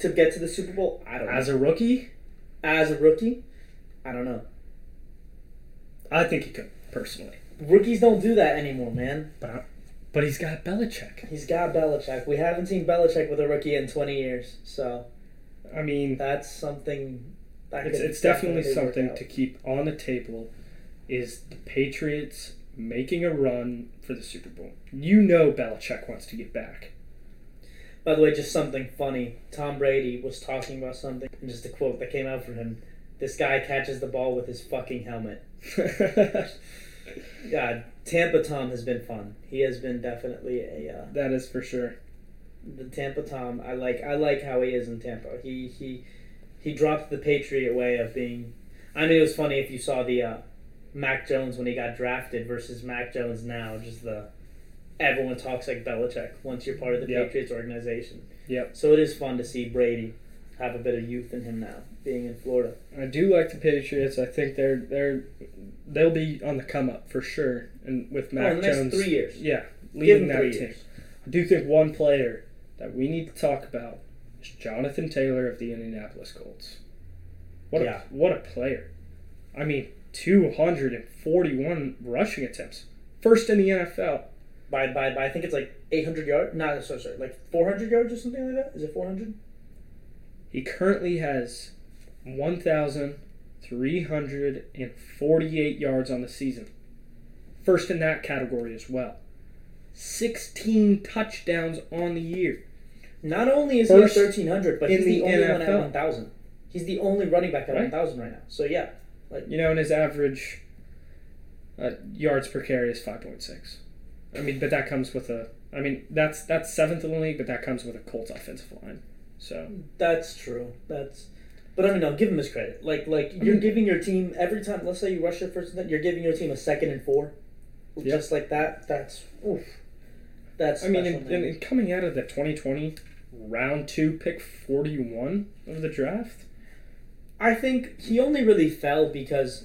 to 0.00 0.08
get 0.08 0.32
to 0.34 0.40
the 0.40 0.48
Super 0.48 0.72
Bowl? 0.72 1.02
I 1.06 1.18
don't 1.18 1.26
know. 1.26 1.32
As 1.32 1.48
a 1.48 1.56
rookie, 1.56 2.10
As 2.64 2.90
a 2.90 2.98
rookie, 2.98 3.44
I 4.04 4.12
don't 4.12 4.24
know. 4.24 4.42
I 6.10 6.24
think 6.24 6.44
he 6.44 6.50
could 6.50 6.70
personally. 6.90 7.36
Rookies 7.60 8.00
don't 8.00 8.20
do 8.20 8.34
that 8.34 8.56
anymore, 8.58 8.90
man. 8.90 9.32
But 9.38 9.66
but 10.12 10.24
he's 10.24 10.38
got 10.38 10.64
Belichick. 10.64 11.28
He's 11.28 11.46
got 11.46 11.72
Belichick. 11.72 12.26
We 12.26 12.36
haven't 12.36 12.66
seen 12.66 12.86
Belichick 12.86 13.30
with 13.30 13.40
a 13.40 13.48
rookie 13.48 13.74
in 13.74 13.86
20 13.86 14.16
years, 14.16 14.56
so 14.64 15.06
I 15.76 15.82
mean, 15.82 16.16
that's 16.16 16.50
something 16.50 17.34
that 17.70 17.86
it's, 17.86 17.98
it's 18.00 18.20
definitely 18.20 18.62
work 18.62 18.74
something 18.74 19.14
to 19.14 19.24
keep 19.24 19.58
on 19.64 19.84
the 19.84 19.94
table. 19.94 20.50
Is 21.08 21.40
the 21.50 21.56
Patriots 21.56 22.52
making 22.76 23.24
a 23.24 23.30
run 23.30 23.90
for 24.02 24.14
the 24.14 24.22
Super 24.22 24.48
Bowl? 24.48 24.72
You 24.92 25.22
know, 25.22 25.52
Belichick 25.52 26.08
wants 26.08 26.26
to 26.26 26.36
get 26.36 26.52
back. 26.52 26.92
By 28.04 28.14
the 28.14 28.22
way, 28.22 28.32
just 28.32 28.52
something 28.52 28.88
funny. 28.96 29.36
Tom 29.52 29.78
Brady 29.78 30.20
was 30.20 30.40
talking 30.40 30.82
about 30.82 30.96
something, 30.96 31.28
and 31.40 31.50
just 31.50 31.66
a 31.66 31.68
quote 31.68 31.98
that 32.00 32.10
came 32.10 32.26
out 32.26 32.44
from 32.44 32.54
him. 32.56 32.82
This 33.18 33.36
guy 33.36 33.60
catches 33.60 34.00
the 34.00 34.06
ball 34.06 34.34
with 34.34 34.46
his 34.46 34.62
fucking 34.62 35.04
helmet. 35.04 35.44
God, 37.50 37.84
Tampa 38.04 38.42
Tom 38.42 38.70
has 38.70 38.82
been 38.84 39.00
fun. 39.02 39.34
He 39.48 39.60
has 39.60 39.78
been 39.78 40.00
definitely 40.00 40.60
a 40.60 40.94
uh, 41.02 41.12
that 41.12 41.32
is 41.32 41.48
for 41.48 41.62
sure. 41.62 41.96
the 42.76 42.84
Tampa 42.84 43.22
Tom. 43.22 43.60
I 43.64 43.74
like 43.74 44.02
I 44.02 44.14
like 44.14 44.42
how 44.42 44.62
he 44.62 44.70
is 44.70 44.88
in 44.88 45.00
Tampa. 45.00 45.38
He 45.42 45.68
he 45.68 46.04
he 46.60 46.72
dropped 46.74 47.10
the 47.10 47.18
Patriot 47.18 47.74
way 47.74 47.96
of 47.98 48.14
being. 48.14 48.52
I 48.94 49.02
mean, 49.02 49.12
it 49.12 49.20
was 49.20 49.34
funny 49.36 49.58
if 49.60 49.70
you 49.70 49.78
saw 49.78 50.02
the 50.02 50.22
uh, 50.22 50.36
Mac 50.92 51.28
Jones 51.28 51.56
when 51.56 51.66
he 51.66 51.74
got 51.74 51.96
drafted 51.96 52.46
versus 52.48 52.82
Mac 52.82 53.12
Jones 53.14 53.44
now. 53.44 53.78
Just 53.78 54.02
the 54.02 54.28
everyone 54.98 55.36
talks 55.36 55.66
like 55.68 55.84
Belichick 55.84 56.32
once 56.42 56.66
you're 56.66 56.76
part 56.76 56.94
of 56.94 57.00
the 57.06 57.12
Yep. 57.12 57.26
Patriots 57.28 57.52
organization. 57.52 58.22
Yep. 58.48 58.76
So 58.76 58.92
it 58.92 58.98
is 58.98 59.16
fun 59.16 59.38
to 59.38 59.44
see 59.44 59.68
Brady 59.68 60.14
have 60.60 60.74
a 60.74 60.78
bit 60.78 60.94
of 60.94 61.08
youth 61.08 61.32
in 61.32 61.42
him 61.42 61.60
now, 61.60 61.76
being 62.04 62.26
in 62.26 62.36
Florida. 62.36 62.74
I 62.98 63.06
do 63.06 63.34
like 63.34 63.50
the 63.50 63.56
Patriots. 63.56 64.18
I 64.18 64.26
think 64.26 64.56
they're 64.56 64.76
they're 64.76 65.24
they'll 65.86 66.10
be 66.10 66.40
on 66.44 66.56
the 66.58 66.62
come 66.62 66.88
up 66.90 67.10
for 67.10 67.20
sure. 67.20 67.70
And 67.84 68.10
with 68.10 68.32
Mac 68.32 68.44
oh, 68.44 68.50
in 68.50 68.56
the 68.56 68.62
next 68.66 68.76
Jones, 68.78 68.94
three 68.94 69.10
years. 69.10 69.36
yeah, 69.40 69.64
leading 69.94 70.28
that 70.28 70.42
team. 70.42 70.52
years. 70.52 70.76
I 71.26 71.30
do 71.30 71.44
think 71.46 71.66
one 71.66 71.94
player 71.94 72.44
that 72.78 72.94
we 72.94 73.08
need 73.08 73.34
to 73.34 73.40
talk 73.40 73.64
about 73.64 73.98
is 74.42 74.50
Jonathan 74.50 75.08
Taylor 75.08 75.48
of 75.48 75.58
the 75.58 75.72
Indianapolis 75.72 76.32
Colts. 76.32 76.78
What 77.70 77.82
Yeah. 77.82 78.02
a 78.10 78.14
what 78.14 78.32
a 78.32 78.36
player! 78.36 78.90
I 79.56 79.64
mean, 79.64 79.88
two 80.12 80.52
hundred 80.52 80.92
and 80.92 81.04
forty-one 81.08 81.96
rushing 82.02 82.44
attempts, 82.44 82.84
first 83.22 83.48
in 83.48 83.58
the 83.58 83.68
NFL. 83.70 84.24
By, 84.70 84.86
by, 84.86 85.10
by 85.12 85.24
I 85.26 85.30
think 85.30 85.44
it's 85.44 85.52
like 85.52 85.74
800 85.90 86.28
yards. 86.28 86.54
Not 86.54 86.84
so 86.84 86.96
sorry, 86.96 87.16
like 87.16 87.36
400 87.50 87.90
yards 87.90 88.12
or 88.12 88.16
something 88.16 88.54
like 88.54 88.66
that. 88.66 88.76
Is 88.76 88.84
it 88.84 88.94
400? 88.94 89.34
He 90.50 90.62
currently 90.62 91.18
has 91.18 91.70
one 92.24 92.60
thousand 92.60 93.16
three 93.62 94.02
hundred 94.04 94.64
and 94.74 94.92
forty-eight 95.18 95.78
yards 95.78 96.10
on 96.10 96.22
the 96.22 96.28
season. 96.28 96.68
first 97.62 97.90
in 97.90 97.98
that 98.00 98.22
category 98.22 98.74
as 98.74 98.88
well. 98.90 99.16
16 99.92 101.02
touchdowns 101.02 101.78
on 101.90 102.14
the 102.14 102.20
year. 102.20 102.64
Not 103.22 103.48
only 103.50 103.80
is 103.80 103.88
First 103.88 104.14
he 104.14 104.20
at 104.20 104.26
1300, 104.26 104.80
but 104.80 104.88
he's 104.90 105.04
the, 105.04 105.20
the 105.20 105.22
only 105.22 105.48
one 105.52 105.62
at 105.62 105.78
1000. 105.80 106.30
He's 106.70 106.84
the 106.86 106.98
only 107.00 107.26
running 107.26 107.52
back 107.52 107.68
at 107.68 107.74
Right. 107.74 107.90
1000 107.92 108.18
right 108.18 108.30
now. 108.32 108.38
So 108.48 108.64
yeah, 108.64 108.90
You 109.48 109.58
know, 109.58 109.70
and 109.70 109.78
his 109.78 109.90
average 109.90 110.62
uh, 111.78 111.90
yards 112.14 112.48
per 112.48 112.62
carry 112.62 112.90
is 112.90 113.00
5.6. 113.02 113.76
I 114.34 114.40
mean, 114.40 114.58
but 114.58 114.70
that 114.70 114.88
comes 114.88 115.12
with 115.12 115.28
a. 115.28 115.48
I 115.72 115.80
mean, 115.80 116.06
that's 116.08 116.44
that's 116.44 116.72
seventh 116.72 117.04
in 117.04 117.10
the 117.12 117.18
league, 117.20 117.36
but 117.36 117.46
that 117.48 117.62
comes 117.62 117.84
with 117.84 117.94
a 117.96 117.98
Colts 118.00 118.30
offensive 118.30 118.72
line. 118.82 119.02
So 119.40 119.68
that's 119.98 120.36
true. 120.36 120.74
That's. 120.86 121.26
But 121.74 121.86
I 121.86 121.92
mean, 121.92 122.00
no, 122.00 122.14
give 122.14 122.28
him 122.28 122.36
his 122.38 122.50
credit. 122.52 122.84
Like, 122.84 123.06
like 123.06 123.32
you're 123.42 123.56
giving 123.56 123.86
your 123.86 123.98
team 123.98 124.34
every 124.38 124.62
time. 124.62 124.84
Let's 124.84 125.00
say 125.00 125.14
you 125.14 125.24
rush 125.24 125.40
your 125.40 125.48
first, 125.48 125.74
you're 125.74 126.00
giving 126.00 126.22
your 126.22 126.34
team 126.34 126.50
a 126.50 126.56
second 126.56 126.90
and 126.90 127.02
four, 127.02 127.32
Yep. 127.96 128.06
just 128.06 128.30
like 128.30 128.50
that. 128.50 128.86
That's 128.86 129.24
oof. 129.46 129.64
That's. 130.58 130.84
I 130.84 130.88
mean, 130.88 131.06
and, 131.06 131.26
and 131.30 131.60
coming 131.60 131.90
out 131.90 132.04
of 132.04 132.14
the 132.14 132.22
2020 132.22 132.96
round 133.32 133.88
two 133.88 134.12
pick 134.18 134.40
41 134.42 135.46
of 135.66 135.80
the 135.80 135.88
draft. 135.88 136.44
I 137.40 137.54
think 137.54 137.98
he 138.00 138.20
only 138.20 138.44
really 138.44 138.68
fell 138.68 139.08
because 139.10 139.64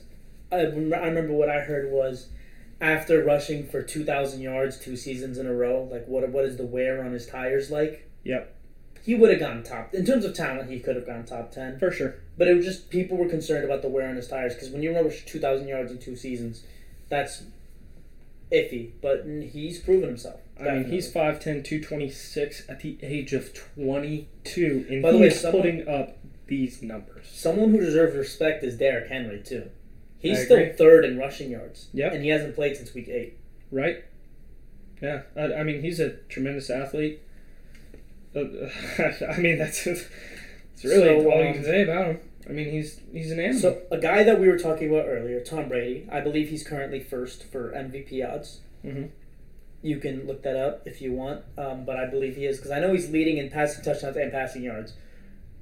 I, 0.51 0.57
I 0.57 0.63
remember 0.67 1.33
what 1.33 1.49
I 1.49 1.59
heard 1.61 1.91
was 1.91 2.29
after 2.79 3.21
rushing 3.23 3.67
for 3.67 3.81
2,000 3.83 4.39
yards 4.41 4.79
two 4.79 4.95
seasons 4.95 5.37
in 5.37 5.47
a 5.47 5.53
row, 5.53 5.87
like 5.91 6.07
what 6.07 6.27
what 6.29 6.45
is 6.45 6.55
the 6.55 6.65
wear 6.65 7.03
on 7.03 7.11
his 7.11 7.25
tires 7.27 7.69
like? 7.71 8.09
Yep, 8.23 8.54
He 9.05 9.13
would 9.13 9.29
have 9.29 9.39
gone 9.39 9.61
top. 9.61 9.93
In 9.93 10.03
terms 10.03 10.25
of 10.25 10.33
talent, 10.33 10.69
he 10.71 10.79
could 10.79 10.95
have 10.95 11.05
gone 11.05 11.25
top 11.25 11.51
10. 11.51 11.77
for 11.77 11.91
sure. 11.91 12.15
But 12.39 12.47
it 12.47 12.55
was 12.55 12.65
just 12.65 12.89
people 12.89 13.17
were 13.17 13.29
concerned 13.29 13.63
about 13.63 13.83
the 13.83 13.87
wear 13.87 14.09
on 14.09 14.15
his 14.15 14.27
tires 14.27 14.55
because 14.55 14.69
when 14.71 14.81
you 14.81 14.95
rush 14.99 15.23
2,000 15.25 15.67
yards 15.67 15.91
in 15.91 15.99
two 15.99 16.15
seasons, 16.15 16.63
that's 17.07 17.43
iffy. 18.51 18.91
But 19.01 19.25
he's 19.51 19.79
proven 19.79 20.07
himself. 20.09 20.39
I 20.59 20.63
mean, 20.71 20.85
he's 20.85 21.07
definitely. 21.11 21.61
5'10", 21.61 21.63
226 21.65 22.63
at 22.69 22.79
the 22.79 22.97
age 23.03 23.33
of 23.33 23.53
22, 23.53 24.85
and 24.89 25.01
By 25.03 25.11
the 25.11 25.17
he 25.17 25.23
way, 25.23 25.29
someone- 25.29 25.61
putting 25.61 25.87
up 25.87 26.17
these 26.47 26.81
numbers. 26.81 27.27
Someone 27.31 27.71
who 27.71 27.79
deserves 27.79 28.15
respect 28.15 28.63
is 28.63 28.77
Derrick 28.77 29.09
Henry, 29.09 29.39
too. 29.43 29.69
He's 30.17 30.39
I 30.39 30.45
still 30.45 30.57
agree. 30.57 30.73
third 30.73 31.05
in 31.05 31.17
rushing 31.17 31.51
yards. 31.51 31.89
Yep. 31.93 32.13
And 32.13 32.23
he 32.23 32.29
hasn't 32.29 32.55
played 32.55 32.75
since 32.77 32.93
week 32.93 33.09
eight. 33.09 33.37
Right? 33.71 34.03
Yeah, 35.01 35.23
I, 35.35 35.53
I 35.55 35.63
mean, 35.63 35.81
he's 35.81 35.99
a 35.99 36.11
tremendous 36.29 36.69
athlete. 36.69 37.19
Uh, 38.35 38.39
I 39.31 39.37
mean, 39.37 39.57
that's 39.57 39.83
that's 39.85 40.83
really 40.83 41.21
So, 41.21 41.31
all 41.31 41.41
you 41.41 41.47
um, 41.49 41.53
can 41.53 41.63
say 41.63 41.83
about 41.83 42.07
him. 42.07 42.19
I 42.47 42.51
mean, 42.51 42.69
he's 42.71 42.99
he's 43.11 43.31
an 43.31 43.39
animal. 43.39 43.61
So 43.61 43.81
a 43.91 43.97
guy 43.97 44.23
that 44.23 44.39
we 44.39 44.47
were 44.47 44.59
talking 44.59 44.89
about 44.89 45.07
earlier, 45.07 45.39
Tom 45.41 45.67
Brady, 45.69 46.07
I 46.11 46.19
believe 46.19 46.49
he's 46.49 46.67
currently 46.67 46.99
first 46.99 47.43
for 47.43 47.71
MVP 47.71 48.21
odds. 48.23 48.59
Mhm. 48.85 49.09
You 49.81 49.97
can 49.99 50.25
look 50.25 50.41
that 50.43 50.55
up 50.55 50.87
if 50.87 51.01
you 51.01 51.11
want, 51.13 51.43
um, 51.57 51.85
but 51.85 51.97
I 51.97 52.05
believe 52.07 52.35
he 52.35 52.45
is 52.45 52.57
because 52.57 52.71
I 52.71 52.79
know 52.79 52.91
he's 52.93 53.09
leading 53.11 53.37
in 53.37 53.49
passing 53.49 53.83
touchdowns 53.83 54.17
and 54.17 54.31
passing 54.31 54.63
yards, 54.63 54.93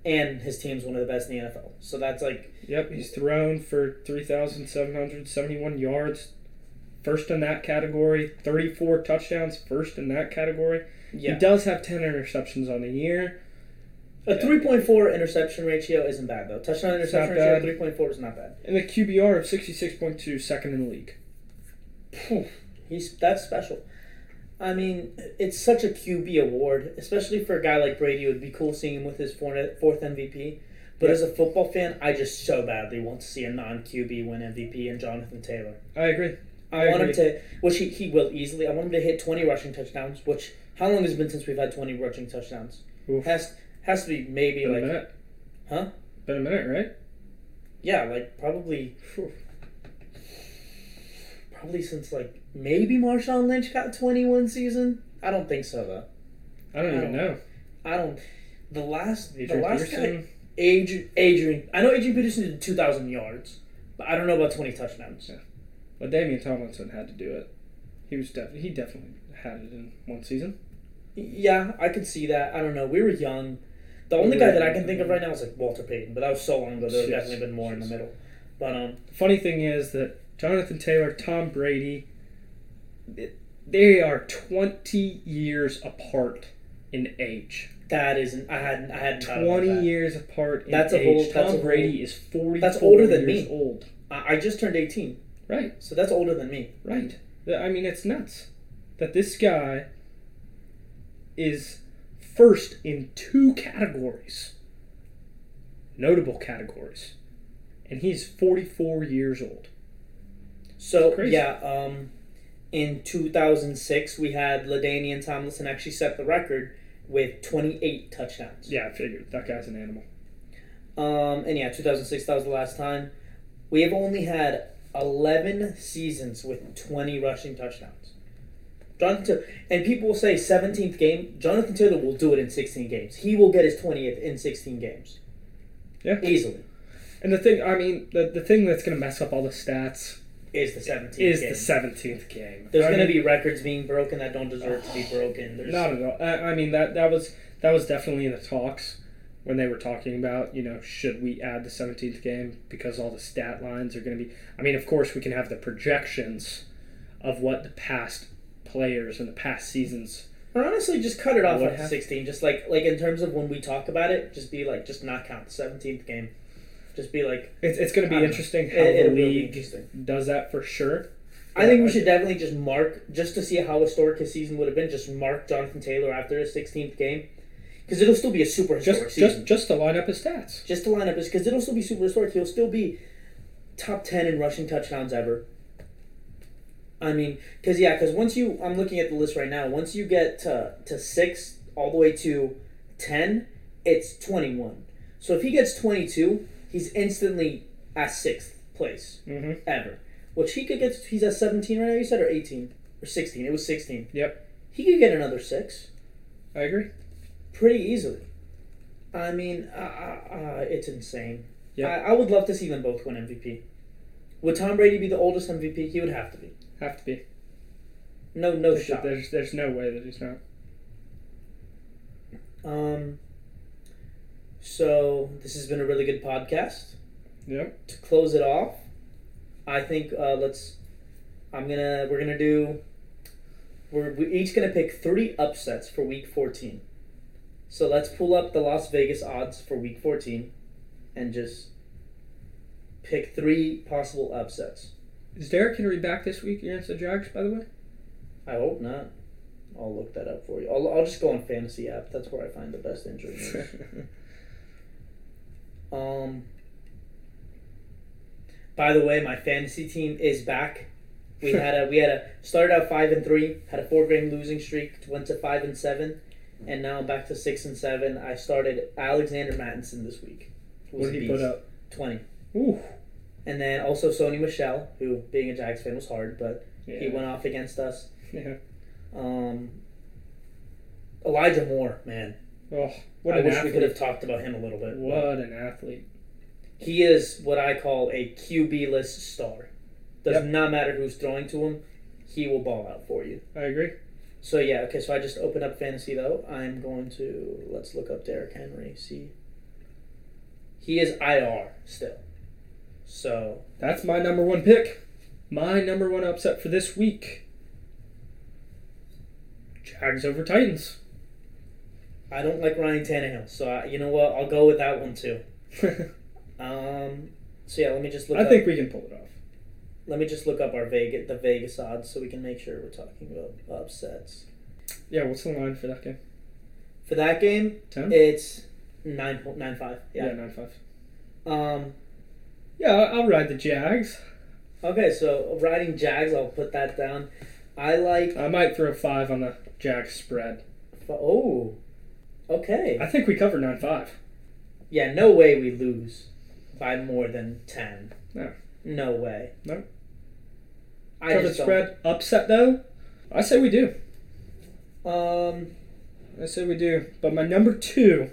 and 0.06 0.42
his 0.42 0.60
team's 0.60 0.84
one 0.84 0.96
of 0.96 1.06
the 1.06 1.12
best 1.12 1.30
in 1.30 1.38
the 1.38 1.44
NFL. 1.44 1.72
So 1.80 1.98
that's 1.98 2.22
like 2.22 2.54
Yep, 2.68 2.92
he's 2.92 3.12
thrown 3.12 3.60
for 3.60 3.98
3,771 4.06 5.78
yards. 5.78 6.32
First 7.04 7.30
in 7.30 7.42
that 7.42 7.64
category. 7.64 8.32
34 8.44 9.04
touchdowns, 9.04 9.58
first 9.58 9.98
in 9.98 10.08
that 10.10 10.32
category. 10.32 10.84
Yeah, 11.14 11.34
He 11.34 11.40
does 11.40 11.64
have 11.66 11.82
10 11.84 12.00
interceptions 12.02 12.74
on 12.74 12.82
the 12.82 12.90
year. 12.90 13.40
a 14.26 14.40
three 14.40 14.60
point 14.60 14.84
four 14.86 15.10
interception 15.10 15.66
ratio 15.66 16.06
isn't 16.08 16.28
bad 16.28 16.50
though. 16.50 16.60
Touchdown 16.60 16.96
interception 16.96 17.36
ratio 17.36 17.60
three 17.62 17.76
point 17.76 17.96
four 17.98 18.10
is 18.10 18.20
not 18.20 18.36
bad. 18.36 18.56
And 18.66 18.76
the 18.76 18.84
QBR 18.84 19.38
of 19.40 19.44
66.2, 19.46 20.40
second 20.42 20.74
in 20.74 20.86
the 20.86 20.90
league. 20.90 21.16
Phew, 22.12 22.46
He's 22.90 23.16
that's 23.18 23.44
special. 23.44 23.80
I 24.60 24.74
mean, 24.74 25.12
it's 25.40 25.60
such 25.60 25.84
a 25.84 25.90
QB 25.90 26.42
award, 26.42 26.94
especially 26.98 27.44
for 27.44 27.60
a 27.60 27.64
guy 27.64 27.78
like 27.78 27.98
Brady. 27.98 28.24
It 28.26 28.28
would 28.28 28.40
be 28.42 28.52
cool 28.52 28.72
seeing 28.74 28.96
him 28.96 29.04
with 29.04 29.18
his 29.18 29.34
fourth 29.34 29.80
fourth 29.80 30.02
MVP. 30.02 30.60
But 31.00 31.08
Yeah. 31.08 31.14
as 31.14 31.22
a 31.22 31.28
football 31.28 31.70
fan, 31.72 31.98
I 32.02 32.14
just 32.14 32.46
so 32.46 32.66
badly 32.66 33.00
want 33.02 33.20
to 33.22 33.28
see 33.28 33.44
a 33.44 33.50
non 33.50 33.84
QB 33.84 34.26
win 34.26 34.42
MVP 34.42 34.88
and 34.90 35.00
Jonathan 35.00 35.42
Taylor. 35.42 35.74
I 35.98 36.06
agree. 36.06 36.36
I, 36.74 36.88
want 36.90 37.04
him 37.04 37.14
to, 37.14 37.42
which 37.62 37.78
he, 37.78 37.90
he 37.90 38.10
will 38.10 38.32
easily. 38.32 38.68
I 38.68 38.72
want 38.72 38.88
him 38.88 38.92
to 38.94 39.02
hit 39.02 39.24
twenty 39.24 39.46
rushing 39.46 39.74
touchdowns. 39.74 40.26
Which 40.26 40.52
how 40.76 40.90
long 40.90 41.04
has 41.04 41.14
it 41.14 41.18
been 41.18 41.30
since 41.30 41.46
we've 41.48 41.58
had 41.58 41.74
twenty 41.74 41.94
rushing 41.94 42.28
touchdowns? 42.30 42.82
Oof. 43.10 43.24
Has 43.26 43.54
has 43.84 44.04
to 44.06 44.10
be 44.10 44.26
maybe 44.30 44.66
Been 44.66 44.76
a 44.76 44.82
minute. 44.82 45.16
huh? 45.70 45.86
Been 46.26 46.38
a 46.38 46.40
minute, 46.40 46.68
right? 46.70 46.92
Yeah, 47.82 48.04
like 48.06 48.38
probably 48.40 48.96
probably 51.54 51.82
since 51.82 52.12
like 52.12 52.42
maybe 52.54 52.98
Marshawn 52.98 53.48
Lynch 53.48 53.74
got 53.74 53.94
twenty 53.94 54.26
one 54.26 54.48
season. 54.48 55.04
I 55.22 55.32
don't 55.32 55.48
think 55.48 55.66
so 55.66 55.84
though. 55.86 56.04
I 56.78 56.82
don't 56.82 56.92
I 56.94 56.98
even 56.98 57.02
don't- 57.14 57.16
know. 57.16 57.38
I 57.86 57.98
don't. 57.98 58.20
The 58.72 58.82
last, 58.82 59.34
Adrian 59.38 59.62
the 59.62 59.68
last 59.68 59.92
guy, 59.92 59.98
Peterson. 59.98 60.28
Adrian, 60.58 61.10
Adrian. 61.18 61.70
I 61.74 61.82
know 61.84 61.92
Adrian 61.92 62.16
Peterson 62.16 62.44
did 62.44 62.62
two 62.62 62.76
thousand 62.76 63.10
yards, 63.10 63.60
but 63.98 64.08
I 64.08 64.16
don't 64.18 64.26
know 64.28 64.36
about 64.36 64.52
twenty 64.56 64.72
touchdowns. 64.72 65.30
Yeah. 65.30 65.36
But 66.04 66.12
Damian 66.12 66.42
Tomlinson 66.44 66.90
had 66.90 67.08
to 67.08 67.14
do 67.14 67.32
it. 67.32 67.50
He 68.10 68.18
was 68.18 68.30
def- 68.32 68.54
he 68.54 68.68
definitely 68.72 69.12
had 69.42 69.54
it 69.62 69.72
in 69.72 69.94
one 70.06 70.22
season. 70.22 70.60
Yeah, 71.16 71.72
I 71.80 71.88
could 71.88 72.06
see 72.06 72.28
that. 72.28 72.54
I 72.54 72.60
don't 72.60 72.76
know. 72.76 72.86
We 72.86 73.02
were 73.02 73.10
young. 73.10 73.60
The 74.10 74.18
only 74.18 74.38
guy 74.38 74.52
that 74.52 74.62
I 74.62 74.74
can 74.74 74.86
think 74.86 75.00
of 75.00 75.08
right 75.08 75.22
now 75.22 75.32
is 75.32 75.40
like 75.42 75.54
Walter 75.58 75.82
Payton, 75.84 76.14
but 76.14 76.20
that 76.20 76.32
was 76.32 76.42
so 76.42 76.60
long 76.60 76.74
ago. 76.80 76.90
There 76.90 77.02
have 77.04 77.10
definitely 77.10 77.40
been 77.46 77.56
more 77.56 77.72
in 77.72 77.80
the 77.80 77.86
middle. 77.86 78.10
But 78.60 78.76
um, 78.76 78.98
The 79.08 79.14
funny 79.14 79.38
thing 79.38 79.62
is 79.62 79.94
that 79.94 80.20
Jonathan 80.38 80.78
Taylor, 80.78 81.14
Tom 81.14 81.52
Brady, 81.52 82.08
they 83.66 84.02
are 84.02 84.26
20 84.28 85.22
years 85.26 85.80
apart 85.86 86.48
in 86.92 87.16
age. 87.18 87.70
that 87.90 88.18
isn't. 88.20 88.50
I 88.50 88.58
hadn't. 88.60 88.92
I 88.92 88.98
hadn't. 88.98 89.22
20 89.46 89.68
that. 89.70 89.84
years 89.84 90.16
apart 90.18 90.66
in 90.66 90.72
That's 90.72 90.92
a 90.92 91.00
age. 91.00 91.06
whole- 91.06 91.24
Tom 91.26 91.34
that's 91.34 91.48
a 91.48 91.52
whole- 91.54 91.62
Brady 91.62 92.02
is 92.04 92.14
forty. 92.14 92.60
that's 92.60 92.82
older 92.82 93.08
than 93.08 93.26
me. 93.26 93.48
old. 93.50 93.86
I, 94.12 94.34
I 94.34 94.40
just 94.40 94.60
turned 94.60 94.76
eighteen, 94.76 95.18
Right, 95.56 95.84
so 95.84 95.96
that's 95.96 96.12
older 96.12 96.34
than 96.34 96.50
me. 96.50 96.72
right. 96.84 97.18
I 97.48 97.70
mean, 97.70 97.86
it's 97.86 98.06
nuts 98.06 98.48
that 98.98 99.14
this 99.14 99.36
guy 99.38 99.88
is 101.36 101.80
first 102.36 102.78
in 102.84 103.12
two 103.16 103.54
categories, 103.54 104.54
notable 105.98 106.38
categories, 106.38 107.16
and 107.90 108.02
he's 108.02 108.28
44 108.28 109.04
years 109.04 109.42
old. 109.42 109.68
So 110.78 111.22
yeah, 111.22 111.60
um, 111.64 112.12
in 112.72 113.04
2006 113.04 114.20
we 114.20 114.34
had 114.34 114.66
Ladainian 114.66 115.26
Tomlinson 115.26 115.68
actually 115.68 115.92
set 115.94 116.18
the 116.18 116.26
record 116.26 116.76
with 117.08 117.42
28 117.42 118.12
touchdowns. 118.12 118.72
Yeah, 118.72 118.88
I 118.88 118.92
figured 118.92 119.32
that 119.32 119.48
guy's 119.48 119.68
an 119.68 119.82
animal. 119.82 120.04
Um, 120.98 121.46
and 121.46 121.58
yeah, 121.58 121.70
2006 121.70 122.26
that 122.26 122.36
was 122.36 122.44
the 122.44 122.50
last 122.50 122.78
time. 122.78 123.12
We 123.70 123.82
have 123.82 123.94
only 123.94 124.26
had 124.26 124.73
11 124.96 125.78
seasons 125.78 126.44
with 126.44 126.76
20 126.88 127.20
rushing 127.20 127.56
touchdowns. 127.56 128.12
Jonathan 129.00 129.26
Taylor, 129.26 129.44
and 129.70 129.86
people 129.86 130.10
will 130.10 130.16
say 130.16 130.36
17th 130.36 130.98
game. 130.98 131.36
Jonathan 131.40 131.74
Taylor 131.74 131.98
will 131.98 132.14
do 132.14 132.34
it 132.34 132.40
in 132.40 132.50
16 132.50 132.88
games. 132.88 133.16
He 133.18 133.36
will 133.36 133.52
get 133.52 133.66
his 133.66 133.76
20th 133.82 134.22
in 134.22 134.38
16 134.38 134.80
games. 134.80 135.20
Yeah. 136.04 136.20
easily 136.22 136.60
And 137.22 137.32
the 137.32 137.38
thing, 137.38 137.64
I 137.64 137.76
mean, 137.76 138.10
the, 138.12 138.30
the 138.34 138.42
thing 138.42 138.66
that's 138.66 138.84
going 138.84 138.96
to 138.96 139.00
mess 139.00 139.22
up 139.22 139.32
all 139.32 139.44
the 139.44 139.50
stats 139.50 140.20
is 140.54 140.76
the 140.76 140.82
17th 140.82 141.18
is 141.18 141.40
game. 141.40 141.50
the 141.50 141.56
17th 141.56 142.30
game. 142.30 142.70
There's 142.72 142.86
going 142.86 143.00
to 143.00 143.12
be 143.12 143.22
records 143.22 143.62
being 143.62 143.88
broken 143.88 144.20
that 144.20 144.34
don't 144.34 144.50
deserve 144.50 144.86
to 144.86 144.94
be 144.94 145.04
broken. 145.12 145.58
There's, 145.58 145.74
not 145.74 145.94
at 145.94 146.02
all. 146.04 146.18
I, 146.20 146.52
I 146.52 146.56
mean 146.56 146.72
that 146.72 146.94
that 146.94 147.10
was 147.10 147.34
that 147.62 147.72
was 147.72 147.88
definitely 147.88 148.26
in 148.26 148.34
the 148.34 148.38
talks 148.38 148.98
when 149.44 149.58
they 149.58 149.68
were 149.68 149.78
talking 149.78 150.16
about 150.18 150.56
you 150.56 150.62
know 150.64 150.80
should 150.82 151.22
we 151.22 151.42
add 151.42 151.64
the 151.64 151.70
17th 151.70 152.22
game 152.22 152.58
because 152.70 152.98
all 153.00 153.10
the 153.12 153.20
stat 153.20 153.62
lines 153.64 153.96
are 153.96 154.02
going 154.02 154.18
to 154.18 154.24
be. 154.26 154.32
I 154.58 154.62
mean, 154.62 154.76
of 154.76 154.86
course, 154.86 155.14
we 155.16 155.22
can 155.22 155.32
have 155.34 155.50
the 155.50 155.56
projections 155.58 156.66
of 157.22 157.40
what 157.40 157.64
the 157.64 157.70
past 157.70 158.28
players 158.66 159.20
and 159.20 159.28
the 159.28 159.34
past 159.34 159.70
seasons. 159.70 160.28
Or 160.56 160.64
honestly, 160.64 161.02
just 161.02 161.20
cut 161.20 161.36
it 161.36 161.46
off 161.46 161.62
at 161.62 161.72
happened? 161.72 161.90
16. 161.90 162.26
Just 162.26 162.44
like 162.44 162.66
like 162.70 162.84
in 162.84 162.98
terms 163.00 163.22
of 163.22 163.34
when 163.34 163.50
we 163.50 163.60
talk 163.60 163.88
about 163.88 164.12
it, 164.12 164.34
just 164.34 164.52
be 164.52 164.66
like, 164.66 164.86
just 164.86 165.04
not 165.04 165.26
count 165.26 165.48
the 165.48 165.52
17th 165.64 166.06
game. 166.06 166.30
Just 166.96 167.12
be 167.12 167.24
like, 167.24 167.56
It's, 167.64 167.80
it's 167.80 167.92
going 167.92 168.08
to 168.08 168.10
be 168.10 168.16
don't 168.16 168.24
know. 168.26 168.30
interesting 168.30 168.70
how 168.70 168.76
It- 168.78 169.10
the 169.10 169.16
league 169.16 169.46
interesting. 169.48 169.90
does 170.06 170.28
that 170.28 170.52
for 170.52 170.62
sure. 170.62 171.08
I 171.56 171.66
think 171.68 171.84
we 171.84 171.90
should 171.92 172.06
definitely 172.06 172.36
just 172.36 172.54
mark, 172.54 173.12
just 173.12 173.36
to 173.36 173.42
see 173.44 173.58
how 173.58 173.80
historic 173.80 174.18
his 174.20 174.32
season 174.34 174.58
would 174.58 174.68
have 174.68 174.76
been, 174.76 174.90
just 174.90 175.08
mark 175.10 175.48
Jonathan 175.48 175.82
Taylor 175.82 176.12
after 176.12 176.38
his 176.40 176.54
16th 176.56 176.98
game. 176.98 177.28
Because 177.86 178.02
it'll 178.02 178.16
still 178.16 178.32
be 178.32 178.42
a 178.42 178.46
super 178.46 178.76
historic 178.76 179.04
just 179.04 179.16
season. 179.16 179.46
just 179.46 179.48
just 179.48 179.68
to 179.68 179.76
line 179.76 179.98
up 179.98 180.08
his 180.08 180.24
stats. 180.24 180.66
Just 180.66 180.84
to 180.86 180.90
line 180.90 181.08
up, 181.10 181.16
his 181.16 181.28
because 181.28 181.46
it'll 181.46 181.62
still 181.62 181.76
be 181.76 181.82
super 181.82 182.04
historic. 182.04 182.34
He'll 182.34 182.46
still 182.46 182.70
be 182.70 183.00
top 183.78 184.04
10 184.04 184.26
in 184.28 184.40
rushing 184.40 184.68
touchdowns 184.68 185.12
ever. 185.14 185.46
I 187.02 187.12
mean, 187.12 187.38
because, 187.62 187.80
yeah, 187.80 187.94
because 187.96 188.16
once 188.16 188.38
you, 188.38 188.58
I'm 188.64 188.78
looking 188.78 189.00
at 189.00 189.10
the 189.10 189.16
list 189.16 189.36
right 189.36 189.50
now, 189.50 189.68
once 189.68 189.94
you 189.94 190.06
get 190.06 190.40
to, 190.40 190.76
to 190.86 190.98
6 190.98 191.58
all 191.76 191.92
the 191.92 191.98
way 191.98 192.14
to 192.14 192.56
10, 193.00 193.46
it's 193.84 194.18
21. 194.26 194.86
So 195.20 195.34
if 195.34 195.42
he 195.42 195.52
gets 195.52 195.78
22, 195.82 196.48
he's 196.72 196.94
instantly 196.94 197.66
at 197.96 198.10
6th 198.10 198.52
place 198.76 199.20
Mm-hmm. 199.28 199.60
ever. 199.68 200.00
which 200.34 200.54
he 200.54 200.66
could 200.66 200.80
get. 200.80 200.96
He's 201.10 201.24
at 201.24 201.34
17 201.34 201.80
right 201.80 201.88
now. 201.90 201.94
You 201.94 202.06
said 202.06 202.22
or 202.22 202.28
18 202.30 202.74
or 203.02 203.06
16. 203.06 203.46
It 203.46 203.52
was 203.52 203.66
16. 203.66 204.08
Yep. 204.14 204.50
He 204.72 204.86
could 204.86 205.00
get 205.00 205.12
another 205.14 205.40
six 205.40 205.90
I 206.56 206.62
agree. 206.62 206.88
Pretty 207.54 207.80
easily. 207.80 208.26
I 209.14 209.32
mean, 209.32 209.70
uh, 209.76 209.80
uh, 209.80 210.34
uh, 210.34 210.66
it's 210.68 210.88
insane. 210.88 211.46
Yeah. 211.76 211.88
I, 211.88 212.10
I 212.10 212.12
would 212.14 212.32
love 212.32 212.46
to 212.48 212.56
see 212.56 212.68
them 212.68 212.82
both 212.82 213.06
win 213.06 213.16
MVP. 213.16 213.62
Would 214.42 214.56
Tom 214.56 214.76
Brady 214.76 214.98
be 214.98 215.08
the 215.08 215.18
oldest 215.18 215.50
MVP? 215.50 215.92
He 215.92 216.00
would 216.02 216.10
have 216.10 216.32
to 216.32 216.38
be. 216.38 216.52
Have 216.80 216.98
to 216.98 217.06
be. 217.06 217.24
No, 218.36 218.54
no 218.54 218.78
shot. 218.78 219.04
There's 219.04 219.30
there's 219.30 219.54
no 219.54 219.70
way 219.70 219.92
that 219.92 220.04
he's 220.04 220.20
not. 220.20 220.38
Um. 222.66 223.20
So 224.60 225.30
this 225.42 225.54
has 225.56 225.68
been 225.68 225.80
a 225.80 225.86
really 225.86 226.06
good 226.06 226.24
podcast. 226.24 226.96
Yep. 227.48 227.88
To 227.88 227.98
close 228.00 228.34
it 228.34 228.42
off, 228.42 228.76
I 229.68 229.82
think 229.82 230.14
uh, 230.14 230.34
let's. 230.34 230.78
I'm 231.54 231.68
gonna. 231.68 232.08
We're 232.10 232.20
gonna 232.20 232.38
do. 232.38 232.80
We're 233.92 234.14
we 234.14 234.34
each 234.34 234.56
gonna 234.56 234.70
pick 234.70 235.04
three 235.04 235.36
upsets 235.38 235.90
for 235.90 236.04
Week 236.04 236.28
14. 236.28 236.82
So 237.74 237.88
let's 237.88 238.08
pull 238.08 238.36
up 238.36 238.54
the 238.54 238.60
Las 238.60 238.92
Vegas 238.92 239.24
odds 239.24 239.60
for 239.60 239.76
Week 239.76 240.00
14, 240.00 240.54
and 241.16 241.34
just 241.34 241.70
pick 243.02 243.34
three 243.34 243.78
possible 243.78 244.32
upsets. 244.32 244.92
Is 245.36 245.50
Derrick 245.50 245.78
Henry 245.78 245.98
back 245.98 246.24
this 246.24 246.44
week 246.44 246.62
against 246.62 246.88
the 246.88 246.94
Jags? 246.94 247.30
By 247.30 247.42
the 247.42 247.50
way. 247.50 247.66
I 248.46 248.52
hope 248.58 248.80
not. 248.80 249.08
I'll 249.76 249.96
look 249.96 250.14
that 250.14 250.28
up 250.28 250.46
for 250.46 250.62
you. 250.62 250.70
I'll, 250.70 250.88
I'll 250.88 251.04
just 251.04 251.20
go 251.20 251.32
on 251.32 251.42
fantasy 251.46 251.90
app. 251.90 252.12
That's 252.12 252.32
where 252.32 252.46
I 252.46 252.50
find 252.50 252.72
the 252.72 252.78
best 252.78 253.08
injury 253.08 253.38
news. 253.38 253.56
Um. 255.92 256.44
By 258.76 258.94
the 258.94 259.02
way, 259.02 259.24
my 259.24 259.36
fantasy 259.36 259.90
team 259.90 260.18
is 260.20 260.44
back. 260.44 260.86
We 261.42 261.54
had 261.54 261.74
a 261.74 261.88
we 261.88 261.98
had 261.98 262.10
a 262.10 262.30
started 262.44 262.74
out 262.74 262.88
five 262.88 263.12
and 263.12 263.24
three, 263.24 263.62
had 263.72 263.80
a 263.80 263.86
four 263.88 264.06
game 264.06 264.30
losing 264.30 264.60
streak, 264.60 265.06
went 265.08 265.28
to 265.28 265.36
five 265.36 265.64
and 265.64 265.78
seven, 265.78 266.22
and 266.68 266.82
now 266.82 267.00
I'm 267.00 267.06
back 267.06 267.28
to 267.28 267.36
six 267.36 267.66
and 267.66 267.78
seven. 267.78 268.18
I 268.18 268.36
started 268.36 268.90
Alexander 268.98 269.54
Mattison 269.58 270.06
this 270.06 270.22
week. 270.22 270.52
what 270.92 271.12
did 271.12 271.22
he 271.22 271.28
put 271.28 271.42
up? 271.42 271.66
Twenty, 271.92 272.20
Ooh. 272.56 272.80
and 273.46 273.60
then 273.62 273.82
also 273.82 274.10
Sony 274.10 274.40
Michel, 274.40 274.88
who 275.00 275.18
being 275.32 275.50
a 275.50 275.56
Jags 275.56 275.82
fan 275.84 275.96
was 275.96 276.08
hard, 276.08 276.38
but 276.40 276.66
Yeah. 276.86 277.00
he 277.00 277.10
went 277.10 277.26
off 277.26 277.46
against 277.46 277.80
us. 277.80 278.10
Yeah. 278.34 278.56
Um, 279.16 279.70
Elijah 281.26 281.66
Moore, 281.66 282.00
man, 282.06 282.36
Oh, 282.72 282.92
what 283.22 283.38
I 283.38 283.42
wish 283.42 283.54
athlete! 283.54 283.66
we 283.74 283.80
could 283.80 283.88
have 283.88 283.98
talked 283.98 284.24
about 284.24 284.42
him 284.42 284.56
a 284.56 284.58
little 284.58 284.80
bit. 284.80 284.98
What 284.98 285.38
an 285.38 285.54
athlete! 285.54 286.06
He 286.80 287.04
is 287.04 287.40
what 287.44 287.60
I 287.60 287.80
call 287.80 288.10
a 288.12 288.30
QB 288.36 288.90
list 288.92 289.20
star. 289.34 289.70
Does 290.24 290.34
Yep. 290.36 290.46
not 290.46 290.72
matter 290.72 290.94
who's 290.96 291.16
throwing 291.16 291.48
to 291.50 291.58
him, 291.66 291.84
he 292.26 292.48
will 292.48 292.60
ball 292.60 292.88
out 292.88 293.06
for 293.08 293.24
you. 293.24 293.42
I 293.56 293.62
agree. 293.66 293.92
So 294.44 294.60
yeah, 294.60 294.82
okay. 294.82 295.00
So 295.00 295.16
I 295.16 295.20
just 295.20 295.38
opened 295.38 295.64
up 295.64 295.80
fantasy 295.80 296.14
though. 296.16 296.46
I'm 296.52 296.82
going 296.82 297.10
to 297.12 297.66
let's 297.72 297.96
look 297.96 298.12
up 298.12 298.26
Derrick 298.26 298.52
Henry. 298.54 298.94
See, 298.96 299.30
he 300.82 301.00
is 301.00 301.18
IR 301.22 301.72
still. 301.86 302.18
So 303.06 303.62
That's 303.80 304.04
my 304.04 304.20
number 304.20 304.44
one 304.44 304.62
pick. 304.62 305.08
My 305.50 305.80
number 305.80 306.10
one 306.10 306.26
upset 306.26 306.62
for 306.62 306.68
this 306.68 306.98
week. 306.98 307.48
Jags 309.82 310.26
over 310.26 310.44
Titans. 310.44 310.98
I 312.30 312.42
don't 312.42 312.60
like 312.60 312.78
Ryan 312.78 313.04
Tannehill. 313.04 313.50
So 313.50 313.70
I, 313.70 313.86
you 313.86 313.98
know 313.98 314.10
what? 314.10 314.34
I'll 314.34 314.50
go 314.50 314.66
with 314.66 314.78
that 314.78 315.00
one 315.00 315.16
too. 315.16 315.40
Um. 316.60 317.30
So 317.66 317.82
yeah, 317.82 317.90
let 317.90 318.02
me 318.04 318.10
just 318.12 318.30
look. 318.30 318.38
I 318.38 318.44
up, 318.44 318.50
think 318.50 318.68
we 318.68 318.76
can 318.76 318.88
pull 318.88 319.02
it 319.02 319.14
off. 319.14 319.28
Let 320.06 320.20
me 320.20 320.26
just 320.26 320.46
look 320.46 320.60
up 320.60 320.74
our 320.74 320.86
Vegas 320.86 321.28
the 321.28 321.38
Vegas 321.38 321.80
odds 321.80 322.10
so 322.10 322.20
we 322.20 322.28
can 322.28 322.42
make 322.42 322.60
sure 322.60 322.80
we're 322.82 322.90
talking 322.90 323.30
about 323.32 323.82
upsets. 323.82 324.46
Yeah, 325.10 325.24
what's 325.24 325.44
the 325.44 325.54
line 325.54 325.76
for 325.76 325.88
that 325.88 326.04
game? 326.04 326.18
For 327.08 327.16
that 327.16 327.40
game, 327.40 327.78
Ten? 327.90 328.12
it's 328.12 328.64
nine 329.06 329.40
nine 329.58 329.76
five. 329.76 330.00
yeah, 330.14 330.28
Yeah. 330.28 330.34
nine 330.34 330.52
five. 330.52 330.74
Um. 331.46 331.94
Yeah, 332.80 332.92
I'll 332.96 333.22
I'll 333.22 333.28
ride 333.28 333.48
the 333.50 333.56
Jags. 333.56 334.20
Okay, 334.84 335.12
so 335.12 335.58
riding 335.62 335.98
Jags, 335.98 336.34
I'll 336.34 336.48
put 336.48 336.74
that 336.74 336.98
down. 336.98 337.30
I 337.78 337.96
like. 337.96 338.36
I 338.36 338.50
might 338.50 338.76
throw 338.76 338.94
five 338.94 339.32
on 339.32 339.40
the 339.42 339.56
Jags 339.80 340.14
spread. 340.14 340.64
Oh. 341.10 341.76
Okay. 342.50 342.98
I 343.02 343.06
think 343.08 343.28
we 343.28 343.36
covered 343.36 343.62
nine 343.62 343.78
five. 343.78 344.12
Yeah, 344.90 345.14
no 345.14 345.32
way 345.32 345.60
we 345.60 345.72
lose 345.72 346.28
by 346.78 346.98
more 346.98 347.28
than 347.30 347.62
ten. 347.68 348.14
No. 348.34 348.52
No 348.86 349.12
way. 349.12 349.52
No. 349.66 349.84
I 351.22 351.34
Covered 351.34 351.42
just 351.48 351.58
don't- 351.58 351.66
spread. 351.66 351.98
Upset 352.04 352.48
though. 352.48 352.82
I 353.32 353.42
say 353.42 353.60
we 353.60 353.70
do. 353.70 353.96
Um. 355.06 355.68
I 356.42 356.46
say 356.46 356.66
we 356.66 356.76
do. 356.76 357.06
But 357.22 357.34
my 357.34 357.44
number 357.44 357.74
two 357.74 358.32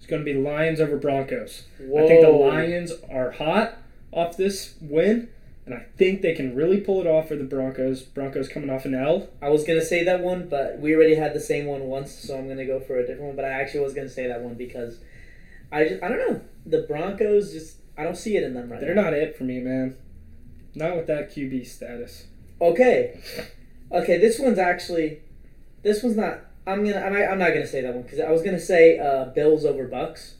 is 0.00 0.06
going 0.06 0.24
to 0.24 0.24
be 0.24 0.38
Lions 0.38 0.80
over 0.80 0.96
Broncos. 0.96 1.64
Whoa. 1.80 2.04
I 2.04 2.08
think 2.08 2.22
the 2.22 2.30
Lions 2.30 2.92
are 3.10 3.30
hot 3.30 3.78
off 4.12 4.36
this 4.36 4.74
win, 4.82 5.28
and 5.64 5.74
I 5.74 5.86
think 5.96 6.20
they 6.20 6.34
can 6.34 6.54
really 6.54 6.80
pull 6.80 7.00
it 7.00 7.06
off 7.06 7.28
for 7.28 7.36
the 7.36 7.44
Broncos. 7.44 8.02
Broncos 8.02 8.48
coming 8.48 8.68
off 8.68 8.84
an 8.84 8.94
L. 8.94 9.28
I 9.40 9.48
was 9.48 9.64
gonna 9.64 9.84
say 9.84 10.04
that 10.04 10.20
one, 10.20 10.48
but 10.48 10.78
we 10.80 10.94
already 10.94 11.14
had 11.14 11.32
the 11.32 11.40
same 11.40 11.64
one 11.66 11.84
once, 11.84 12.12
so 12.12 12.36
I'm 12.36 12.46
gonna 12.46 12.66
go 12.66 12.78
for 12.78 12.98
a 12.98 13.02
different 13.06 13.22
one. 13.22 13.36
But 13.36 13.46
I 13.46 13.50
actually 13.52 13.80
was 13.80 13.94
gonna 13.94 14.08
say 14.10 14.26
that 14.26 14.42
one 14.42 14.54
because 14.54 14.98
I 15.72 15.88
just, 15.88 16.02
I 16.02 16.08
don't 16.08 16.18
know 16.18 16.40
the 16.66 16.82
Broncos 16.82 17.52
just 17.52 17.76
I 17.96 18.04
don't 18.04 18.16
see 18.16 18.36
it 18.36 18.42
in 18.42 18.54
them 18.54 18.70
right 18.70 18.80
They're 18.80 18.94
now. 18.94 19.02
not 19.04 19.14
it 19.14 19.36
for 19.36 19.44
me, 19.44 19.60
man. 19.60 19.96
Not 20.74 20.96
with 20.96 21.06
that 21.08 21.30
QB 21.34 21.66
status. 21.66 22.26
Okay, 22.60 23.20
okay. 23.90 24.18
This 24.18 24.38
one's 24.38 24.58
actually, 24.58 25.20
this 25.82 26.02
one's 26.02 26.16
not. 26.16 26.40
I'm 26.66 26.84
gonna. 26.84 27.00
I'm, 27.04 27.14
I'm 27.14 27.38
not 27.38 27.48
gonna 27.48 27.66
say 27.66 27.80
that 27.82 27.92
one 27.92 28.02
because 28.04 28.20
I 28.20 28.30
was 28.30 28.42
gonna 28.42 28.60
say 28.60 28.98
uh, 28.98 29.26
Bills 29.26 29.64
over 29.64 29.86
Bucks, 29.88 30.36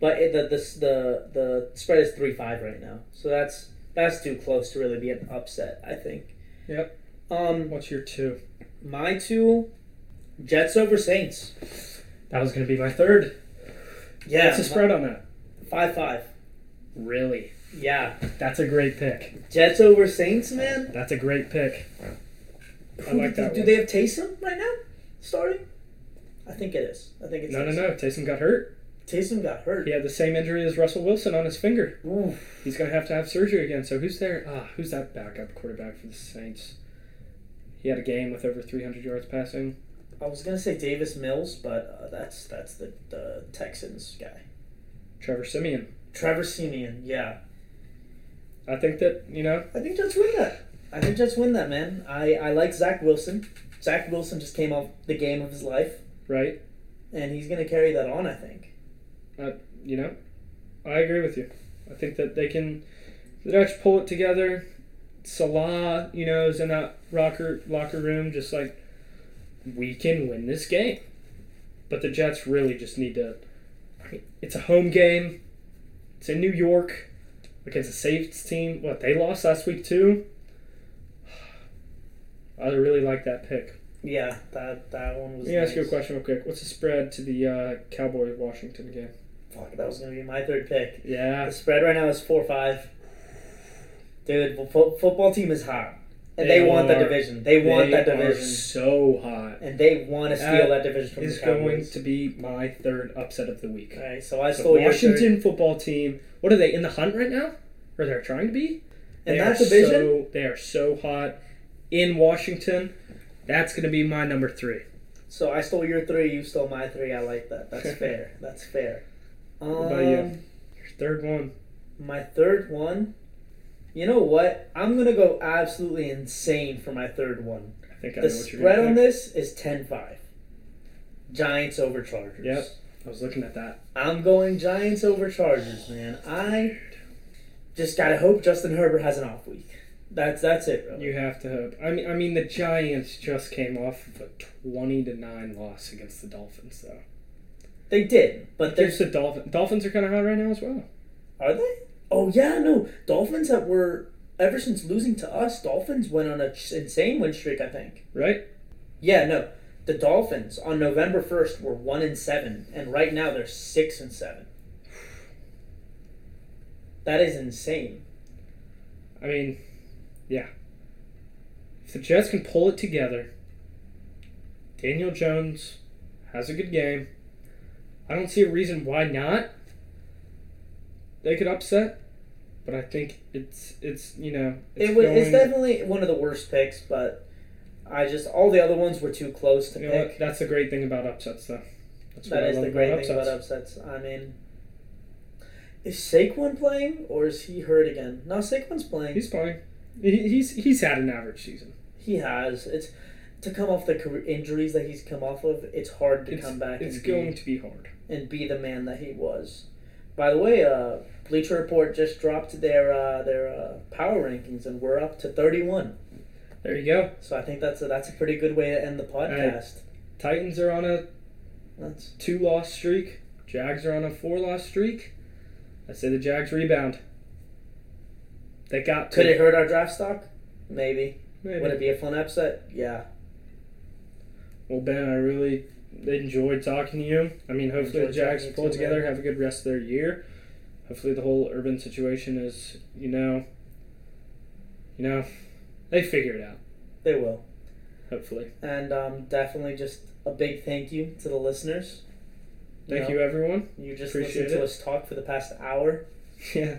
but 0.00 0.18
it, 0.18 0.32
the, 0.32 0.42
the 0.42 0.56
the 0.78 1.30
the 1.32 1.70
spread 1.74 1.98
is 2.00 2.12
three 2.12 2.32
five 2.34 2.62
right 2.62 2.80
now, 2.80 3.00
so 3.12 3.28
that's 3.28 3.70
that's 3.94 4.22
too 4.22 4.36
close 4.36 4.72
to 4.72 4.78
really 4.78 5.00
be 5.00 5.10
an 5.10 5.28
upset. 5.32 5.82
I 5.84 5.94
think. 5.94 6.24
Yep. 6.68 6.98
Um, 7.30 7.70
What's 7.70 7.90
your 7.90 8.02
two? 8.02 8.40
my 8.82 9.18
two, 9.18 9.70
Jets 10.44 10.76
over 10.76 10.96
Saints. 10.96 11.52
That 12.28 12.40
was 12.40 12.52
going 12.52 12.66
to 12.66 12.72
be 12.72 12.78
my 12.78 12.90
third. 12.90 13.36
Yeah, 14.28 14.46
What's 14.46 14.58
the 14.58 14.64
spread 14.64 14.90
on 14.90 15.02
that? 15.02 15.24
Five 15.70 15.94
five. 15.94 16.24
Really? 16.96 17.52
Yeah, 17.76 18.14
That's 18.38 18.58
a 18.58 18.66
great 18.66 18.96
pick. 18.98 19.50
Jets 19.50 19.80
over 19.80 20.08
Saints, 20.08 20.50
man. 20.50 20.90
That's 20.92 21.12
a 21.12 21.16
great 21.16 21.50
pick. 21.50 21.86
I 22.98 23.02
Who- 23.10 23.18
like 23.18 23.34
that 23.36 23.52
Do 23.54 23.60
one. 23.60 23.66
they 23.66 23.74
have 23.76 23.86
Taysom 23.86 24.40
right 24.40 24.56
now 24.56 24.72
starting? 25.20 25.66
I 26.48 26.52
think 26.52 26.74
it 26.74 26.78
is. 26.90 27.10
I 27.22 27.26
think 27.28 27.44
it's 27.44 27.52
No, 27.52 27.64
no, 27.64 27.72
Taysom. 27.72 27.76
no. 27.76 27.90
Taysom 27.94 28.26
got 28.26 28.38
hurt. 28.38 28.76
Taysom 29.06 29.42
got 29.42 29.60
hurt. 29.62 29.86
He 29.86 29.92
had 29.92 30.02
the 30.02 30.08
same 30.08 30.34
injury 30.36 30.64
as 30.64 30.78
Russell 30.78 31.02
Wilson 31.04 31.34
on 31.34 31.44
his 31.44 31.56
finger. 31.58 31.98
Oof. 32.06 32.60
He's 32.64 32.76
going 32.78 32.90
to 32.90 32.96
have 32.96 33.06
to 33.08 33.14
have 33.14 33.28
surgery 33.28 33.64
again. 33.64 33.84
So 33.84 33.98
who's 33.98 34.18
there? 34.18 34.44
Ah, 34.48 34.68
who's 34.76 34.90
that 34.92 35.12
backup 35.14 35.54
quarterback 35.54 35.98
for 36.00 36.06
the 36.06 36.12
Saints? 36.14 36.74
He 37.82 37.88
had 37.90 37.98
a 37.98 38.02
game 38.02 38.32
with 38.32 38.44
over 38.44 38.62
300 38.62 39.04
yards 39.04 39.26
passing. 39.26 39.76
I 40.20 40.26
was 40.26 40.42
gonna 40.42 40.58
say 40.58 40.78
Davis 40.78 41.14
Mills, 41.14 41.56
but 41.56 42.00
uh, 42.02 42.08
that's 42.08 42.46
that's 42.46 42.74
the, 42.76 42.90
the 43.10 43.44
Texans 43.52 44.16
guy. 44.18 44.40
Trevor 45.20 45.44
Siemian. 45.44 45.88
Trevor 46.16 46.42
Siemian, 46.44 47.02
yeah. 47.04 47.38
I 48.68 48.76
think 48.76 48.98
that, 48.98 49.24
you 49.28 49.42
know, 49.42 49.64
I 49.74 49.80
think 49.80 49.96
Jets 49.96 50.16
win 50.16 50.32
that. 50.36 50.62
I 50.92 51.00
think 51.00 51.16
Jets 51.16 51.36
win 51.36 51.52
that, 51.52 51.68
man. 51.68 52.04
I, 52.08 52.34
I 52.34 52.52
like 52.52 52.74
Zach 52.74 53.02
Wilson. 53.02 53.48
Zach 53.82 54.10
Wilson 54.10 54.40
just 54.40 54.56
came 54.56 54.72
off 54.72 54.88
the 55.06 55.16
game 55.16 55.42
of 55.42 55.50
his 55.50 55.62
life, 55.62 55.92
right? 56.26 56.60
and 57.12 57.32
he's 57.32 57.48
gonna 57.48 57.64
carry 57.64 57.92
that 57.92 58.10
on. 58.10 58.26
I 58.26 58.34
think. 58.34 58.72
Uh, 59.38 59.52
You 59.84 59.96
know, 59.96 60.16
I 60.84 60.98
agree 60.98 61.20
with 61.20 61.36
you. 61.36 61.50
I 61.90 61.94
think 61.94 62.16
that 62.16 62.34
they 62.34 62.48
can, 62.48 62.82
the 63.44 63.52
Dutch 63.52 63.80
pull 63.82 64.00
it 64.00 64.06
together. 64.08 64.66
Saleh, 65.22 66.10
you 66.12 66.26
know, 66.26 66.48
is 66.48 66.60
in 66.60 66.68
that 66.68 66.98
rocker 67.12 67.62
locker 67.68 68.00
room, 68.00 68.32
just 68.32 68.52
like 68.52 68.76
we 69.76 69.94
can 69.94 70.28
win 70.28 70.46
this 70.46 70.66
game. 70.66 70.98
But 71.88 72.02
the 72.02 72.10
Jets 72.10 72.46
really 72.46 72.74
just 72.74 72.98
need 72.98 73.14
to. 73.14 73.36
It's 74.42 74.54
a 74.54 74.60
home 74.62 74.90
game. 74.90 75.40
It's 76.26 76.34
in 76.34 76.40
New 76.40 76.50
York 76.50 77.08
against 77.66 77.88
a 77.88 77.92
Saints 77.92 78.42
team. 78.42 78.82
What 78.82 78.98
they 78.98 79.14
lost 79.14 79.44
last 79.44 79.64
week 79.64 79.84
too. 79.84 80.26
I 82.60 82.66
really 82.66 83.00
like 83.00 83.24
that 83.26 83.48
pick. 83.48 83.80
Yeah, 84.02 84.38
that 84.50 84.90
that 84.90 85.14
one 85.18 85.38
was. 85.38 85.46
Let 85.46 85.52
me 85.52 85.56
ask 85.56 85.76
you 85.76 85.82
a 85.82 85.84
question 85.84 86.16
real 86.16 86.24
quick. 86.24 86.44
What's 86.44 86.58
the 86.58 86.66
spread 86.66 87.12
to 87.12 87.22
the 87.22 87.46
uh, 87.46 87.74
Cowboy 87.92 88.34
Washington 88.34 88.90
game? 88.90 89.10
Fuck, 89.54 89.76
that 89.76 89.86
was 89.86 90.00
gonna 90.00 90.16
be 90.16 90.24
my 90.24 90.42
third 90.42 90.68
pick. 90.68 91.02
Yeah, 91.04 91.44
The 91.44 91.52
spread 91.52 91.84
right 91.84 91.94
now 91.94 92.06
is 92.08 92.20
four 92.20 92.42
five. 92.42 92.88
Dude, 94.24 94.56
fo- 94.72 94.96
football 94.96 95.32
team 95.32 95.52
is 95.52 95.64
hot, 95.64 95.94
and 96.38 96.50
they, 96.50 96.58
They 96.60 96.66
want 96.66 96.88
the 96.88 96.94
division. 96.94 97.42
They 97.44 97.62
want 97.62 97.90
that 97.92 98.08
are 98.08 98.16
division, 98.16 98.44
so 98.44 99.20
hot. 99.22 99.58
and 99.62 99.78
they 99.78 100.04
want 100.08 100.30
to 100.32 100.36
steal 100.36 100.68
That 100.68 100.68
that 100.68 100.82
division 100.84 101.14
from 101.14 101.24
Is 101.24 101.40
the 101.40 101.46
going 101.46 101.86
to 101.86 101.98
be 102.00 102.28
my 102.38 102.68
third 102.68 103.12
upset 103.16 103.48
of 103.48 103.60
the 103.60 103.68
week. 103.68 103.94
All 103.96 104.02
right, 104.02 104.22
so 104.22 104.40
I 104.42 104.48
The 104.52 104.58
stole. 104.58 104.80
Washington 104.82 105.40
football 105.40 105.76
team. 105.76 106.20
What 106.40 106.52
are 106.52 106.56
they 106.56 106.72
in 106.74 106.82
the 106.82 106.90
hunt 106.90 107.14
right 107.16 107.30
now? 107.30 107.52
Or 107.98 108.04
they're 108.04 108.20
trying 108.22 108.46
to 108.48 108.52
be? 108.52 108.82
In 109.24 109.32
They 109.32 109.38
that 109.38 109.56
are 109.60 109.64
division, 109.64 109.90
so, 109.90 110.26
they 110.32 110.42
are 110.44 110.56
so 110.56 110.96
hot 110.96 111.36
in 111.90 112.16
Washington. 112.16 112.94
That's 113.46 113.72
going 113.72 113.84
to 113.84 113.88
be 113.90 114.02
my 114.02 114.24
number 114.26 114.48
three. 114.48 114.82
so 115.28 115.52
I 115.52 115.60
stole 115.62 115.84
your 115.84 116.04
three, 116.04 116.32
you 116.32 116.44
stole 116.44 116.68
my 116.68 116.88
three. 116.88 117.12
I 117.12 117.20
like 117.20 117.48
that. 117.48 117.70
That's 117.70 117.94
fair. 117.98 118.32
That's 118.40 118.64
fair. 118.64 119.04
Um, 119.60 119.68
What 119.70 119.86
about 119.92 120.00
you? 120.04 120.38
Your 120.76 120.88
third 120.98 121.24
one. 121.24 121.52
My 121.98 122.22
third 122.22 122.70
one. 122.70 123.14
You 123.96 124.04
know 124.04 124.18
what? 124.18 124.70
I'm 124.76 124.98
gonna 124.98 125.14
go 125.14 125.38
absolutely 125.40 126.10
insane 126.10 126.78
for 126.82 126.92
my 126.92 127.08
third 127.08 127.42
one. 127.46 127.72
I 127.90 127.94
think 128.02 128.18
I 128.18 128.20
The 128.20 128.28
know 128.28 128.34
what 128.36 128.52
you're 128.52 128.60
spread 128.60 128.78
on 128.80 128.94
this 128.94 129.32
is 129.32 129.54
10-5. 129.54 130.16
Giants 131.32 131.78
over 131.78 132.02
Chargers. 132.02 132.44
Yep. 132.44 132.68
I 133.06 133.08
was 133.08 133.22
looking 133.22 133.42
at 133.42 133.54
that. 133.54 133.80
I'm 133.96 134.20
going 134.22 134.58
Giants 134.58 135.02
over 135.02 135.30
Chargers, 135.30 135.88
man. 135.88 136.18
I 136.26 136.76
just 137.74 137.96
gotta 137.96 138.18
hope 138.18 138.42
Justin 138.44 138.76
Herbert 138.76 138.98
has 139.00 139.16
an 139.16 139.30
off 139.30 139.46
week. 139.46 139.70
That's 140.10 140.42
that's 140.42 140.68
it, 140.68 140.86
really. 140.90 141.06
You 141.06 141.14
have 141.14 141.40
to 141.40 141.48
hope. 141.48 141.76
I 141.82 141.90
mean, 141.90 142.10
I 142.10 142.12
mean, 142.12 142.34
the 142.34 142.44
Giants 142.44 143.16
just 143.16 143.50
came 143.50 143.78
off 143.78 144.06
of 144.08 144.20
a 144.20 144.28
twenty 144.62 145.04
to 145.04 145.14
nine 145.14 145.56
loss 145.56 145.90
against 145.94 146.20
the 146.20 146.28
Dolphins, 146.28 146.82
though. 146.82 147.00
They 147.88 148.04
did, 148.04 148.48
but 148.58 148.76
There's 148.76 148.98
the 148.98 149.06
Dolphin. 149.06 149.48
Dolphins 149.48 149.86
are 149.86 149.90
kind 149.90 150.04
of 150.04 150.12
hot 150.12 150.20
right 150.20 150.36
now 150.36 150.50
as 150.50 150.60
well. 150.60 150.84
are 151.40 151.54
they? 151.54 151.85
Oh 152.10 152.28
yeah, 152.28 152.58
no. 152.58 152.88
Dolphins 153.06 153.48
that 153.48 153.66
were 153.66 154.08
ever 154.38 154.58
since 154.58 154.84
losing 154.84 155.16
to 155.16 155.34
us, 155.34 155.62
Dolphins 155.62 156.08
went 156.08 156.30
on 156.30 156.40
a 156.40 156.46
insane 156.46 157.20
win 157.20 157.32
streak. 157.32 157.60
I 157.60 157.68
think. 157.68 158.06
Right? 158.14 158.46
Yeah, 159.00 159.26
no. 159.26 159.48
The 159.86 159.94
Dolphins 159.94 160.58
on 160.58 160.80
November 160.80 161.22
first 161.22 161.60
were 161.60 161.74
one 161.74 162.02
and 162.02 162.18
seven, 162.18 162.66
and 162.74 162.92
right 162.92 163.12
now 163.12 163.30
they're 163.30 163.46
six 163.46 164.00
and 164.00 164.12
seven. 164.12 164.46
That 167.04 167.20
is 167.20 167.36
insane. 167.36 168.04
I 169.22 169.26
mean, 169.26 169.58
yeah. 170.28 170.48
If 171.84 171.92
the 171.92 171.98
Jets 172.00 172.30
can 172.30 172.44
pull 172.44 172.68
it 172.68 172.76
together, 172.76 173.32
Daniel 174.76 175.12
Jones 175.12 175.78
has 176.32 176.50
a 176.50 176.54
good 176.54 176.72
game. 176.72 177.06
I 178.08 178.14
don't 178.14 178.28
see 178.28 178.42
a 178.42 178.50
reason 178.50 178.84
why 178.84 179.04
not. 179.04 179.50
They 181.26 181.34
could 181.34 181.48
upset, 181.48 182.00
but 182.64 182.72
I 182.76 182.82
think 182.82 183.20
it's 183.34 183.74
it's 183.82 184.16
you 184.16 184.30
know 184.30 184.54
it's 184.76 184.90
It 184.90 184.96
was, 184.96 185.06
it's 185.06 185.32
definitely 185.32 185.82
one 185.82 186.00
of 186.02 186.06
the 186.06 186.14
worst 186.14 186.52
picks, 186.52 186.82
but 186.82 187.26
I 187.90 188.06
just 188.06 188.28
all 188.28 188.48
the 188.48 188.62
other 188.62 188.76
ones 188.76 189.00
were 189.00 189.10
too 189.10 189.32
close 189.32 189.70
to 189.72 189.80
You 189.80 189.90
pick. 189.90 190.08
what? 190.10 190.18
That's 190.20 190.38
the 190.38 190.46
great 190.46 190.70
thing 190.70 190.84
about 190.84 191.04
upsets, 191.04 191.48
though. 191.48 191.62
That's 192.14 192.30
what 192.30 192.36
That 192.40 192.48
I 192.48 192.52
love 192.52 192.64
the 192.66 192.70
great 192.70 193.04
thing 193.04 193.10
about 193.16 193.26
upsets. 193.26 193.76
I 193.76 193.98
mean, 193.98 194.34
is 195.82 195.96
Saquon 195.98 196.56
playing 196.56 197.06
or 197.08 197.26
is 197.26 197.42
he 197.46 197.60
hurt 197.60 197.88
again? 197.88 198.22
No, 198.24 198.36
Saquon's 198.38 198.84
playing. 198.84 199.14
He's 199.14 199.28
fine. 199.28 199.58
He, 200.00 200.28
he's 200.28 200.52
he's 200.54 200.80
had 200.80 200.98
an 200.98 201.10
average 201.10 201.42
season. 201.44 201.72
he 201.96 202.18
has. 202.18 202.68
It's 202.68 202.88
to 203.40 203.50
come 203.50 203.68
off 203.68 203.84
the 203.84 204.24
injuries 204.26 204.72
that 204.74 204.86
he's 204.88 205.02
come 205.02 205.24
off 205.24 205.42
of. 205.42 205.64
It's 205.74 205.90
hard 205.94 206.26
to 206.26 206.32
It's, 206.34 206.44
come 206.46 206.60
back 206.60 206.80
it's 206.80 206.98
going 207.00 207.30
be, 207.32 207.36
to 207.36 207.44
be 207.44 207.58
hard. 207.58 207.88
and 208.08 208.28
be 208.28 208.46
the 208.46 208.58
man 208.60 208.84
that 208.84 209.00
he 209.00 209.12
was. 209.12 209.64
By 210.16 210.30
the 210.30 210.38
way, 210.38 210.64
uh, 210.64 210.98
Bleacher 211.28 211.60
Report 211.60 211.94
just 211.94 212.20
dropped 212.20 212.60
their 212.60 212.92
uh, 212.92 213.22
their 213.22 213.48
uh, 213.48 213.78
power 213.94 214.28
rankings, 214.30 214.66
and 214.66 214.80
we're 214.80 214.98
up 214.98 215.18
to 215.20 215.28
thirty 215.28 215.62
one. 215.62 215.96
There 216.62 216.76
you 216.76 216.84
go. 216.84 217.12
So 217.20 217.36
I 217.36 217.42
think 217.42 217.60
that's 217.60 217.80
a, 217.82 217.86
that's 217.86 218.08
a 218.08 218.12
pretty 218.12 218.36
good 218.36 218.56
way 218.56 218.70
to 218.70 218.84
end 218.84 218.98
the 218.98 219.04
podcast. 219.04 219.80
Titans 220.18 220.58
are 220.58 220.70
on 220.72 220.84
a 220.84 221.04
That's 221.78 222.08
two 222.18 222.38
loss 222.38 222.72
streak. 222.72 223.20
Jags 223.46 223.86
are 223.86 223.94
on 223.94 224.04
a 224.04 224.10
four 224.10 224.38
loss 224.38 224.66
streak. 224.66 225.12
I 225.88 225.92
say 225.92 226.08
the 226.08 226.18
Jags 226.18 226.50
rebound. 226.50 226.98
They 228.70 228.82
got 228.82 229.12
to. 229.12 229.16
could 229.16 229.26
it 229.26 229.38
hurt 229.38 229.54
our 229.54 229.66
draft 229.68 229.92
stock? 229.92 230.24
Maybe. 230.68 231.20
Maybe. 231.44 231.60
Would 231.60 231.70
it 231.70 231.78
be 231.78 231.88
a 231.88 231.96
fun 231.96 232.14
upset? 232.14 232.64
Yeah. 232.72 233.04
Well, 234.68 234.80
Ben, 234.80 235.08
I 235.08 235.14
really 235.14 235.66
enjoyed 236.04 236.64
talking 236.64 237.00
to 237.00 237.06
you. 237.06 237.30
I 237.48 237.52
mean, 237.52 237.70
hopefully 237.70 238.06
the 238.06 238.12
Jags 238.12 238.44
pull 238.46 238.64
you 238.64 238.70
it 238.70 238.72
too, 238.72 238.78
together, 238.78 239.00
man. 239.02 239.10
have 239.10 239.18
a 239.18 239.22
good 239.22 239.38
rest 239.38 239.60
of 239.60 239.64
their 239.64 239.78
year. 239.78 240.26
Hopefully 240.88 241.14
the 241.14 241.22
whole 241.22 241.50
urban 241.52 241.78
situation 241.78 242.38
is, 242.38 242.78
you 242.96 243.08
know, 243.08 243.44
you 244.98 245.08
know, 245.08 245.24
they 245.90 246.02
figure 246.02 246.34
it 246.34 246.42
out. 246.42 246.56
They 247.02 247.14
will. 247.14 247.44
Hopefully. 248.10 248.52
And 248.62 248.92
um, 248.92 249.24
definitely 249.24 249.76
just 249.76 250.00
a 250.24 250.30
big 250.30 250.64
thank 250.64 250.92
you 250.92 251.16
to 251.22 251.28
the 251.28 251.36
listeners. 251.36 252.02
Thank 252.88 253.02
know, 253.04 253.16
you, 253.16 253.20
everyone. 253.20 253.68
You 253.76 253.96
just 253.96 254.14
Appreciate 254.14 254.44
listened 254.44 254.58
to 254.58 254.62
it. 254.62 254.64
us 254.64 254.82
talk 254.82 255.06
for 255.08 255.14
the 255.14 255.22
past 255.22 255.52
hour. 255.60 256.06
Yeah. 256.54 256.78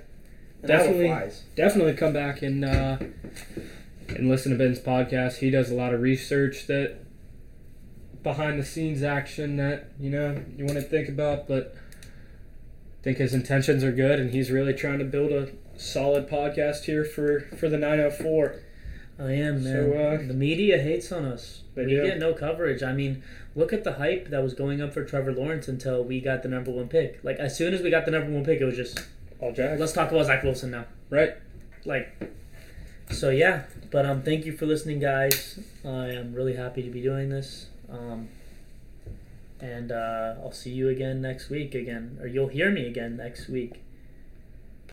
And 0.61 0.67
Definitely. 0.67 1.31
definitely 1.55 1.93
come 1.93 2.13
back 2.13 2.41
and 2.41 2.65
uh, 2.65 2.97
and 4.09 4.27
listen 4.29 4.51
to 4.51 4.57
Ben's 4.57 4.79
podcast. 4.79 5.37
He 5.37 5.51
does 5.51 5.69
a 5.69 5.75
lot 5.75 5.93
of 5.93 6.01
research 6.01 6.65
that 6.67 6.97
behind 8.23 8.59
the 8.59 8.65
scenes 8.65 9.03
action 9.03 9.57
that 9.57 9.91
you 9.99 10.09
know 10.09 10.43
you 10.55 10.65
want 10.65 10.77
to 10.77 10.81
think 10.81 11.09
about, 11.09 11.47
but 11.47 11.75
think 13.07 13.19
his 13.19 13.33
intentions 13.33 13.85
are 13.85 13.91
good, 13.93 14.19
and 14.19 14.31
he's 14.31 14.51
really 14.51 14.73
trying 14.73 14.99
to 14.99 15.05
build 15.05 15.31
a 15.31 15.47
solid 15.77 16.27
podcast 16.27 16.83
here 16.83 17.05
for 17.05 17.39
for 17.57 17.69
the 17.69 17.77
904. 17.77 18.55
I 19.17 19.31
am, 19.31 19.63
man. 19.63 19.63
So, 19.63 19.93
uh, 19.93 20.27
the 20.27 20.33
media 20.33 20.77
hates 20.77 21.09
on 21.13 21.23
us. 21.23 21.63
They 21.73 21.85
we 21.85 21.91
do. 21.91 22.03
get 22.03 22.19
no 22.19 22.33
coverage. 22.33 22.83
I 22.83 22.91
mean, 22.91 23.23
look 23.55 23.71
at 23.71 23.85
the 23.85 23.93
hype 23.93 24.27
that 24.27 24.43
was 24.43 24.53
going 24.53 24.81
up 24.81 24.93
for 24.93 25.05
Trevor 25.05 25.31
Lawrence 25.31 25.69
until 25.69 26.03
we 26.03 26.19
got 26.19 26.43
the 26.43 26.49
number 26.49 26.69
one 26.69 26.89
pick. 26.89 27.23
Like, 27.23 27.37
as 27.37 27.57
soon 27.57 27.73
as 27.73 27.81
we 27.81 27.89
got 27.89 28.03
the 28.03 28.11
number 28.11 28.29
one 28.29 28.43
pick, 28.43 28.59
it 28.59 28.65
was 28.65 28.75
just, 28.75 28.99
All 29.39 29.53
Jags, 29.53 29.79
let's 29.79 29.93
talk 29.93 30.11
about 30.11 30.25
Zach 30.25 30.43
Wilson 30.43 30.71
now. 30.71 30.85
right? 31.09 31.35
Like, 31.85 32.09
so 33.09 33.29
yeah. 33.29 33.63
But 33.89 34.05
um, 34.05 34.21
thank 34.21 34.45
you 34.45 34.51
for 34.51 34.65
listening, 34.65 34.99
guys. 34.99 35.59
I 35.85 36.09
am 36.09 36.33
really 36.33 36.57
happy 36.57 36.83
to 36.83 36.89
be 36.89 37.01
doing 37.01 37.29
this. 37.29 37.67
Um, 37.89 38.27
and 39.59 39.91
uh, 39.91 40.35
I'll 40.41 40.51
see 40.51 40.71
you 40.71 40.89
again 40.89 41.21
next 41.21 41.49
week 41.49 41.75
again, 41.75 42.17
or 42.21 42.27
you'll 42.27 42.47
hear 42.47 42.71
me 42.71 42.85
again 42.85 43.17
next 43.17 43.49
week. 43.49 43.83